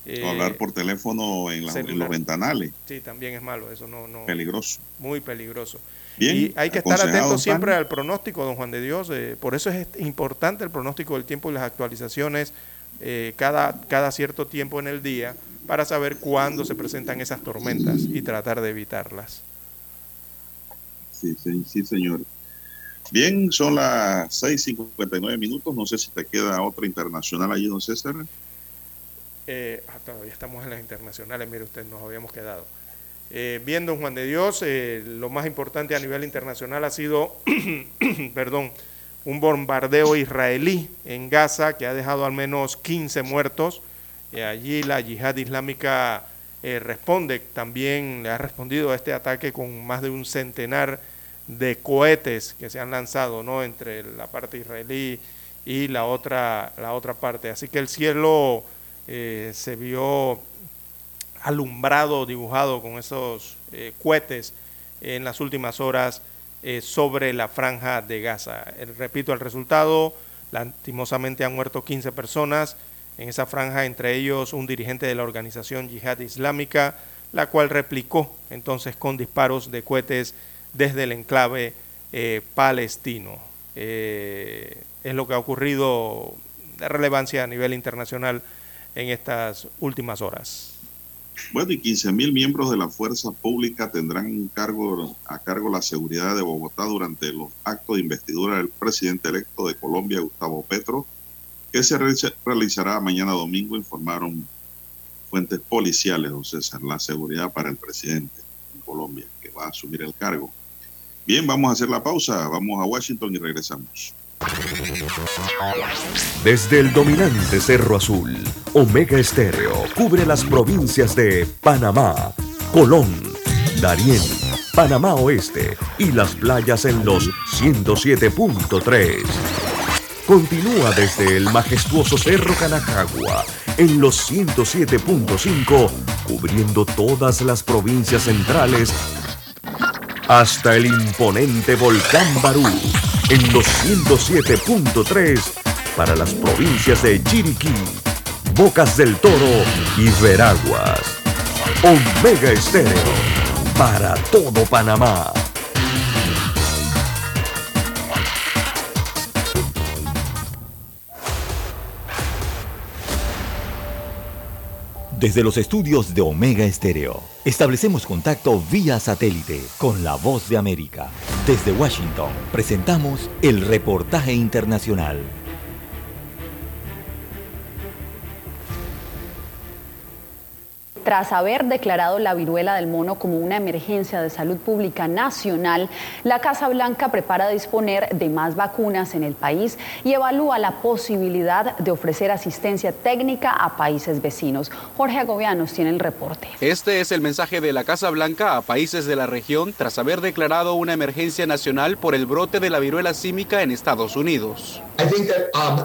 [0.08, 2.72] Eh, hablar por teléfono en, los ventanales.
[2.86, 4.24] Sí, también es malo, eso no, no.
[4.24, 4.78] Peligroso.
[5.00, 5.80] Muy peligroso.
[6.16, 9.10] Bien, y hay que estar atentos siempre al pronóstico, don Juan de Dios.
[9.12, 12.52] Eh, por eso es importante el pronóstico del tiempo y las actualizaciones
[13.00, 15.34] eh, cada, cada cierto tiempo en el día
[15.66, 19.42] para saber cuándo se presentan esas tormentas y tratar de evitarlas.
[21.10, 22.20] Sí, sí, sí señor.
[23.10, 25.74] Bien, son las 6.59 minutos.
[25.74, 28.14] No sé si te queda otra internacional allí, don César.
[29.48, 32.66] Eh, ah, todavía estamos en las internacionales, mire usted, nos habíamos quedado.
[33.30, 37.36] Eh, bien, don Juan de Dios, eh, lo más importante a nivel internacional ha sido,
[38.34, 38.72] perdón,
[39.24, 43.82] un bombardeo israelí en Gaza que ha dejado al menos 15 muertos.
[44.32, 46.24] Y allí la yihad islámica
[46.62, 50.98] responde, también le ha respondido a este ataque con más de un centenar
[51.46, 53.62] de cohetes que se han lanzado ¿no?
[53.62, 55.20] entre la parte israelí
[55.64, 57.50] y la otra, la otra parte.
[57.50, 58.64] Así que el cielo
[59.08, 60.40] eh, se vio
[61.42, 64.52] alumbrado, dibujado con esos eh, cohetes
[65.00, 66.22] en las últimas horas
[66.62, 68.64] eh, sobre la franja de Gaza.
[68.98, 70.12] repito, el resultado,
[70.50, 72.76] lastimosamente han muerto 15 personas
[73.18, 76.96] en esa franja, entre ellos un dirigente de la organización Yihad Islámica,
[77.32, 80.34] la cual replicó entonces con disparos de cohetes
[80.72, 81.74] desde el enclave
[82.54, 83.38] palestino.
[83.74, 86.34] es lo que ha ocurrido
[86.78, 88.42] de relevancia a nivel internacional
[88.96, 90.72] en estas últimas horas.
[91.52, 96.34] Bueno, y 15 mil miembros de la fuerza pública tendrán cargo, a cargo la seguridad
[96.34, 101.06] de Bogotá durante los actos de investidura del presidente electo de Colombia, Gustavo Petro,
[101.70, 101.98] que se
[102.44, 104.48] realizará mañana domingo, informaron
[105.28, 108.40] fuentes policiales, don César, la seguridad para el presidente
[108.72, 110.50] de Colombia, que va a asumir el cargo.
[111.26, 114.14] Bien, vamos a hacer la pausa, vamos a Washington y regresamos.
[116.44, 118.36] Desde el dominante Cerro Azul,
[118.72, 122.32] Omega Estéreo cubre las provincias de Panamá,
[122.72, 123.08] Colón,
[123.80, 124.22] Darién,
[124.74, 127.28] Panamá Oeste y las playas en los
[127.60, 129.24] 107.3.
[130.26, 133.44] Continúa desde el majestuoso Cerro Canajagua
[133.76, 135.90] en los 107.5,
[136.26, 138.92] cubriendo todas las provincias centrales
[140.28, 142.64] hasta el imponente volcán Barú
[143.28, 145.40] en los 107.3
[145.96, 147.74] para las provincias de Chiriquí,
[148.54, 149.64] Bocas del Toro
[149.98, 151.00] y Veraguas.
[151.82, 152.92] Omega Estéreo
[153.76, 155.32] para todo Panamá.
[165.18, 171.10] Desde los estudios de Omega Estéreo, establecemos contacto vía satélite con la voz de América.
[171.46, 175.20] Desde Washington, presentamos el reportaje internacional.
[181.06, 185.88] Tras haber declarado la viruela del mono como una emergencia de salud pública nacional,
[186.24, 191.78] la Casa Blanca prepara disponer de más vacunas en el país y evalúa la posibilidad
[191.78, 194.72] de ofrecer asistencia técnica a países vecinos.
[194.96, 196.48] Jorge Agobianos tiene el reporte.
[196.60, 200.20] Este es el mensaje de la Casa Blanca a países de la región tras haber
[200.20, 204.82] declarado una emergencia nacional por el brote de la viruela símica en Estados Unidos.
[204.98, 205.84] Um,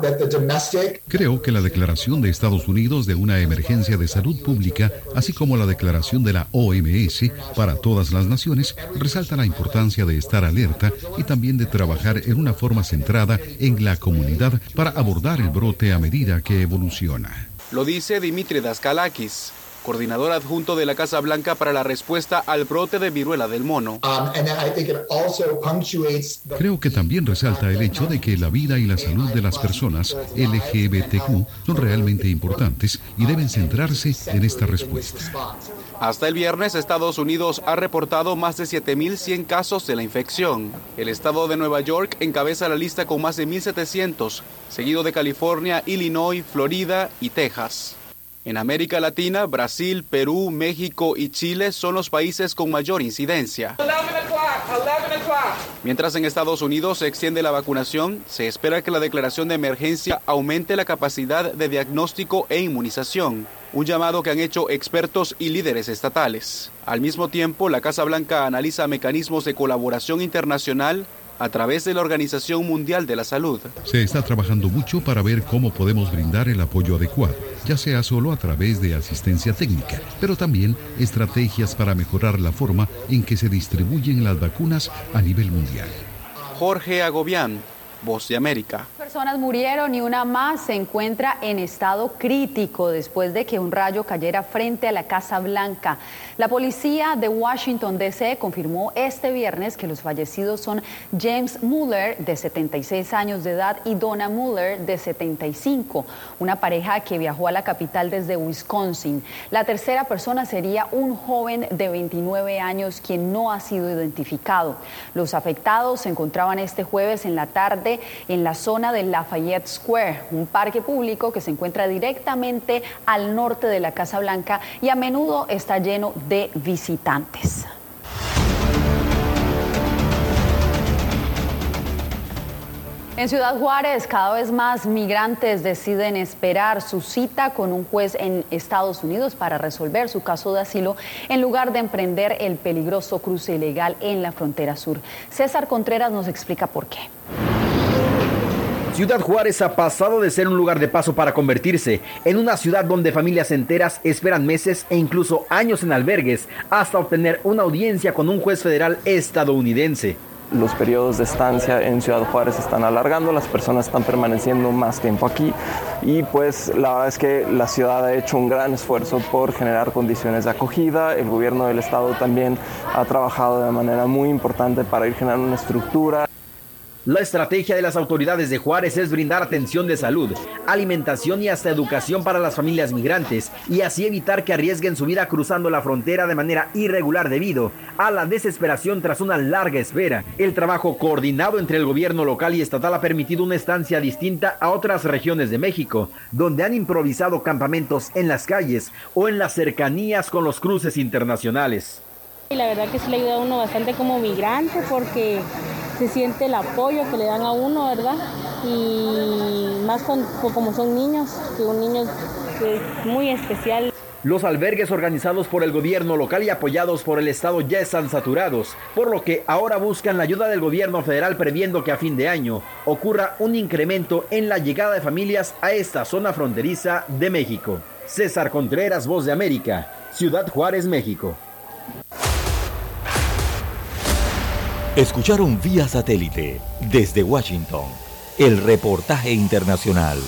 [1.07, 5.57] Creo que la declaración de Estados Unidos de una emergencia de salud pública así como
[5.57, 10.91] la declaración de la OMS para todas las naciones, resalta la importancia de estar alerta
[11.17, 15.93] y también de trabajar en una forma centrada en la comunidad para abordar el brote
[15.93, 17.49] a medida que evoluciona.
[17.71, 22.99] Lo dice Dimitri Daskalakis, coordinador adjunto de la Casa Blanca para la respuesta al brote
[22.99, 23.99] de viruela del mono.
[24.03, 24.31] Um,
[26.57, 29.57] Creo que también resalta el hecho de que la vida y la salud de las
[29.57, 35.19] personas LGBTQ son realmente importantes y deben centrarse en esta respuesta.
[35.99, 40.71] Hasta el viernes, Estados Unidos ha reportado más de 7.100 casos de la infección.
[40.97, 45.83] El estado de Nueva York encabeza la lista con más de 1.700, seguido de California,
[45.85, 47.97] Illinois, Florida y Texas.
[48.43, 53.77] En América Latina, Brasil, Perú, México y Chile son los países con mayor incidencia.
[55.83, 60.21] Mientras en Estados Unidos se extiende la vacunación, se espera que la declaración de emergencia
[60.25, 65.87] aumente la capacidad de diagnóstico e inmunización, un llamado que han hecho expertos y líderes
[65.87, 66.71] estatales.
[66.87, 71.05] Al mismo tiempo, la Casa Blanca analiza mecanismos de colaboración internacional
[71.41, 73.59] a través de la Organización Mundial de la Salud.
[73.83, 77.33] Se está trabajando mucho para ver cómo podemos brindar el apoyo adecuado,
[77.65, 82.87] ya sea solo a través de asistencia técnica, pero también estrategias para mejorar la forma
[83.09, 85.87] en que se distribuyen las vacunas a nivel mundial.
[86.59, 87.59] Jorge Agobián,
[88.03, 88.87] Voz de América.
[88.97, 94.03] Personas murieron y una más se encuentra en estado crítico después de que un rayo
[94.03, 95.99] cayera frente a la Casa Blanca.
[96.37, 100.81] La policía de Washington DC confirmó este viernes que los fallecidos son
[101.15, 106.05] James Mueller, de 76 años de edad, y Donna Mueller, de 75,
[106.39, 109.23] una pareja que viajó a la capital desde Wisconsin.
[109.51, 114.77] La tercera persona sería un joven de 29 años quien no ha sido identificado.
[115.13, 117.90] Los afectados se encontraban este jueves en la tarde
[118.27, 123.67] en la zona de Lafayette Square, un parque público que se encuentra directamente al norte
[123.67, 127.65] de la Casa Blanca y a menudo está lleno de visitantes.
[133.21, 138.43] En Ciudad Juárez, cada vez más migrantes deciden esperar su cita con un juez en
[138.49, 140.95] Estados Unidos para resolver su caso de asilo
[141.29, 144.99] en lugar de emprender el peligroso cruce ilegal en la frontera sur.
[145.29, 146.97] César Contreras nos explica por qué.
[148.93, 152.83] Ciudad Juárez ha pasado de ser un lugar de paso para convertirse en una ciudad
[152.83, 158.27] donde familias enteras esperan meses e incluso años en albergues hasta obtener una audiencia con
[158.27, 160.17] un juez federal estadounidense.
[160.51, 165.25] Los periodos de estancia en Ciudad Juárez están alargando, las personas están permaneciendo más tiempo
[165.25, 165.53] aquí
[166.01, 169.93] y pues la verdad es que la ciudad ha hecho un gran esfuerzo por generar
[169.93, 172.57] condiciones de acogida, el gobierno del estado también
[172.93, 176.27] ha trabajado de manera muy importante para ir generando una estructura.
[177.03, 180.37] La estrategia de las autoridades de Juárez es brindar atención de salud,
[180.67, 185.27] alimentación y hasta educación para las familias migrantes y así evitar que arriesguen su vida
[185.27, 190.23] cruzando la frontera de manera irregular debido a la desesperación tras una larga espera.
[190.37, 194.69] El trabajo coordinado entre el gobierno local y estatal ha permitido una estancia distinta a
[194.69, 200.29] otras regiones de México, donde han improvisado campamentos en las calles o en las cercanías
[200.29, 202.03] con los cruces internacionales.
[202.51, 205.39] Y la verdad que sí le ayuda a uno bastante como migrante porque
[205.97, 208.15] se siente el apoyo que le dan a uno, ¿verdad?
[208.65, 213.93] Y más con, como son niños, que un niño es muy especial.
[214.23, 218.75] Los albergues organizados por el gobierno local y apoyados por el Estado ya están saturados,
[218.95, 222.27] por lo que ahora buscan la ayuda del gobierno federal previendo que a fin de
[222.27, 227.79] año ocurra un incremento en la llegada de familias a esta zona fronteriza de México.
[228.05, 231.37] César Contreras, Voz de América, Ciudad Juárez, México.
[234.97, 237.85] Escucharon vía satélite desde Washington
[238.37, 240.19] el reportaje internacional.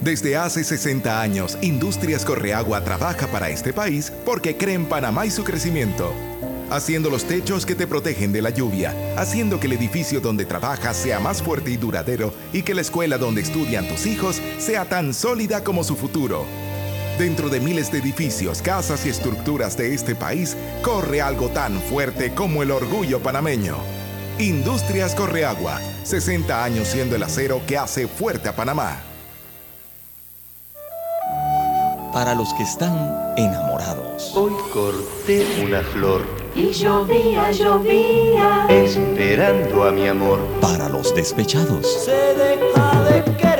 [0.00, 5.30] Desde hace 60 años, Industrias Correagua trabaja para este país porque cree en Panamá y
[5.30, 6.12] su crecimiento.
[6.70, 10.96] Haciendo los techos que te protegen de la lluvia, haciendo que el edificio donde trabajas
[10.96, 15.14] sea más fuerte y duradero y que la escuela donde estudian tus hijos sea tan
[15.14, 16.46] sólida como su futuro.
[17.18, 22.34] Dentro de miles de edificios, casas y estructuras de este país, corre algo tan fuerte
[22.34, 23.76] como el orgullo panameño.
[24.38, 28.96] Industrias Correagua, 60 años siendo el acero que hace fuerte a Panamá.
[32.12, 34.32] Para los que están enamorados.
[34.34, 36.26] Hoy corté una flor.
[36.54, 38.66] Y llovía, llovía.
[38.68, 40.38] Esperando a mi amor.
[40.60, 42.04] Para los despechados.
[42.04, 43.51] Se deja de querer,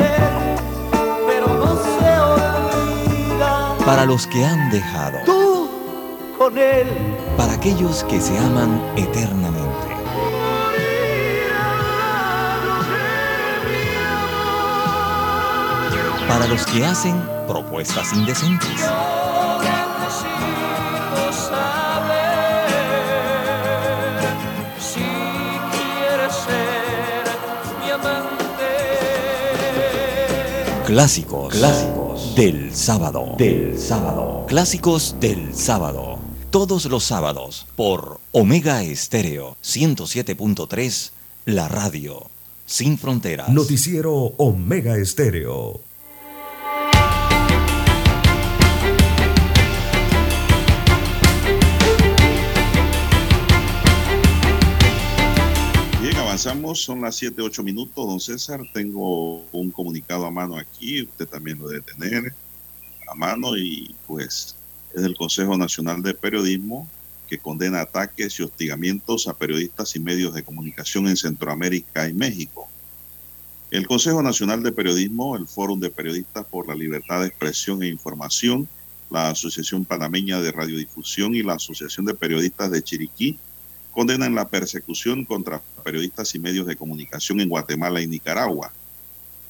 [3.92, 5.18] Para los que han dejado.
[5.26, 5.68] Tú
[6.38, 6.86] con él.
[7.36, 9.68] Para aquellos que se aman eternamente.
[16.26, 18.80] Para los que hacen propuestas indecentes.
[24.80, 25.04] Si
[25.70, 27.24] quieres ser
[27.84, 28.70] mi amante.
[30.86, 31.52] Clásicos.
[31.52, 32.01] Clásicos
[32.34, 33.34] del sábado.
[33.36, 34.46] Del sábado.
[34.48, 36.18] Clásicos del sábado.
[36.50, 41.10] Todos los sábados por Omega Estéreo 107.3,
[41.44, 42.30] la radio
[42.64, 43.48] sin fronteras.
[43.50, 45.80] Noticiero Omega Estéreo.
[56.44, 58.60] Avanzamos, son las 7, 8 minutos, don César.
[58.74, 62.34] Tengo un comunicado a mano aquí, usted también lo debe tener
[63.06, 64.56] a mano y pues
[64.92, 66.88] es del Consejo Nacional de Periodismo
[67.28, 72.68] que condena ataques y hostigamientos a periodistas y medios de comunicación en Centroamérica y México.
[73.70, 77.86] El Consejo Nacional de Periodismo, el Fórum de Periodistas por la Libertad de Expresión e
[77.86, 78.66] Información,
[79.10, 83.38] la Asociación Panameña de Radiodifusión y la Asociación de Periodistas de Chiriquí
[83.92, 88.72] condenan la persecución contra periodistas y medios de comunicación en Guatemala y Nicaragua.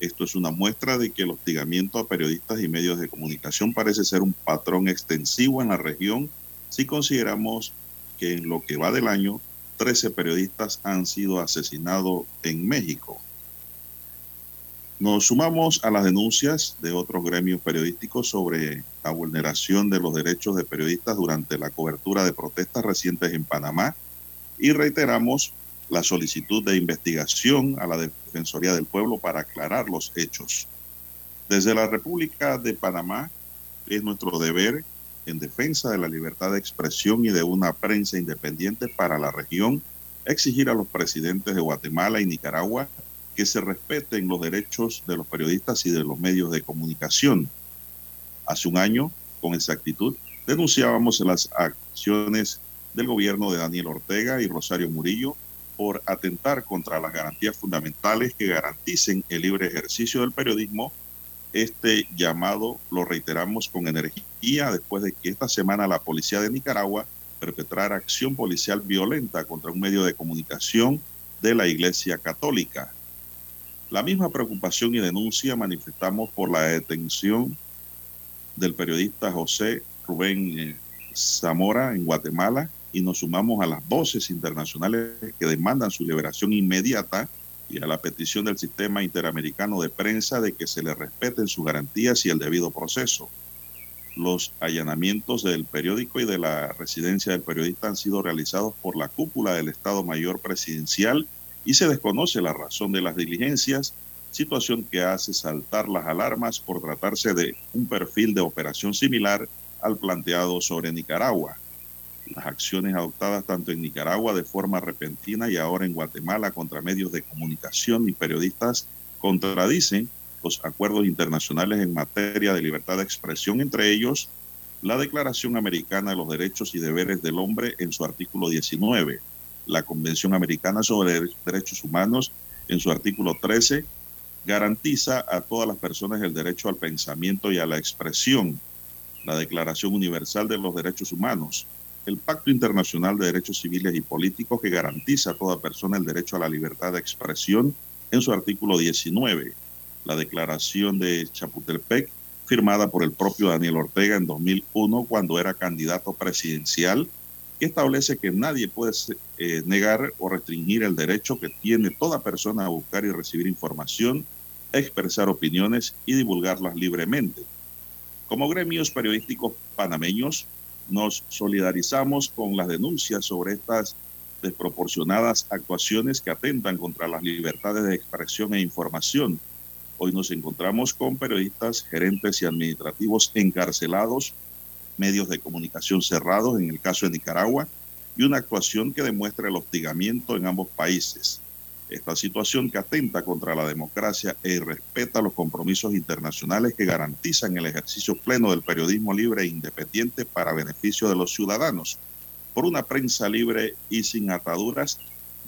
[0.01, 4.05] Esto es una muestra de que el hostigamiento a periodistas y medios de comunicación parece
[4.05, 6.29] ser un patrón extensivo en la región
[6.69, 7.73] si consideramos
[8.19, 9.41] que en lo que va del año,
[9.77, 13.21] 13 periodistas han sido asesinados en México.
[14.99, 20.57] Nos sumamos a las denuncias de otros gremios periodísticos sobre la vulneración de los derechos
[20.57, 23.95] de periodistas durante la cobertura de protestas recientes en Panamá
[24.63, 25.53] y reiteramos
[25.91, 30.69] la solicitud de investigación a la Defensoría del Pueblo para aclarar los hechos.
[31.49, 33.29] Desde la República de Panamá
[33.89, 34.85] es nuestro deber
[35.27, 39.83] en defensa de la libertad de expresión y de una prensa independiente para la región,
[40.27, 42.89] exigir a los presidentes de Guatemala y Nicaragua
[43.35, 47.51] que se respeten los derechos de los periodistas y de los medios de comunicación.
[48.47, 49.11] Hace un año,
[49.41, 50.15] con exactitud,
[50.47, 52.61] denunciábamos las acciones
[52.95, 55.37] del gobierno de Daniel Ortega y Rosario Murillo
[55.77, 60.93] por atentar contra las garantías fundamentales que garanticen el libre ejercicio del periodismo.
[61.53, 67.07] Este llamado lo reiteramos con energía después de que esta semana la policía de Nicaragua
[67.41, 71.01] perpetrara acción policial violenta contra un medio de comunicación
[71.41, 72.93] de la Iglesia Católica.
[73.91, 77.57] La misma preocupación y denuncia manifestamos por la detención
[78.57, 80.77] del periodista José Rubén eh,
[81.15, 87.29] Zamora en Guatemala y nos sumamos a las voces internacionales que demandan su liberación inmediata
[87.69, 91.65] y a la petición del sistema interamericano de prensa de que se le respeten sus
[91.65, 93.31] garantías y el debido proceso.
[94.15, 99.09] Los allanamientos del periódico y de la residencia del periodista han sido realizados por la
[99.09, 101.27] cúpula del Estado Mayor Presidencial
[101.65, 103.95] y se desconoce la razón de las diligencias,
[104.31, 109.49] situación que hace saltar las alarmas por tratarse de un perfil de operación similar
[109.81, 111.57] al planteado sobre Nicaragua.
[112.27, 117.13] Las acciones adoptadas tanto en Nicaragua de forma repentina y ahora en Guatemala contra medios
[117.13, 118.87] de comunicación y periodistas
[119.19, 120.09] contradicen
[120.43, 124.29] los acuerdos internacionales en materia de libertad de expresión, entre ellos
[124.83, 129.21] la Declaración Americana de los Derechos y Deberes del Hombre en su artículo 19
[129.67, 132.33] la Convención Americana sobre Derechos Humanos,
[132.69, 133.85] en su artículo 13,
[134.45, 138.61] garantiza a todas las personas el derecho al pensamiento y a la expresión.
[139.25, 141.67] La Declaración Universal de los Derechos Humanos,
[142.07, 146.37] el Pacto Internacional de Derechos Civiles y Políticos que garantiza a toda persona el derecho
[146.37, 147.75] a la libertad de expresión
[148.11, 149.53] en su artículo 19.
[150.05, 152.11] La Declaración de Chapultepec,
[152.47, 157.09] firmada por el propio Daniel Ortega en 2001 cuando era candidato presidencial
[157.61, 158.93] que establece que nadie puede
[159.39, 164.27] eh, negar o restringir el derecho que tiene toda persona a buscar y recibir información,
[164.73, 167.43] expresar opiniones y divulgarlas libremente.
[168.27, 170.47] Como gremios periodísticos panameños,
[170.89, 173.97] nos solidarizamos con las denuncias sobre estas
[174.43, 179.39] desproporcionadas actuaciones que atentan contra las libertades de expresión e información.
[179.99, 184.35] Hoy nos encontramos con periodistas, gerentes y administrativos encarcelados
[184.97, 187.67] medios de comunicación cerrados en el caso de Nicaragua
[188.17, 191.42] y una actuación que demuestra el hostigamiento en ambos países.
[191.93, 197.67] Esta situación que atenta contra la democracia e irrespeta los compromisos internacionales que garantizan el
[197.67, 201.99] ejercicio pleno del periodismo libre e independiente para beneficio de los ciudadanos
[202.55, 205.01] por una prensa libre y sin ataduras,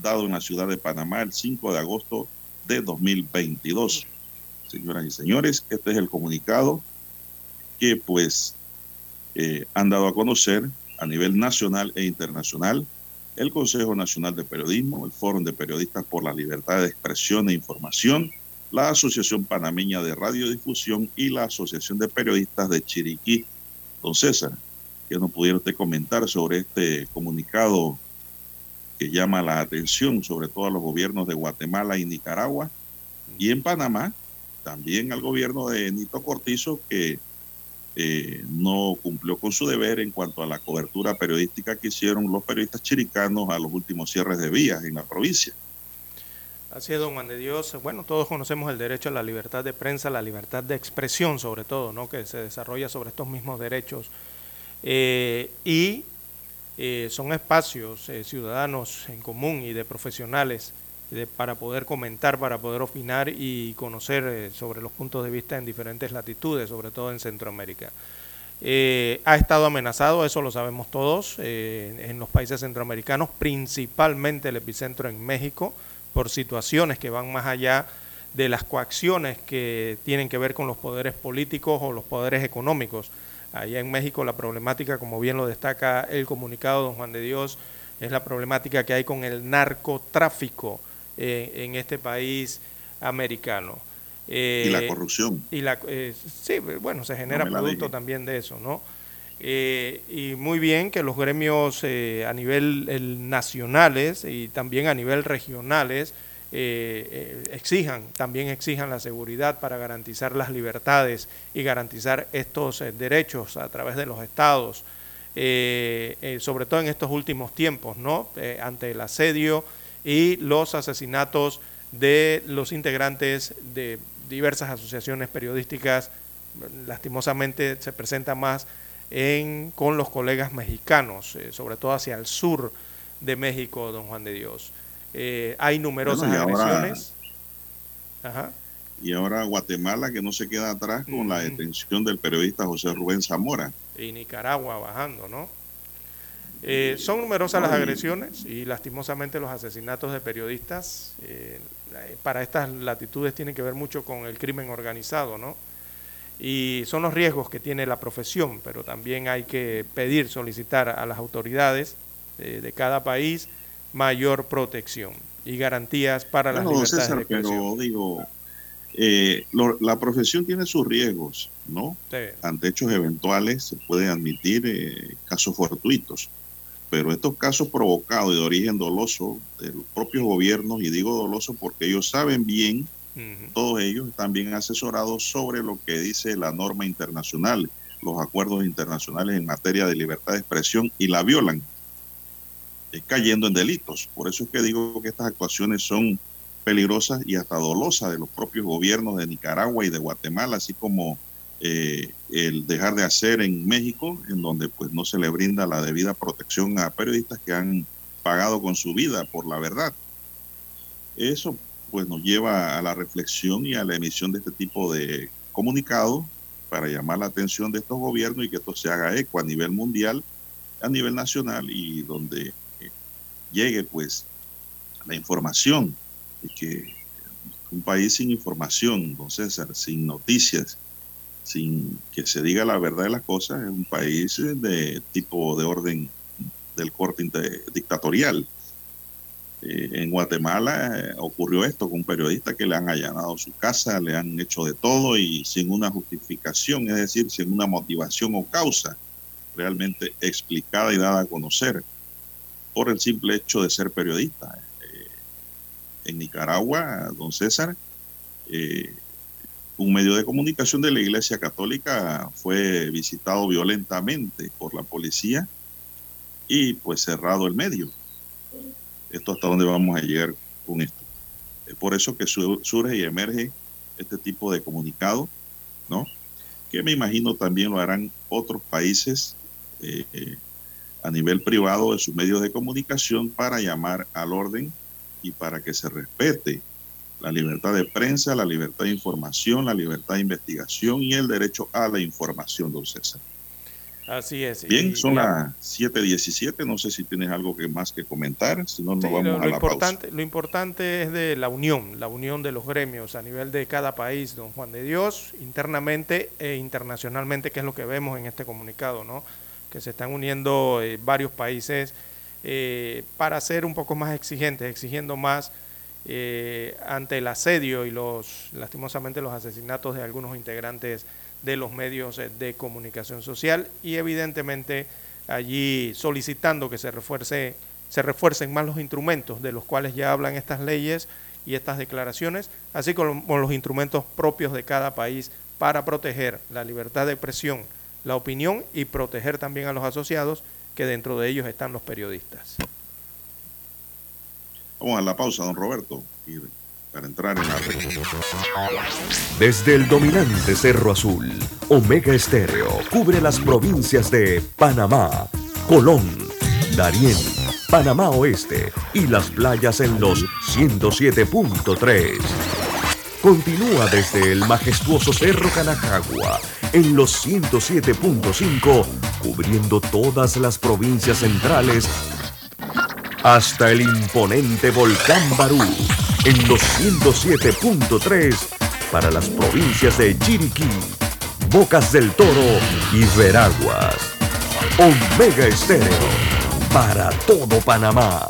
[0.03, 2.29] dado en la ciudad de Panamá el 5 de agosto
[2.69, 4.07] de 2022.
[4.69, 6.83] Señoras y señores, este es el comunicado
[7.81, 8.55] que pues
[9.35, 10.69] eh, han dado a conocer
[10.99, 12.87] a nivel nacional e internacional
[13.37, 17.55] el Consejo Nacional de Periodismo, el Foro de Periodistas por la Libertad de Expresión e
[17.55, 18.31] Información,
[18.71, 23.45] la Asociación Panameña de Radiodifusión y la Asociación de Periodistas de Chiriquí.
[24.03, 24.53] Don César,
[25.09, 27.99] ¿qué nos pudiera usted comentar sobre este comunicado
[28.99, 32.71] que llama la atención sobre todo a los gobiernos de Guatemala y Nicaragua?
[33.39, 34.13] Y en Panamá,
[34.63, 37.19] también al gobierno de Nito Cortizo, que
[37.97, 42.43] eh, no cumplió con su deber en cuanto a la cobertura periodística que hicieron los
[42.43, 45.55] periodistas chiricanos a los últimos cierres de vías en la provincia.
[46.73, 47.77] Así es, don Juan de Dios.
[47.85, 51.63] Bueno, todos conocemos el derecho a la libertad de prensa, la libertad de expresión sobre
[51.63, 52.09] todo, ¿no?
[52.09, 54.11] que se desarrolla sobre estos mismos derechos.
[54.83, 56.05] Eh, y
[56.77, 60.75] eh, son espacios ciudadanos en común y de profesionales
[61.37, 65.65] para poder comentar, para poder opinar y conocer eh, sobre los puntos de vista en
[65.65, 67.91] diferentes latitudes, sobre todo en Centroamérica.
[68.61, 74.57] eh, ha estado amenazado, eso lo sabemos todos, eh, en los países centroamericanos, principalmente el
[74.57, 75.75] epicentro en México,
[76.15, 77.87] por situaciones que van más allá
[78.33, 83.11] de las coacciones que tienen que ver con los poderes políticos o los poderes económicos.
[83.53, 87.59] Allá en México la problemática, como bien lo destaca el comunicado don Juan de Dios,
[88.01, 90.81] es la problemática que hay con el narcotráfico
[91.17, 92.61] eh, en este país
[93.01, 93.79] americano
[94.27, 95.45] y la eh, corrupción.
[95.51, 98.83] Y la, eh, sí, bueno, se genera producto también de eso, ¿no?
[99.41, 106.15] Eh, y muy bien que los gremios a nivel nacionales y también a nivel regionales
[106.53, 113.97] exijan, también exijan la seguridad para garantizar las libertades y garantizar estos derechos a través
[113.97, 114.85] de los estados,
[115.35, 118.29] sobre todo en estos últimos tiempos, ¿no?
[118.63, 119.65] ante el asedio
[120.05, 121.61] y los asesinatos
[121.93, 123.99] de los integrantes de
[124.29, 126.11] diversas asociaciones periodísticas,
[126.87, 128.67] lastimosamente se presenta más
[129.11, 132.73] en, con los colegas mexicanos, eh, sobre todo hacia el sur
[133.21, 134.73] de México, don Juan de Dios.
[135.13, 137.13] Eh, hay numerosas agresiones.
[139.03, 143.23] Y ahora Guatemala, que no se queda atrás con la detención del periodista José Rubén
[143.23, 143.73] Zamora.
[143.97, 145.49] Y Nicaragua bajando, ¿no?
[146.67, 151.15] Eh, son numerosas las agresiones y lastimosamente los asesinatos de periodistas.
[151.23, 151.61] Eh,
[152.23, 155.57] para estas latitudes tiene que ver mucho con el crimen organizado, ¿no?
[156.41, 161.05] Y son los riesgos que tiene la profesión, pero también hay que pedir, solicitar a
[161.05, 161.97] las autoridades
[162.39, 163.49] eh, de cada país
[163.93, 165.13] mayor protección
[165.45, 168.27] y garantías para las libertades de Pero digo,
[168.95, 169.45] eh,
[169.81, 171.95] la profesión tiene sus riesgos, ¿no?
[172.41, 176.31] Ante hechos eventuales se pueden admitir casos fortuitos
[176.95, 181.53] pero estos casos provocados y de origen doloso de los propios gobiernos, y digo doloso
[181.55, 182.87] porque ellos saben bien,
[183.53, 187.69] todos ellos están bien asesorados sobre lo que dice la norma internacional,
[188.01, 191.63] los acuerdos internacionales en materia de libertad de expresión y la violan,
[193.09, 194.09] cayendo en delitos.
[194.15, 196.21] Por eso es que digo que estas actuaciones son
[196.63, 201.19] peligrosas y hasta dolosas de los propios gobiernos de Nicaragua y de Guatemala, así como
[201.59, 205.81] eh, el dejar de hacer en México, en donde pues no se le brinda la
[205.81, 207.87] debida protección a periodistas que han
[208.25, 209.95] pagado con su vida por la verdad.
[211.17, 211.57] Eso
[211.93, 216.27] pues nos lleva a la reflexión y a la emisión de este tipo de comunicado
[216.69, 219.71] para llamar la atención de estos gobiernos y que esto se haga eco a nivel
[219.71, 220.25] mundial,
[220.83, 222.49] a nivel nacional y donde
[222.81, 222.91] eh,
[223.53, 224.27] llegue pues
[225.07, 225.95] la información
[226.43, 226.97] de que
[227.71, 230.79] un país sin información, don César, sin noticias,
[231.45, 235.65] sin que se diga la verdad de las cosas, es un país de tipo de
[235.65, 236.11] orden
[236.75, 237.31] del corte
[237.73, 238.47] dictatorial.
[239.63, 244.01] Eh, en Guatemala eh, ocurrió esto con un periodista que le han allanado su casa,
[244.01, 248.45] le han hecho de todo y sin una justificación, es decir, sin una motivación o
[248.45, 248.97] causa
[249.55, 251.83] realmente explicada y dada a conocer
[252.75, 254.59] por el simple hecho de ser periodista.
[254.83, 255.09] Eh,
[256.07, 257.77] en Nicaragua, don César,
[259.77, 265.49] un medio de comunicación de la Iglesia Católica fue visitado violentamente por la policía
[266.47, 267.91] y pues cerrado el medio.
[269.11, 270.35] Esto hasta dónde vamos a llegar
[270.67, 271.03] con esto.
[271.67, 273.51] Es por eso que surge y emerge
[273.99, 275.29] este tipo de comunicado,
[275.89, 276.07] ¿no?
[276.71, 279.35] Que me imagino también lo harán otros países
[279.81, 280.37] eh,
[281.03, 284.73] a nivel privado de sus medios de comunicación para llamar al orden
[285.23, 286.63] y para que se respete
[287.25, 291.71] la libertad de prensa, la libertad de información, la libertad de investigación y el derecho
[291.73, 293.19] a la información, don César.
[294.07, 294.69] Así es.
[294.69, 296.67] Bien, son las 7:17.
[296.67, 299.55] No sé si tienes algo que más que comentar, si no, nos vamos a la
[299.55, 303.65] importante, Lo importante es de la unión, la unión de los gremios a nivel de
[303.65, 308.27] cada país, don Juan de Dios, internamente e internacionalmente, que es lo que vemos en
[308.27, 309.25] este comunicado, ¿no?
[309.71, 311.95] Que se están uniendo eh, varios países
[312.43, 315.51] eh, para ser un poco más exigentes, exigiendo más
[316.07, 321.07] eh, ante el asedio y los lastimosamente los asesinatos de algunos integrantes
[321.43, 324.87] de los medios eh, de comunicación social y evidentemente
[325.29, 327.55] allí solicitando que se refuerce
[327.89, 331.09] se refuercen más los instrumentos de los cuales ya hablan estas leyes
[331.47, 337.07] y estas declaraciones, así como los instrumentos propios de cada país para proteger la libertad
[337.07, 337.63] de expresión,
[338.03, 340.43] la opinión y proteger también a los asociados,
[340.75, 342.57] que dentro de ellos están los periodistas.
[344.85, 346.03] Vamos a la pausa, don Roberto,
[346.93, 347.55] para entrar en la
[349.39, 351.33] Desde el dominante Cerro Azul,
[351.71, 355.27] Omega Estéreo cubre las provincias de Panamá,
[355.67, 356.03] Colón,
[356.77, 357.17] Darién,
[357.71, 360.23] Panamá Oeste y las playas en los
[360.55, 362.19] 107.3.
[363.23, 366.41] Continúa desde el majestuoso Cerro Canacagua
[366.75, 368.85] en los 107.5,
[369.23, 371.89] cubriendo todas las provincias centrales
[373.25, 375.59] hasta el imponente volcán Barú
[376.27, 378.37] en los 107.3
[378.93, 380.69] para las provincias de Chiriquí,
[381.51, 382.61] Bocas del Toro
[382.93, 383.97] y Veraguas.
[384.79, 385.89] Omega Estéreo
[386.71, 388.29] para todo Panamá.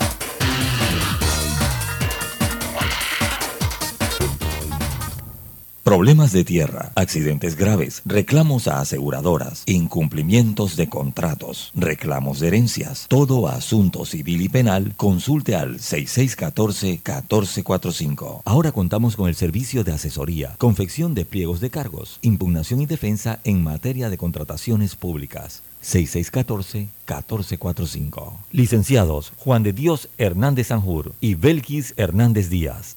[5.85, 13.48] Problemas de tierra, accidentes graves, reclamos a aseguradoras, incumplimientos de contratos, reclamos de herencias, todo
[13.48, 18.40] asunto civil y penal, consulte al 6614-1445.
[18.47, 23.40] Ahora contamos con el servicio de asesoría, confección de pliegos de cargos, impugnación y defensa
[23.44, 25.61] en materia de contrataciones públicas.
[25.82, 28.32] 6614-1445.
[28.52, 32.97] Licenciados Juan de Dios Hernández Sanjur y Belkis Hernández Díaz.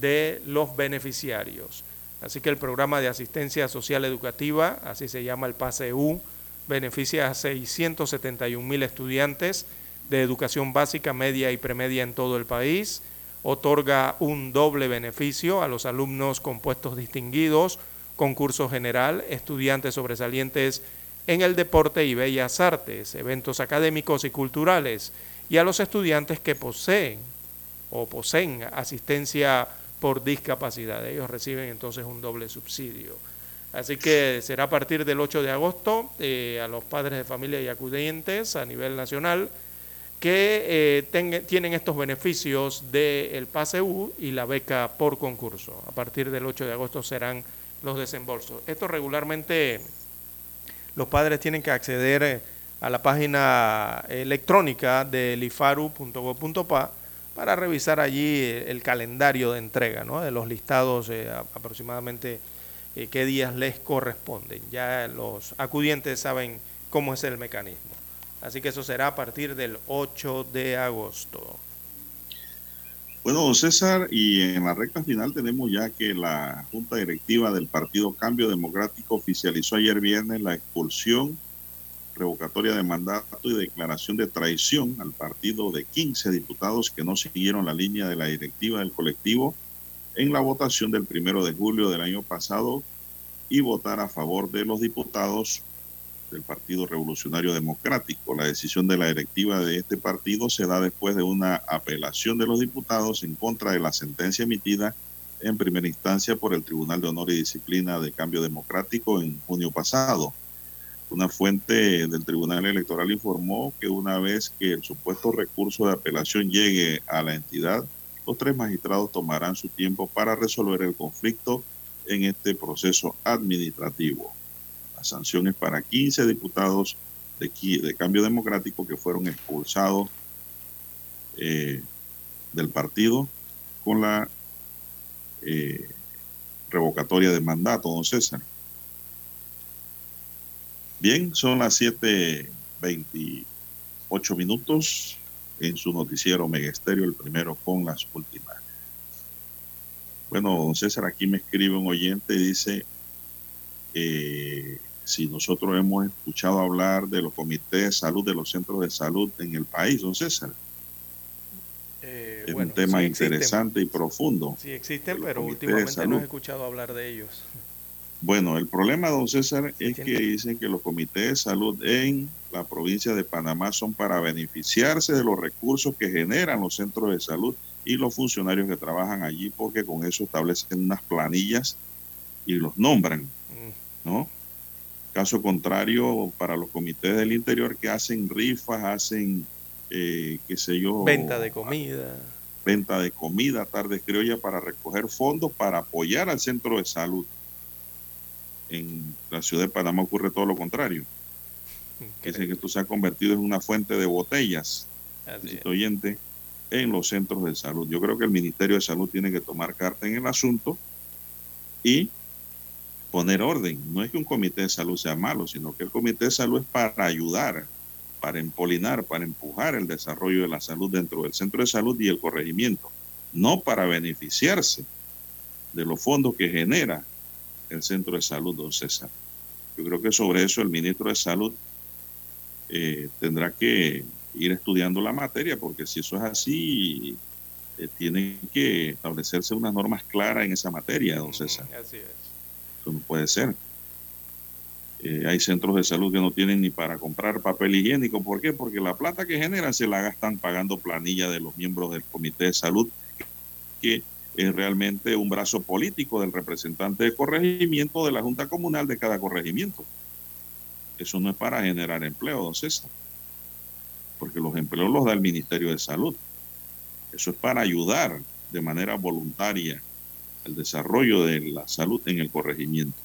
[0.00, 1.82] de los beneficiarios.
[2.20, 6.22] Así que el programa de asistencia social educativa, así se llama el PASEU,
[6.68, 9.66] beneficia a 671 mil estudiantes
[10.10, 13.02] de educación básica, media y premedia en todo el país,
[13.42, 17.78] otorga un doble beneficio a los alumnos con puestos distinguidos,
[18.16, 20.82] concurso general, estudiantes sobresalientes
[21.26, 25.12] en el deporte y bellas artes, eventos académicos y culturales,
[25.48, 27.18] y a los estudiantes que poseen
[27.90, 29.68] o poseen asistencia
[30.00, 31.06] por discapacidad.
[31.06, 33.16] Ellos reciben entonces un doble subsidio.
[33.76, 37.60] Así que será a partir del 8 de agosto eh, a los padres de familia
[37.60, 39.50] y acudientes a nivel nacional
[40.18, 40.64] que
[41.12, 45.84] eh, tienen estos beneficios del pase U y la beca por concurso.
[45.86, 47.44] A partir del 8 de agosto serán
[47.82, 48.62] los desembolsos.
[48.66, 49.82] Esto regularmente
[50.94, 52.40] los padres tienen que acceder eh,
[52.80, 56.92] a la página electrónica del ifaru.gov.pa
[57.34, 60.22] para revisar allí el calendario de entrega ¿no?
[60.22, 61.10] de los listados
[61.54, 62.40] aproximadamente
[63.04, 64.62] qué días les corresponden.
[64.70, 66.58] Ya los acudientes saben
[66.88, 67.90] cómo es el mecanismo.
[68.40, 71.58] Así que eso será a partir del 8 de agosto.
[73.22, 77.66] Bueno, don César, y en la recta final tenemos ya que la Junta Directiva del
[77.66, 81.36] Partido Cambio Democrático oficializó ayer viernes la expulsión,
[82.14, 87.66] revocatoria de mandato y declaración de traición al partido de 15 diputados que no siguieron
[87.66, 89.54] la línea de la directiva del colectivo
[90.16, 92.82] en la votación del primero de julio del año pasado
[93.48, 95.62] y votar a favor de los diputados
[96.30, 98.34] del Partido Revolucionario Democrático.
[98.34, 102.46] La decisión de la directiva de este partido se da después de una apelación de
[102.46, 104.94] los diputados en contra de la sentencia emitida
[105.40, 109.70] en primera instancia por el Tribunal de Honor y Disciplina de Cambio Democrático en junio
[109.70, 110.32] pasado.
[111.08, 116.50] Una fuente del Tribunal Electoral informó que una vez que el supuesto recurso de apelación
[116.50, 117.86] llegue a la entidad,
[118.26, 121.62] los tres magistrados tomarán su tiempo para resolver el conflicto
[122.06, 124.32] en este proceso administrativo.
[124.96, 126.96] La sanción es para 15 diputados
[127.38, 127.50] de,
[127.80, 130.08] de Cambio Democrático que fueron expulsados
[131.36, 131.82] eh,
[132.52, 133.28] del partido
[133.84, 134.28] con la
[135.42, 135.88] eh,
[136.70, 138.40] revocatoria de mandato, don César.
[140.98, 145.18] Bien, son las 7.28 minutos
[145.60, 148.56] en su noticiero Megesterio, el primero con las últimas.
[150.28, 152.84] Bueno, don César, aquí me escribe un oyente y dice,
[153.94, 158.90] eh, si nosotros hemos escuchado hablar de los comités de salud, de los centros de
[158.90, 160.50] salud en el país, don César.
[162.02, 164.56] Eh, es un tema interesante y profundo.
[164.60, 167.44] Sí existen, pero últimamente no he escuchado hablar de ellos.
[168.20, 172.64] Bueno, el problema, don César, es que dicen que los comités de salud en la
[172.64, 177.54] provincia de Panamá son para beneficiarse de los recursos que generan los centros de salud
[177.84, 181.76] y los funcionarios que trabajan allí, porque con eso establecen unas planillas
[182.46, 183.28] y los nombran.
[184.04, 184.28] ¿no?
[185.12, 189.46] Caso contrario, para los comités del interior que hacen rifas, hacen,
[189.90, 191.04] eh, qué sé yo.
[191.04, 192.16] Venta de comida.
[192.64, 197.24] Venta de comida, tarde criolla, para recoger fondos para apoyar al centro de salud.
[198.68, 201.04] En la ciudad de Panamá ocurre todo lo contrario.
[202.22, 204.86] Dice que esto se ha convertido en una fuente de botellas,
[205.64, 206.18] oyente,
[206.70, 207.88] en los centros de salud.
[207.88, 210.76] Yo creo que el Ministerio de Salud tiene que tomar carta en el asunto
[211.82, 212.10] y
[213.10, 213.80] poner orden.
[213.94, 216.60] No es que un comité de salud sea malo, sino que el comité de salud
[216.60, 217.66] es para ayudar,
[218.20, 222.08] para empolinar, para empujar el desarrollo de la salud dentro del centro de salud y
[222.08, 222.90] el corregimiento,
[223.32, 224.84] no para beneficiarse
[225.72, 227.04] de los fondos que genera
[227.70, 229.08] el centro de salud, don César.
[229.76, 231.52] Yo creo que sobre eso el ministro de Salud
[232.68, 237.16] eh, tendrá que ir estudiando la materia, porque si eso es así,
[237.78, 241.68] eh, tienen que establecerse unas normas claras en esa materia, don César.
[241.78, 242.26] Así es
[242.92, 243.54] no puede ser.
[245.00, 248.22] Eh, hay centros de salud que no tienen ni para comprar papel higiénico.
[248.22, 248.52] ¿Por qué?
[248.52, 252.46] Porque la plata que generan se la gastan pagando planilla de los miembros del Comité
[252.46, 252.88] de Salud,
[253.80, 254.02] que
[254.36, 259.18] es realmente un brazo político del representante de corregimiento de la Junta Comunal de cada
[259.18, 259.84] corregimiento.
[260.98, 262.90] Eso no es para generar empleo, don César,
[264.18, 266.14] porque los empleos los da el Ministerio de Salud.
[267.12, 268.20] Eso es para ayudar
[268.52, 269.82] de manera voluntaria
[270.44, 272.96] el desarrollo de la salud en el corregimiento.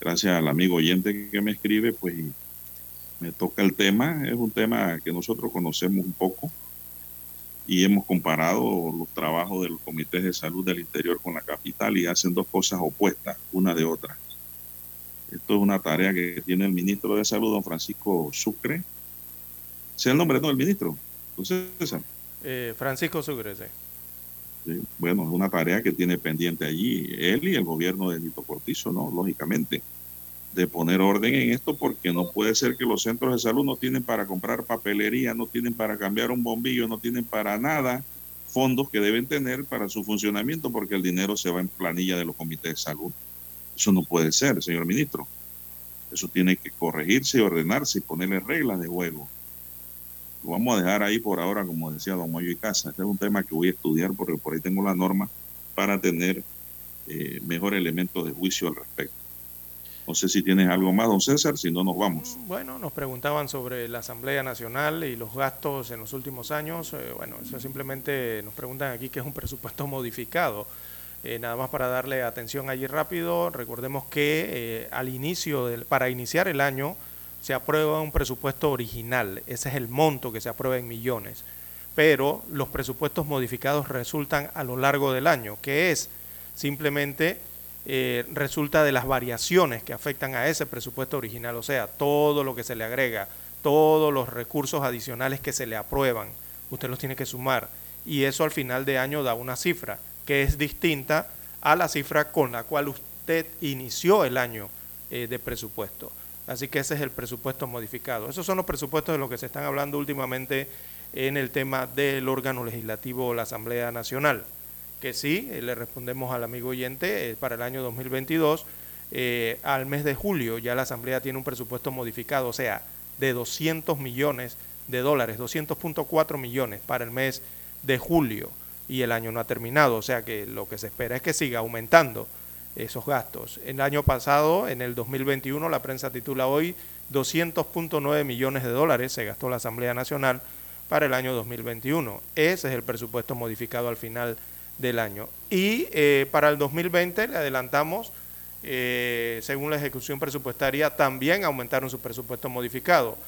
[0.00, 2.14] Gracias al amigo oyente que me escribe, pues
[3.20, 4.26] me toca el tema.
[4.26, 6.50] Es un tema que nosotros conocemos un poco
[7.68, 11.98] y hemos comparado los trabajos de los comités de salud del interior con la capital
[11.98, 14.16] y hacen dos cosas opuestas, una de otra.
[15.30, 18.82] Esto es una tarea que tiene el ministro de Salud, don Francisco Sucre.
[19.96, 20.96] ¿Sé el nombre no, del ministro?
[21.36, 21.68] Entonces,
[22.42, 24.80] eh, Francisco Sucre, sí.
[24.96, 28.92] Bueno, es una tarea que tiene pendiente allí él y el gobierno de Nito Cortizo,
[28.92, 29.10] ¿no?
[29.14, 29.82] Lógicamente,
[30.54, 33.76] de poner orden en esto porque no puede ser que los centros de salud no
[33.76, 38.02] tienen para comprar papelería, no tienen para cambiar un bombillo, no tienen para nada
[38.48, 42.24] fondos que deben tener para su funcionamiento porque el dinero se va en planilla de
[42.24, 43.12] los comités de salud.
[43.76, 45.28] Eso no puede ser, señor ministro.
[46.10, 49.28] Eso tiene que corregirse, ordenarse y ponerle reglas de juego.
[50.42, 52.90] Lo vamos a dejar ahí por ahora, como decía don Moyo y Casa.
[52.90, 55.28] Este es un tema que voy a estudiar porque por ahí tengo la norma
[55.74, 56.42] para tener
[57.06, 59.17] eh, mejor elemento de juicio al respecto.
[60.08, 62.38] No sé si tienes algo más, don César, si no nos vamos.
[62.46, 66.94] Bueno, nos preguntaban sobre la Asamblea Nacional y los gastos en los últimos años.
[66.94, 70.66] Eh, bueno, eso simplemente nos preguntan aquí que es un presupuesto modificado.
[71.24, 76.48] Eh, nada más para darle atención allí rápido, recordemos que al inicio, del, para iniciar
[76.48, 76.96] el año,
[77.42, 81.44] se aprueba un presupuesto original, ese es el monto que se aprueba en millones,
[81.94, 86.08] pero los presupuestos modificados resultan a lo largo del año, que es
[86.54, 87.38] simplemente
[87.90, 92.54] eh, resulta de las variaciones que afectan a ese presupuesto original, o sea, todo lo
[92.54, 93.28] que se le agrega,
[93.62, 96.28] todos los recursos adicionales que se le aprueban,
[96.70, 97.70] usted los tiene que sumar
[98.04, 101.30] y eso al final de año da una cifra que es distinta
[101.62, 104.68] a la cifra con la cual usted inició el año
[105.10, 106.12] eh, de presupuesto.
[106.46, 108.28] Así que ese es el presupuesto modificado.
[108.28, 110.68] Esos son los presupuestos de los que se están hablando últimamente
[111.14, 114.44] en el tema del órgano legislativo, la Asamblea Nacional.
[115.00, 118.66] Que sí, eh, le respondemos al amigo oyente, eh, para el año 2022,
[119.10, 122.82] eh, al mes de julio ya la Asamblea tiene un presupuesto modificado, o sea,
[123.18, 124.56] de 200 millones
[124.88, 127.42] de dólares, 200.4 millones para el mes
[127.82, 128.50] de julio.
[128.90, 131.34] y el año no ha terminado, o sea que lo que se espera es que
[131.34, 132.26] siga aumentando
[132.74, 133.60] esos gastos.
[133.66, 136.74] El año pasado, en el 2021, la prensa titula hoy
[137.12, 140.40] 200.9 millones de dólares se gastó la Asamblea Nacional
[140.88, 142.22] para el año 2021.
[142.34, 144.36] Ese es el presupuesto modificado al final
[144.78, 145.28] del año.
[145.50, 148.12] Y eh, para el 2020 le adelantamos,
[148.62, 153.18] eh, según la ejecución presupuestaria, también aumentaron su presupuesto modificado.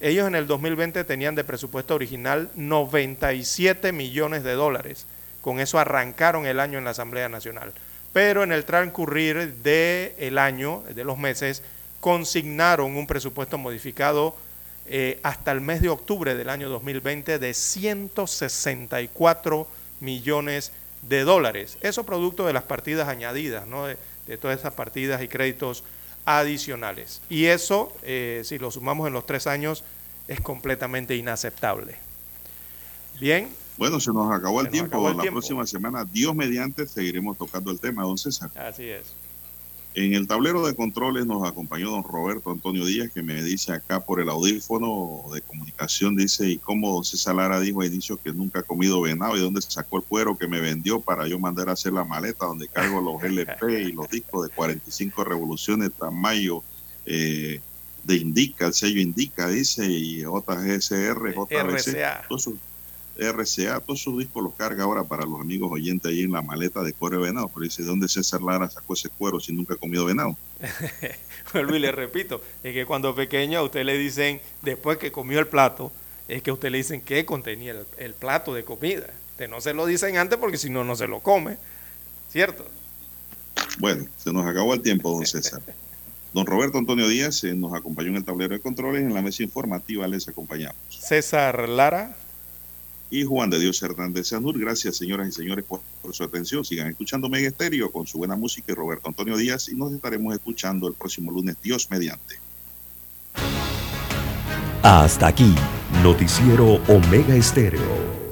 [0.00, 5.06] Ellos en el 2020 tenían de presupuesto original 97 millones de dólares.
[5.40, 7.72] Con eso arrancaron el año en la Asamblea Nacional.
[8.12, 11.62] Pero en el transcurrir del año, de los meses,
[12.00, 14.36] consignaron un presupuesto modificado
[14.86, 19.66] eh, hasta el mes de octubre del año 2020 de 164
[20.00, 21.78] millones de dólares.
[21.80, 23.86] Eso producto de las partidas añadidas, ¿no?
[23.86, 23.96] de,
[24.38, 25.84] todas esas partidas y créditos
[26.24, 27.20] adicionales.
[27.28, 29.84] Y eso, eh, si lo sumamos en los tres años,
[30.28, 31.96] es completamente inaceptable.
[33.20, 33.48] Bien.
[33.76, 35.12] Bueno, se nos acabó el tiempo.
[35.12, 38.50] la próxima semana, Dios mediante, seguiremos tocando el tema, don César.
[38.56, 39.23] Así es.
[39.96, 44.00] En el tablero de controles nos acompañó don Roberto Antonio Díaz, que me dice acá
[44.00, 48.32] por el audífono de comunicación, dice, y como don César Lara dijo a inicio que
[48.32, 51.68] nunca ha comido venado, y dónde sacó el cuero que me vendió para yo mandar
[51.68, 56.62] a hacer la maleta donde cargo los LP y los discos de 45 revoluciones tamaño
[57.06, 57.60] eh,
[58.02, 62.24] de Indica, el sello Indica, dice, y JGSR, JBC, RCA,
[63.86, 66.92] todos sus discos los carga ahora para los amigos oyentes ahí en la maleta de
[66.92, 67.48] cuero de venado.
[67.48, 70.36] Pero dice, ¿de dónde César Lara sacó ese cuero si nunca ha comido venado?
[71.52, 75.38] Vuelvo y le repito, es que cuando pequeño a usted le dicen, después que comió
[75.38, 75.92] el plato,
[76.28, 79.06] es que a usted le dicen qué contenía el, plato de comida.
[79.32, 81.56] Usted no se lo dicen antes porque si no, no se lo come.
[82.30, 82.66] ¿Cierto?
[83.78, 85.60] Bueno, se nos acabó el tiempo, don César.
[86.32, 89.02] Don Roberto Antonio Díaz eh, nos acompañó en el tablero de controles.
[89.02, 90.76] En la mesa informativa les acompañamos.
[90.88, 92.16] César Lara
[93.14, 94.58] y Juan de Dios Hernández Sanur.
[94.58, 95.80] Gracias, señoras y señores, por,
[96.12, 96.64] su atención.
[96.64, 100.34] Sigan escuchando Mega Estéreo con su buena música y Roberto Antonio Díaz y nos estaremos
[100.34, 102.36] escuchando el próximo lunes, Dios mediante.
[104.82, 105.54] Hasta aquí,
[106.02, 108.23] Noticiero Omega Estéreo.